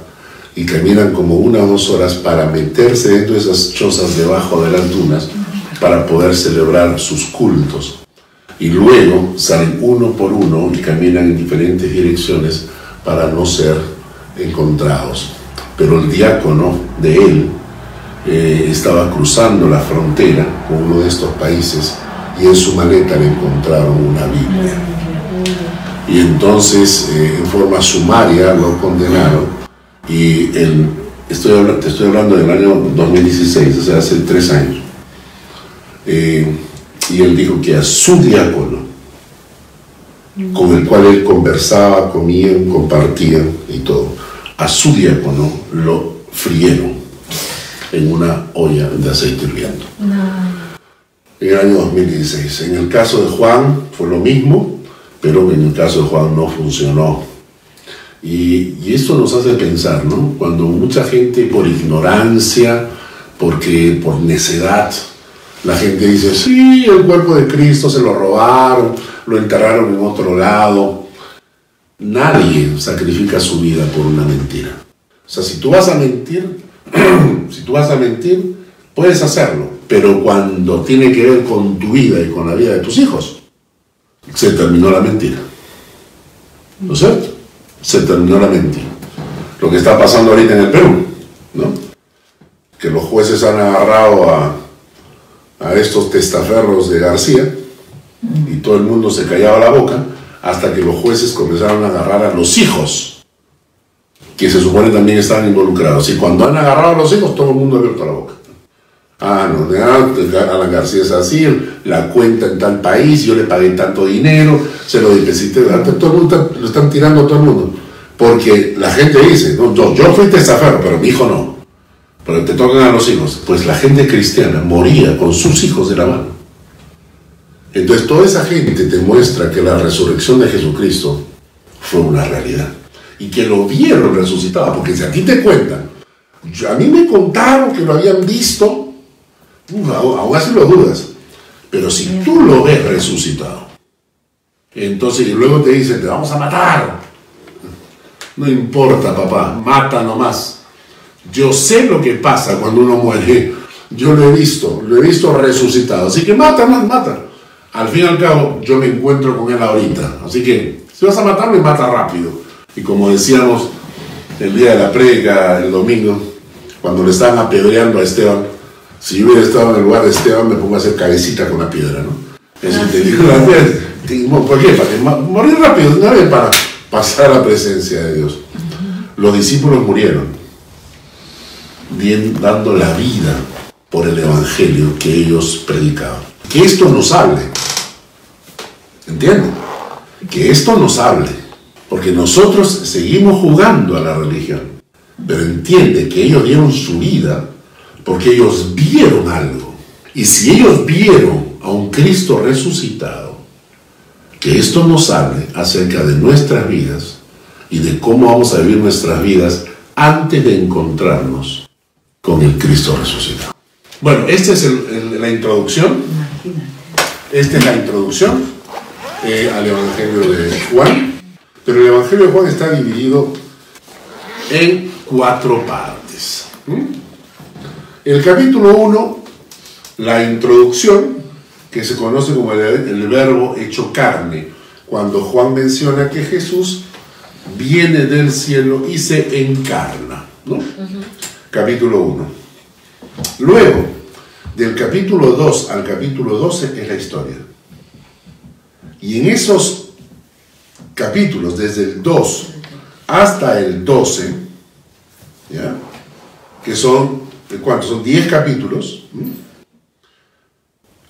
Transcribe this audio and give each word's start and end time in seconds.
y 0.54 0.66
caminan 0.66 1.12
como 1.12 1.36
una 1.36 1.62
o 1.62 1.66
dos 1.66 1.88
horas 1.90 2.14
para 2.14 2.46
meterse 2.46 3.10
dentro 3.10 3.34
de 3.34 3.40
esas 3.40 3.72
chozas 3.72 4.16
debajo 4.16 4.62
de 4.62 4.70
las 4.72 4.90
dunas 4.90 5.28
para 5.80 6.06
poder 6.06 6.34
celebrar 6.34 6.98
sus 6.98 7.26
cultos. 7.26 7.97
Y 8.60 8.68
luego 8.70 9.34
salen 9.36 9.78
uno 9.80 10.12
por 10.12 10.32
uno 10.32 10.70
y 10.74 10.78
caminan 10.78 11.24
en 11.24 11.36
diferentes 11.36 11.90
direcciones 11.90 12.66
para 13.04 13.28
no 13.28 13.46
ser 13.46 13.76
encontrados. 14.36 15.32
Pero 15.76 16.00
el 16.00 16.10
diácono 16.10 16.76
de 17.00 17.14
él 17.14 17.48
eh, 18.26 18.68
estaba 18.70 19.10
cruzando 19.10 19.68
la 19.68 19.80
frontera 19.80 20.46
con 20.68 20.82
uno 20.82 21.00
de 21.00 21.08
estos 21.08 21.30
países 21.34 21.94
y 22.40 22.46
en 22.46 22.54
su 22.54 22.74
maleta 22.74 23.16
le 23.16 23.28
encontraron 23.28 24.06
una 24.06 24.26
Biblia. 24.26 24.74
Y 26.08 26.20
entonces, 26.20 27.10
eh, 27.14 27.36
en 27.38 27.46
forma 27.46 27.80
sumaria, 27.80 28.54
lo 28.54 28.78
condenaron. 28.78 29.46
Y 30.08 30.50
estoy, 31.28 31.64
te 31.80 31.88
estoy 31.88 32.08
hablando 32.08 32.36
del 32.36 32.50
año 32.50 32.74
2016, 32.96 33.78
o 33.78 33.82
sea, 33.82 33.98
hace 33.98 34.20
tres 34.20 34.50
años. 34.50 34.78
Eh, 36.06 36.46
y 37.10 37.22
él 37.22 37.36
dijo 37.36 37.60
que 37.60 37.76
a 37.76 37.82
su 37.82 38.20
diácono, 38.20 38.78
con 40.52 40.76
el 40.76 40.86
cual 40.86 41.06
él 41.06 41.24
conversaba, 41.24 42.10
comían, 42.12 42.66
compartían 42.66 43.50
y 43.68 43.78
todo, 43.78 44.14
a 44.56 44.68
su 44.68 44.94
diácono 44.94 45.50
lo 45.72 46.18
frieron 46.32 46.92
en 47.92 48.12
una 48.12 48.46
olla 48.54 48.88
de 48.90 49.10
aceite 49.10 49.44
hirviendo. 49.44 49.84
En 51.40 51.48
el 51.48 51.58
año 51.58 51.74
2016. 51.74 52.62
En 52.62 52.76
el 52.76 52.88
caso 52.88 53.22
de 53.22 53.36
Juan 53.36 53.82
fue 53.96 54.08
lo 54.08 54.18
mismo, 54.18 54.80
pero 55.20 55.50
en 55.52 55.68
el 55.68 55.72
caso 55.72 56.02
de 56.02 56.08
Juan 56.08 56.36
no 56.36 56.48
funcionó. 56.48 57.22
Y, 58.22 58.74
y 58.84 58.92
esto 58.94 59.16
nos 59.16 59.32
hace 59.32 59.54
pensar, 59.54 60.04
¿no? 60.04 60.34
Cuando 60.38 60.64
mucha 60.64 61.04
gente 61.04 61.44
por 61.44 61.66
ignorancia, 61.66 62.88
porque 63.38 64.00
por 64.02 64.16
necedad, 64.20 64.92
la 65.64 65.76
gente 65.76 66.06
dice, 66.06 66.34
sí, 66.34 66.86
el 66.88 67.02
cuerpo 67.02 67.34
de 67.34 67.46
Cristo 67.48 67.90
se 67.90 68.00
lo 68.00 68.14
robaron, 68.14 68.94
lo 69.26 69.38
enterraron 69.38 69.94
en 69.94 70.00
otro 70.00 70.36
lado. 70.36 71.08
Nadie 71.98 72.78
sacrifica 72.78 73.40
su 73.40 73.60
vida 73.60 73.84
por 73.86 74.06
una 74.06 74.24
mentira. 74.24 74.70
O 74.70 75.28
sea, 75.28 75.42
si 75.42 75.58
tú 75.58 75.70
vas 75.70 75.88
a 75.88 75.96
mentir, 75.96 76.60
si 77.50 77.62
tú 77.62 77.72
vas 77.72 77.90
a 77.90 77.96
mentir, 77.96 78.56
puedes 78.94 79.20
hacerlo, 79.22 79.68
pero 79.88 80.22
cuando 80.22 80.82
tiene 80.82 81.10
que 81.12 81.28
ver 81.28 81.44
con 81.44 81.78
tu 81.78 81.92
vida 81.92 82.20
y 82.20 82.30
con 82.30 82.46
la 82.46 82.54
vida 82.54 82.74
de 82.74 82.80
tus 82.80 82.96
hijos, 82.98 83.42
se 84.34 84.52
terminó 84.52 84.90
la 84.90 85.00
mentira. 85.00 85.38
¿No 86.80 86.92
es 86.92 87.00
cierto? 87.00 87.34
Se 87.82 88.02
terminó 88.02 88.38
la 88.38 88.46
mentira. 88.46 88.86
Lo 89.60 89.68
que 89.68 89.78
está 89.78 89.98
pasando 89.98 90.30
ahorita 90.30 90.54
en 90.54 90.60
el 90.60 90.70
Perú, 90.70 91.04
¿no? 91.54 91.72
Que 92.78 92.90
los 92.90 93.02
jueces 93.02 93.42
han 93.42 93.58
agarrado 93.58 94.30
a, 94.30 94.56
a 95.60 95.74
estos 95.74 96.10
testaferros 96.10 96.90
de 96.90 97.00
García 97.00 97.54
y 98.46 98.56
todo 98.56 98.76
el 98.76 98.82
mundo 98.82 99.10
se 99.10 99.26
callaba 99.26 99.58
la 99.58 99.70
boca 99.70 100.04
hasta 100.42 100.72
que 100.74 100.82
los 100.82 100.96
jueces 100.96 101.32
comenzaron 101.32 101.84
a 101.84 101.88
agarrar 101.88 102.24
a 102.24 102.34
los 102.34 102.56
hijos 102.58 103.18
que 104.38 104.48
se 104.48 104.60
supone 104.60 104.90
también 104.90 105.18
estaban 105.18 105.48
involucrados. 105.48 106.08
Y 106.10 106.16
cuando 106.16 106.46
han 106.46 106.56
agarrado 106.56 106.94
a 106.94 106.98
los 106.98 107.12
hijos, 107.12 107.34
todo 107.34 107.50
el 107.50 107.56
mundo 107.56 107.76
ha 107.76 107.78
abierto 107.80 108.04
la 108.04 108.12
boca. 108.12 108.34
Ah, 109.20 109.50
no, 109.52 109.68
ah, 109.76 110.54
Alan 110.54 110.70
García 110.70 111.02
es 111.02 111.10
así, 111.10 111.44
la 111.84 112.08
cuenta 112.10 112.46
en 112.46 112.56
tal 112.56 112.80
país, 112.80 113.24
yo 113.24 113.34
le 113.34 113.42
pagué 113.42 113.70
tanto 113.70 114.06
dinero, 114.06 114.60
se 114.86 115.00
lo 115.00 115.08
deposité, 115.08 115.62
todo 115.62 116.12
el 116.12 116.18
mundo 116.18 116.52
lo 116.60 116.66
están 116.68 116.88
tirando 116.88 117.22
a 117.22 117.26
todo 117.26 117.38
el 117.40 117.44
mundo. 117.44 117.74
Porque 118.16 118.76
la 118.78 118.92
gente 118.92 119.18
dice, 119.20 119.54
no, 119.54 119.74
yo, 119.74 119.92
yo 119.92 120.12
fui 120.12 120.28
testaferro, 120.28 120.80
pero 120.80 120.98
mi 120.98 121.08
hijo 121.08 121.26
no. 121.26 121.57
Pero 122.28 122.44
te 122.44 122.52
tocan 122.52 122.82
a 122.82 122.92
los 122.92 123.08
hijos. 123.08 123.40
Pues 123.46 123.64
la 123.64 123.74
gente 123.74 124.06
cristiana 124.06 124.60
moría 124.60 125.16
con 125.16 125.32
sus 125.32 125.64
hijos 125.64 125.88
de 125.88 125.96
la 125.96 126.04
mano. 126.04 126.26
Entonces 127.72 128.06
toda 128.06 128.26
esa 128.26 128.44
gente 128.44 128.84
te 128.84 128.98
muestra 128.98 129.50
que 129.50 129.62
la 129.62 129.78
resurrección 129.78 130.38
de 130.38 130.48
Jesucristo 130.48 131.22
fue 131.80 132.00
una 132.00 132.26
realidad 132.26 132.68
y 133.18 133.30
que 133.30 133.46
lo 133.46 133.66
vieron 133.66 134.14
resucitado, 134.14 134.74
porque 134.74 134.94
si 134.94 135.04
a 135.04 135.10
ti 135.10 135.22
te 135.22 135.42
cuentan, 135.42 135.88
a 136.68 136.74
mí 136.74 136.84
me 136.86 137.06
contaron 137.06 137.72
que 137.72 137.80
lo 137.80 137.94
habían 137.94 138.26
visto, 138.26 138.92
aún 139.94 140.36
así 140.36 140.52
lo 140.52 140.66
dudas, 140.66 141.08
pero 141.70 141.90
si 141.90 142.20
tú 142.22 142.42
lo 142.42 142.62
ves 142.62 142.84
resucitado, 142.84 143.68
entonces 144.74 145.28
luego 145.28 145.62
te 145.62 145.70
dicen, 145.70 146.00
te 146.00 146.06
vamos 146.06 146.30
a 146.30 146.38
matar, 146.38 147.00
no 148.36 148.48
importa 148.48 149.16
papá, 149.16 149.60
mata 149.64 150.02
nomás. 150.02 150.57
Yo 151.32 151.52
sé 151.52 151.84
lo 151.84 152.00
que 152.00 152.14
pasa 152.14 152.58
cuando 152.58 152.80
uno 152.80 152.96
muere, 152.96 153.54
yo 153.90 154.14
lo 154.14 154.28
he 154.28 154.32
visto, 154.32 154.82
lo 154.86 154.96
he 154.96 155.00
visto 155.06 155.36
resucitado, 155.36 156.08
así 156.08 156.24
que 156.24 156.34
mata, 156.34 156.66
mata. 156.66 157.20
Al 157.72 157.88
fin 157.88 158.04
y 158.04 158.06
al 158.06 158.18
cabo, 158.18 158.60
yo 158.62 158.76
me 158.76 158.86
encuentro 158.86 159.36
con 159.36 159.52
él 159.52 159.62
ahorita, 159.62 160.20
así 160.24 160.42
que 160.42 160.84
si 160.92 161.06
vas 161.06 161.16
a 161.18 161.24
matarme, 161.24 161.58
mata 161.58 161.86
rápido 161.90 162.30
y 162.74 162.82
como 162.82 163.10
decíamos 163.10 163.68
el 164.40 164.56
día 164.56 164.72
de 164.72 164.78
la 164.78 164.92
prédica, 164.92 165.58
el 165.58 165.70
domingo, 165.70 166.20
cuando 166.80 167.04
le 167.04 167.10
estaban 167.10 167.38
apedreando 167.38 167.98
a 167.98 168.02
Esteban, 168.02 168.46
si 169.00 169.18
yo 169.18 169.26
hubiera 169.26 169.42
estado 169.42 169.70
en 169.70 169.76
el 169.76 169.82
lugar 169.82 170.04
de 170.04 170.10
Esteban, 170.10 170.48
me 170.48 170.54
pongo 170.56 170.76
a 170.76 170.78
hacer 170.78 170.94
cabecita 170.94 171.48
con 171.48 171.58
la 171.58 171.68
piedra, 171.68 172.02
¿no? 172.02 172.10
Eso 172.60 172.80
te 172.90 173.00
digo, 173.00 174.46
¿por 174.46 174.58
qué? 174.58 174.68
Para 174.72 175.16
morir 175.16 175.58
rápido, 175.60 175.90
no 175.90 176.30
para 176.30 176.50
pasar 176.90 177.30
a 177.30 177.34
la 177.34 177.44
presencia 177.44 178.02
de 178.02 178.14
Dios. 178.14 178.38
Los 179.16 179.34
discípulos 179.34 179.84
murieron, 179.84 180.26
dando 182.40 182.74
la 182.74 182.92
vida 182.94 183.34
por 183.90 184.06
el 184.06 184.18
evangelio 184.18 184.98
que 184.98 185.14
ellos 185.14 185.64
predicaban. 185.66 186.20
Que 186.48 186.62
esto 186.62 186.88
nos 186.88 187.12
hable, 187.12 187.42
¿entienden? 189.06 189.52
Que 190.30 190.50
esto 190.50 190.76
nos 190.76 190.98
hable 190.98 191.28
porque 191.88 192.12
nosotros 192.12 192.68
seguimos 192.84 193.40
jugando 193.40 193.96
a 193.96 194.00
la 194.00 194.18
religión. 194.18 194.60
Pero 195.26 195.42
entiende 195.42 196.08
que 196.08 196.24
ellos 196.24 196.44
dieron 196.44 196.72
su 196.72 196.98
vida 196.98 197.48
porque 198.04 198.34
ellos 198.34 198.74
vieron 198.74 199.28
algo. 199.28 199.74
Y 200.14 200.24
si 200.24 200.52
ellos 200.52 200.84
vieron 200.86 201.56
a 201.62 201.70
un 201.70 201.90
Cristo 201.90 202.40
resucitado, 202.42 203.38
que 204.38 204.58
esto 204.58 204.84
nos 204.86 205.10
hable 205.10 205.46
acerca 205.54 206.04
de 206.04 206.14
nuestras 206.14 206.68
vidas 206.68 207.18
y 207.70 207.78
de 207.78 207.98
cómo 207.98 208.26
vamos 208.26 208.54
a 208.54 208.60
vivir 208.60 208.78
nuestras 208.78 209.22
vidas 209.22 209.64
antes 209.96 210.44
de 210.44 210.62
encontrarnos 210.62 211.57
con 212.28 212.42
el 212.42 212.58
Cristo 212.58 212.94
resucitado. 212.94 213.54
Bueno, 214.02 214.28
esta 214.28 214.52
es 214.52 214.64
la 215.18 215.30
introducción. 215.30 216.02
Esta 217.32 217.56
es 217.56 217.64
la 217.64 217.74
introducción 217.74 218.44
eh, 219.24 219.50
al 219.54 219.66
Evangelio 219.66 220.20
de 220.30 220.60
Juan. 220.70 221.14
Pero 221.64 221.80
el 221.80 221.86
Evangelio 221.86 222.26
de 222.26 222.32
Juan 222.32 222.46
está 222.46 222.70
dividido 222.72 223.32
en 224.50 224.92
cuatro 225.06 225.64
partes. 225.64 226.48
El 228.04 228.22
capítulo 228.22 228.76
1, 228.76 229.24
la 229.98 230.22
introducción, 230.30 231.16
que 231.70 231.82
se 231.82 231.96
conoce 231.96 232.34
como 232.34 232.52
el, 232.52 233.08
verbo 233.08 233.56
hecho 233.56 233.90
carne, 233.90 234.48
cuando 234.84 235.22
Juan 235.22 235.54
menciona 235.54 236.10
que 236.10 236.22
Jesús 236.24 236.82
viene 237.56 238.04
del 238.04 238.30
cielo 238.30 238.86
y 238.86 238.98
se 238.98 239.44
encarna. 239.46 240.26
Capítulo 241.50 242.02
1. 242.02 242.26
Luego, 243.38 243.86
del 244.54 244.74
capítulo 244.74 245.32
2 245.32 245.70
al 245.70 245.84
capítulo 245.84 246.36
12 246.36 246.82
es 246.82 246.88
la 246.88 246.94
historia. 246.94 247.36
Y 249.00 249.20
en 249.20 249.28
esos 249.28 249.90
capítulos, 250.94 251.56
desde 251.56 251.84
el 251.84 252.02
2 252.02 252.46
hasta 253.06 253.60
el 253.60 253.84
12, 253.84 254.34
¿ya? 255.50 255.76
que 256.62 256.76
son, 256.76 257.22
¿cuántos? 257.62 257.88
Son 257.88 258.02
10 258.02 258.26
capítulos. 258.26 259.04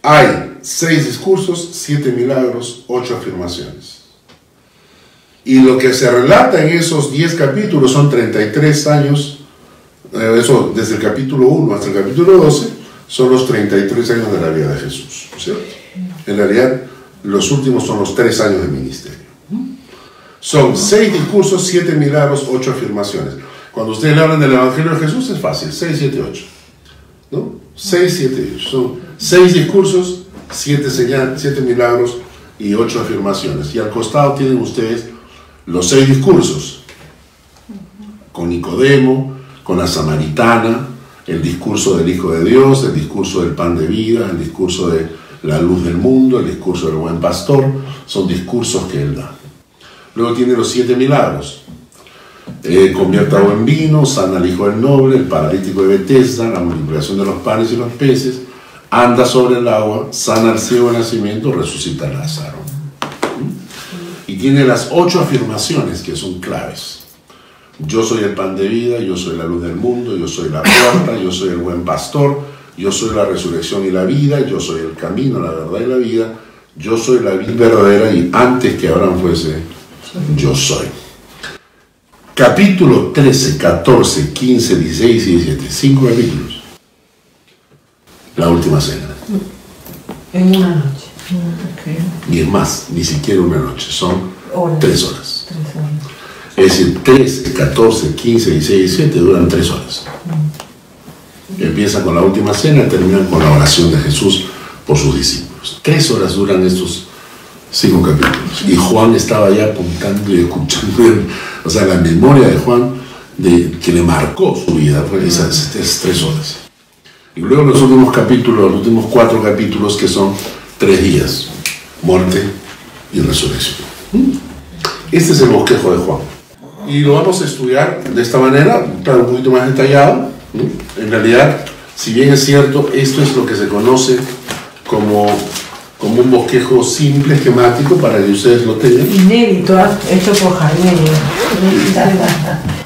Hay 0.02 0.58
6 0.62 1.06
discursos, 1.06 1.70
7 1.72 2.12
milagros, 2.12 2.84
8 2.86 3.16
afirmaciones. 3.16 4.02
Y 5.44 5.60
lo 5.60 5.78
que 5.78 5.92
se 5.94 6.10
relata 6.10 6.62
en 6.62 6.76
esos 6.76 7.10
10 7.10 7.34
capítulos 7.34 7.92
son 7.92 8.10
33 8.10 8.86
años, 8.86 9.37
eso 10.12 10.72
desde 10.74 10.96
el 10.96 11.02
capítulo 11.02 11.48
1 11.48 11.74
hasta 11.74 11.88
el 11.88 11.94
capítulo 11.94 12.38
12, 12.38 12.68
son 13.06 13.30
los 13.30 13.46
33 13.46 14.10
años 14.10 14.32
de 14.32 14.40
la 14.40 14.50
vida 14.50 14.74
de 14.74 14.80
Jesús. 14.80 15.28
¿cierto? 15.38 15.62
En 16.26 16.36
realidad, 16.36 16.82
los 17.24 17.50
últimos 17.50 17.86
son 17.86 18.00
los 18.00 18.14
tres 18.14 18.40
años 18.40 18.62
de 18.62 18.68
ministerio. 18.68 19.18
Son 20.40 20.76
seis 20.76 21.12
discursos, 21.12 21.66
siete 21.66 21.92
milagros, 21.92 22.46
ocho 22.50 22.70
afirmaciones. 22.70 23.34
Cuando 23.72 23.92
ustedes 23.92 24.16
le 24.16 24.22
hablan 24.22 24.40
del 24.40 24.52
Evangelio 24.52 24.92
de 24.94 25.06
Jesús 25.06 25.30
es 25.30 25.38
fácil, 25.38 25.72
6, 25.72 25.96
7, 25.98 26.24
8. 26.30 26.44
¿No? 27.32 27.52
6, 27.74 28.14
7, 28.16 28.52
8. 28.56 28.68
Son 28.70 29.08
seis 29.18 29.52
discursos, 29.52 30.22
siete, 30.50 30.90
señal, 30.90 31.34
siete 31.36 31.60
milagros 31.60 32.18
y 32.58 32.72
ocho 32.74 33.00
afirmaciones. 33.00 33.74
Y 33.74 33.78
al 33.78 33.90
costado 33.90 34.34
tienen 34.34 34.58
ustedes 34.58 35.06
los 35.66 35.88
seis 35.88 36.08
discursos. 36.08 36.84
Con 38.32 38.48
Nicodemo, 38.48 39.36
con 39.68 39.76
la 39.76 39.86
samaritana, 39.86 40.88
el 41.26 41.42
discurso 41.42 41.98
del 41.98 42.08
Hijo 42.08 42.32
de 42.32 42.42
Dios, 42.42 42.84
el 42.84 42.94
discurso 42.94 43.42
del 43.42 43.50
pan 43.50 43.76
de 43.76 43.86
vida, 43.86 44.26
el 44.30 44.38
discurso 44.38 44.88
de 44.88 45.06
la 45.42 45.60
luz 45.60 45.84
del 45.84 45.98
mundo, 45.98 46.40
el 46.40 46.46
discurso 46.46 46.86
del 46.86 46.96
buen 46.96 47.20
pastor. 47.20 47.66
Son 48.06 48.26
discursos 48.26 48.84
que 48.84 49.02
él 49.02 49.14
da. 49.14 49.30
Luego 50.14 50.32
tiene 50.34 50.54
los 50.54 50.70
siete 50.70 50.96
milagros. 50.96 51.64
Eh, 52.62 52.94
convierte 52.96 53.36
agua 53.36 53.52
en 53.52 53.66
vino, 53.66 54.06
sana 54.06 54.38
al 54.38 54.48
hijo 54.48 54.70
del 54.70 54.80
noble, 54.80 55.18
el 55.18 55.24
paralítico 55.24 55.82
de 55.82 55.98
Bethesda, 55.98 56.48
la 56.48 56.60
multiplicación 56.60 57.18
de 57.18 57.26
los 57.26 57.42
panes 57.42 57.70
y 57.70 57.76
los 57.76 57.92
peces, 57.92 58.40
anda 58.88 59.26
sobre 59.26 59.58
el 59.58 59.68
agua, 59.68 60.08
sana 60.12 60.52
al 60.52 60.58
ciego 60.58 60.90
de 60.90 61.00
nacimiento, 61.00 61.52
resucita 61.52 62.08
a 62.08 62.14
Lázaro. 62.14 62.56
Y 64.26 64.36
tiene 64.38 64.64
las 64.64 64.88
ocho 64.92 65.20
afirmaciones 65.20 66.00
que 66.00 66.16
son 66.16 66.40
claves. 66.40 66.97
Yo 67.78 68.02
soy 68.02 68.24
el 68.24 68.34
pan 68.34 68.56
de 68.56 68.66
vida, 68.66 68.98
yo 68.98 69.16
soy 69.16 69.36
la 69.36 69.44
luz 69.44 69.62
del 69.62 69.76
mundo, 69.76 70.16
yo 70.16 70.26
soy 70.26 70.48
la 70.50 70.62
puerta, 70.62 71.16
yo 71.22 71.30
soy 71.30 71.50
el 71.50 71.58
buen 71.58 71.84
pastor, 71.84 72.40
yo 72.76 72.90
soy 72.90 73.14
la 73.14 73.24
resurrección 73.24 73.84
y 73.84 73.90
la 73.90 74.04
vida, 74.04 74.44
yo 74.46 74.58
soy 74.58 74.80
el 74.80 74.94
camino, 74.94 75.38
la 75.40 75.50
verdad 75.50 75.80
y 75.80 75.86
la 75.86 75.96
vida, 75.96 76.34
yo 76.76 76.96
soy 76.96 77.20
la 77.20 77.32
vida 77.32 77.54
verdadera 77.54 78.12
y 78.12 78.30
antes 78.32 78.80
que 78.80 78.88
Abraham 78.88 79.20
fuese, 79.20 79.62
yo 80.36 80.54
soy. 80.54 80.86
Capítulo 82.34 83.10
13, 83.12 83.58
14, 83.58 84.32
15, 84.32 84.76
16 84.76 85.26
y 85.26 85.36
17. 85.36 85.66
Cinco 85.70 86.06
capítulos. 86.06 86.62
La 88.36 88.48
última 88.48 88.80
cena. 88.80 89.08
En 90.32 90.56
una 90.56 90.68
noche. 90.76 91.06
Y 92.30 92.40
es 92.40 92.48
más, 92.48 92.86
ni 92.90 93.02
siquiera 93.02 93.40
una 93.40 93.58
noche, 93.58 93.90
son 93.90 94.30
horas. 94.54 94.78
Tres 94.78 95.02
horas. 95.04 95.27
Es 96.58 96.76
decir, 96.76 96.98
13, 97.04 97.52
14, 97.52 98.14
15, 98.16 98.50
16 98.50 98.70
y 98.70 98.82
17 98.82 99.18
duran 99.20 99.48
tres 99.48 99.70
horas. 99.70 100.04
Empiezan 101.56 102.02
con 102.02 102.16
la 102.16 102.20
última 102.20 102.52
cena 102.52 102.88
terminan 102.88 103.26
con 103.26 103.38
la 103.38 103.52
oración 103.52 103.92
de 103.92 103.98
Jesús 103.98 104.46
por 104.84 104.98
sus 104.98 105.16
discípulos. 105.16 105.80
Tres 105.82 106.10
horas 106.10 106.34
duran 106.34 106.66
estos 106.66 107.06
cinco 107.70 108.02
capítulos. 108.02 108.64
Y 108.66 108.74
Juan 108.74 109.14
estaba 109.14 109.50
ya 109.50 109.66
apuntando 109.66 110.34
y 110.34 110.40
escuchando, 110.40 111.22
o 111.64 111.70
sea, 111.70 111.84
la 111.84 111.94
memoria 111.94 112.48
de 112.48 112.56
Juan 112.56 112.92
de, 113.36 113.78
que 113.78 113.92
le 113.92 114.02
marcó 114.02 114.56
su 114.56 114.74
vida 114.74 115.04
fue 115.08 115.24
esas, 115.26 115.76
esas 115.76 116.00
tres 116.00 116.22
horas. 116.24 116.56
Y 117.36 117.40
luego 117.40 117.62
los 117.62 117.80
últimos 117.80 118.12
capítulos, 118.12 118.72
los 118.72 118.80
últimos 118.80 119.06
cuatro 119.06 119.40
capítulos 119.40 119.96
que 119.96 120.08
son 120.08 120.32
tres 120.76 121.04
días, 121.04 121.46
muerte 122.02 122.42
y 123.12 123.20
resurrección. 123.20 123.86
Este 125.12 125.32
es 125.32 125.40
el 125.40 125.50
bosquejo 125.50 125.92
de 125.92 125.98
Juan. 125.98 126.37
Y 126.88 127.00
lo 127.00 127.14
vamos 127.14 127.42
a 127.42 127.44
estudiar 127.44 128.02
de 128.02 128.22
esta 128.22 128.38
manera, 128.38 128.84
claro, 129.04 129.20
un 129.20 129.30
poquito 129.32 129.50
más 129.50 129.66
detallado. 129.66 130.30
¿no? 130.54 130.64
En 131.02 131.10
realidad, 131.10 131.64
si 131.94 132.14
bien 132.14 132.32
es 132.32 132.44
cierto, 132.44 132.90
esto 132.94 133.22
es 133.22 133.36
lo 133.36 133.44
que 133.44 133.54
se 133.54 133.68
conoce 133.68 134.18
como, 134.86 135.26
como 135.98 136.22
un 136.22 136.30
bosquejo 136.30 136.82
simple, 136.82 137.34
esquemático, 137.34 137.96
para 137.96 138.18
que 138.18 138.30
ustedes 138.30 138.64
lo 138.64 138.74
tengan. 138.74 139.06
Inédito, 139.14 139.76
¿ah? 139.76 139.90
hecho 140.10 140.32
por 140.32 140.58
Jarmenio. 140.58 141.12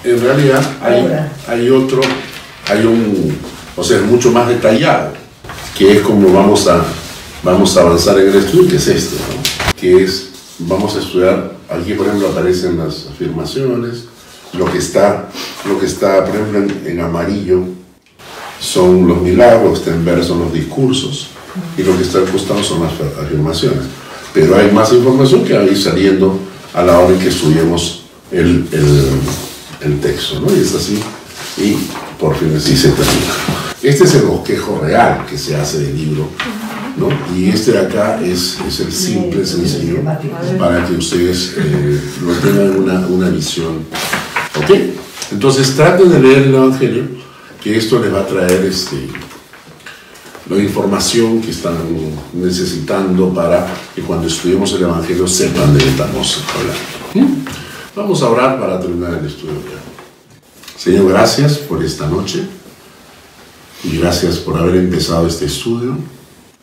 En 0.05 0.20
realidad 0.20 0.62
hay, 0.82 1.07
hay 1.46 1.70
otro, 1.70 2.00
hay 2.68 2.84
un, 2.84 3.38
o 3.76 3.84
sea, 3.84 3.98
es 3.98 4.05
mucho 4.05 4.32
más 4.32 4.48
detallado, 4.48 5.12
que 5.78 5.92
es 5.92 6.00
como 6.00 6.32
vamos 6.32 6.66
a, 6.66 6.82
vamos 7.44 7.76
a 7.76 7.82
avanzar 7.82 8.18
en 8.18 8.30
el 8.30 8.36
estudio, 8.36 8.68
que 8.68 8.76
es 8.76 8.88
este, 8.88 9.16
¿no? 9.16 9.72
que 9.80 10.03
es, 10.05 10.32
vamos 10.67 10.97
a 10.97 11.01
estudiar, 11.01 11.57
aquí 11.69 11.95
por 11.95 12.07
ejemplo 12.07 12.29
aparecen 12.29 12.79
las 12.79 13.07
afirmaciones, 13.07 14.05
lo 14.53 14.71
que 14.71 14.79
está, 14.79 15.29
lo 15.67 15.79
que 15.79 15.87
está 15.87 16.25
por 16.25 16.35
ejemplo 16.35 16.77
en, 16.87 17.01
amarillo 17.01 17.65
son 18.61 19.09
los 19.09 19.21
milagros, 19.21 19.81
está 19.81 19.91
en 19.93 20.05
verde 20.05 20.23
son 20.23 20.41
los 20.41 20.53
discursos, 20.53 21.29
y 21.77 21.83
lo 21.83 21.97
que 21.97 22.03
está 22.03 22.19
al 22.19 22.27
costado 22.27 22.63
son 22.63 22.83
las 22.83 22.93
afirmaciones. 22.93 23.85
Pero 24.33 24.57
hay 24.57 24.71
más 24.71 24.93
información 24.93 25.45
que 25.45 25.55
va 25.55 25.61
a 25.61 25.65
ir 25.65 25.77
saliendo 25.77 26.39
a 26.73 26.83
la 26.83 26.99
hora 26.99 27.15
en 27.15 27.19
que 27.19 27.29
estudiemos 27.29 28.05
el, 28.31 28.67
el, 28.73 29.11
el 29.81 30.01
texto, 30.01 30.41
¿no? 30.41 30.55
Y 30.55 30.61
es 30.61 30.75
así, 30.75 31.03
y 31.59 31.77
por 32.19 32.37
fin 32.37 32.55
así 32.57 32.77
se 32.77 32.91
termina. 32.91 33.35
Este 33.83 34.05
es 34.05 34.15
el 34.15 34.23
bosquejo 34.23 34.79
real 34.81 35.27
que 35.29 35.37
se 35.37 35.57
hace 35.57 35.81
del 35.81 35.97
libro, 35.97 36.29
¿no? 36.97 37.09
Y 37.36 37.49
este 37.49 37.72
de 37.72 37.78
acá 37.78 38.20
es, 38.22 38.59
es 38.66 38.80
el 38.80 38.93
simple, 38.93 39.45
sencillo, 39.45 39.99
para 40.59 40.86
que 40.86 40.95
ustedes 40.95 41.55
eh, 41.57 42.01
lo 42.24 42.32
tengan 42.34 42.76
una, 42.76 43.07
una 43.07 43.28
visión. 43.30 43.84
¿Ok? 44.57 44.70
Entonces 45.32 45.74
traten 45.74 46.11
de 46.11 46.20
leer 46.20 46.43
el 46.43 46.55
Evangelio, 46.55 47.05
que 47.62 47.76
esto 47.76 47.99
les 47.99 48.12
va 48.12 48.20
a 48.20 48.26
traer 48.26 48.64
este, 48.64 49.09
la 50.49 50.62
información 50.62 51.40
que 51.40 51.51
están 51.51 51.76
necesitando 52.34 53.32
para 53.32 53.66
que 53.95 54.03
cuando 54.03 54.26
estudiemos 54.26 54.72
el 54.74 54.82
Evangelio 54.82 55.26
sepan 55.26 55.72
de 55.72 55.82
qué 55.82 55.88
estamos 55.88 56.43
hablando. 56.55 56.82
¿Mm? 57.14 57.45
Vamos 57.95 58.22
a 58.22 58.28
orar 58.28 58.61
para 58.61 58.80
terminar 58.80 59.14
el 59.14 59.26
estudio. 59.26 59.55
Señor, 60.76 61.09
gracias 61.11 61.59
por 61.59 61.84
esta 61.84 62.07
noche 62.09 62.43
y 63.84 63.99
gracias 63.99 64.36
por 64.36 64.59
haber 64.59 64.76
empezado 64.76 65.26
este 65.26 65.45
estudio. 65.45 65.97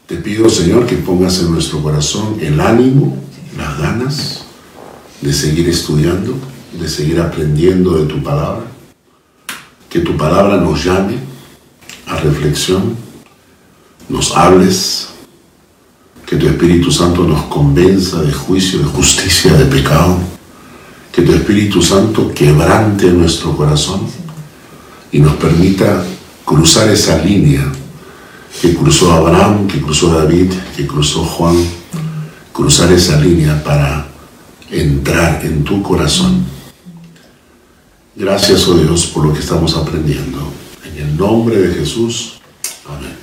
Te 0.09 0.15
pido, 0.15 0.49
Señor, 0.49 0.87
que 0.87 0.95
pongas 0.95 1.39
en 1.39 1.51
nuestro 1.51 1.83
corazón 1.83 2.37
el 2.41 2.59
ánimo, 2.59 3.15
las 3.55 3.77
ganas 3.77 4.41
de 5.21 5.31
seguir 5.31 5.69
estudiando, 5.69 6.33
de 6.79 6.89
seguir 6.89 7.21
aprendiendo 7.21 7.91
de 7.91 8.07
tu 8.07 8.23
palabra. 8.23 8.65
Que 9.87 9.99
tu 9.99 10.17
palabra 10.17 10.57
nos 10.57 10.83
llame 10.83 11.13
a 12.07 12.15
reflexión, 12.15 12.95
nos 14.09 14.35
hables, 14.35 15.09
que 16.25 16.37
tu 16.37 16.47
Espíritu 16.47 16.91
Santo 16.91 17.23
nos 17.23 17.43
convenza 17.43 18.23
de 18.23 18.33
juicio, 18.33 18.79
de 18.79 18.85
justicia, 18.85 19.53
de 19.53 19.65
pecado. 19.65 20.17
Que 21.11 21.21
tu 21.21 21.33
Espíritu 21.33 21.83
Santo 21.83 22.33
quebrante 22.33 23.11
nuestro 23.11 23.55
corazón 23.55 24.07
y 25.11 25.19
nos 25.19 25.35
permita 25.35 26.03
cruzar 26.45 26.89
esa 26.89 27.23
línea 27.23 27.71
que 28.61 28.75
cruzó 28.75 29.11
Abraham, 29.11 29.67
que 29.67 29.81
cruzó 29.81 30.13
David, 30.13 30.51
que 30.75 30.87
cruzó 30.87 31.23
Juan, 31.23 31.55
cruzar 32.51 32.91
esa 32.91 33.19
línea 33.19 33.63
para 33.63 34.07
entrar 34.69 35.45
en 35.45 35.63
tu 35.63 35.81
corazón. 35.81 36.45
Gracias, 38.15 38.67
oh 38.67 38.77
Dios, 38.77 39.07
por 39.07 39.25
lo 39.25 39.33
que 39.33 39.39
estamos 39.39 39.75
aprendiendo. 39.75 40.39
En 40.83 40.97
el 41.07 41.17
nombre 41.17 41.57
de 41.57 41.73
Jesús. 41.75 42.39
Amén. 42.85 43.19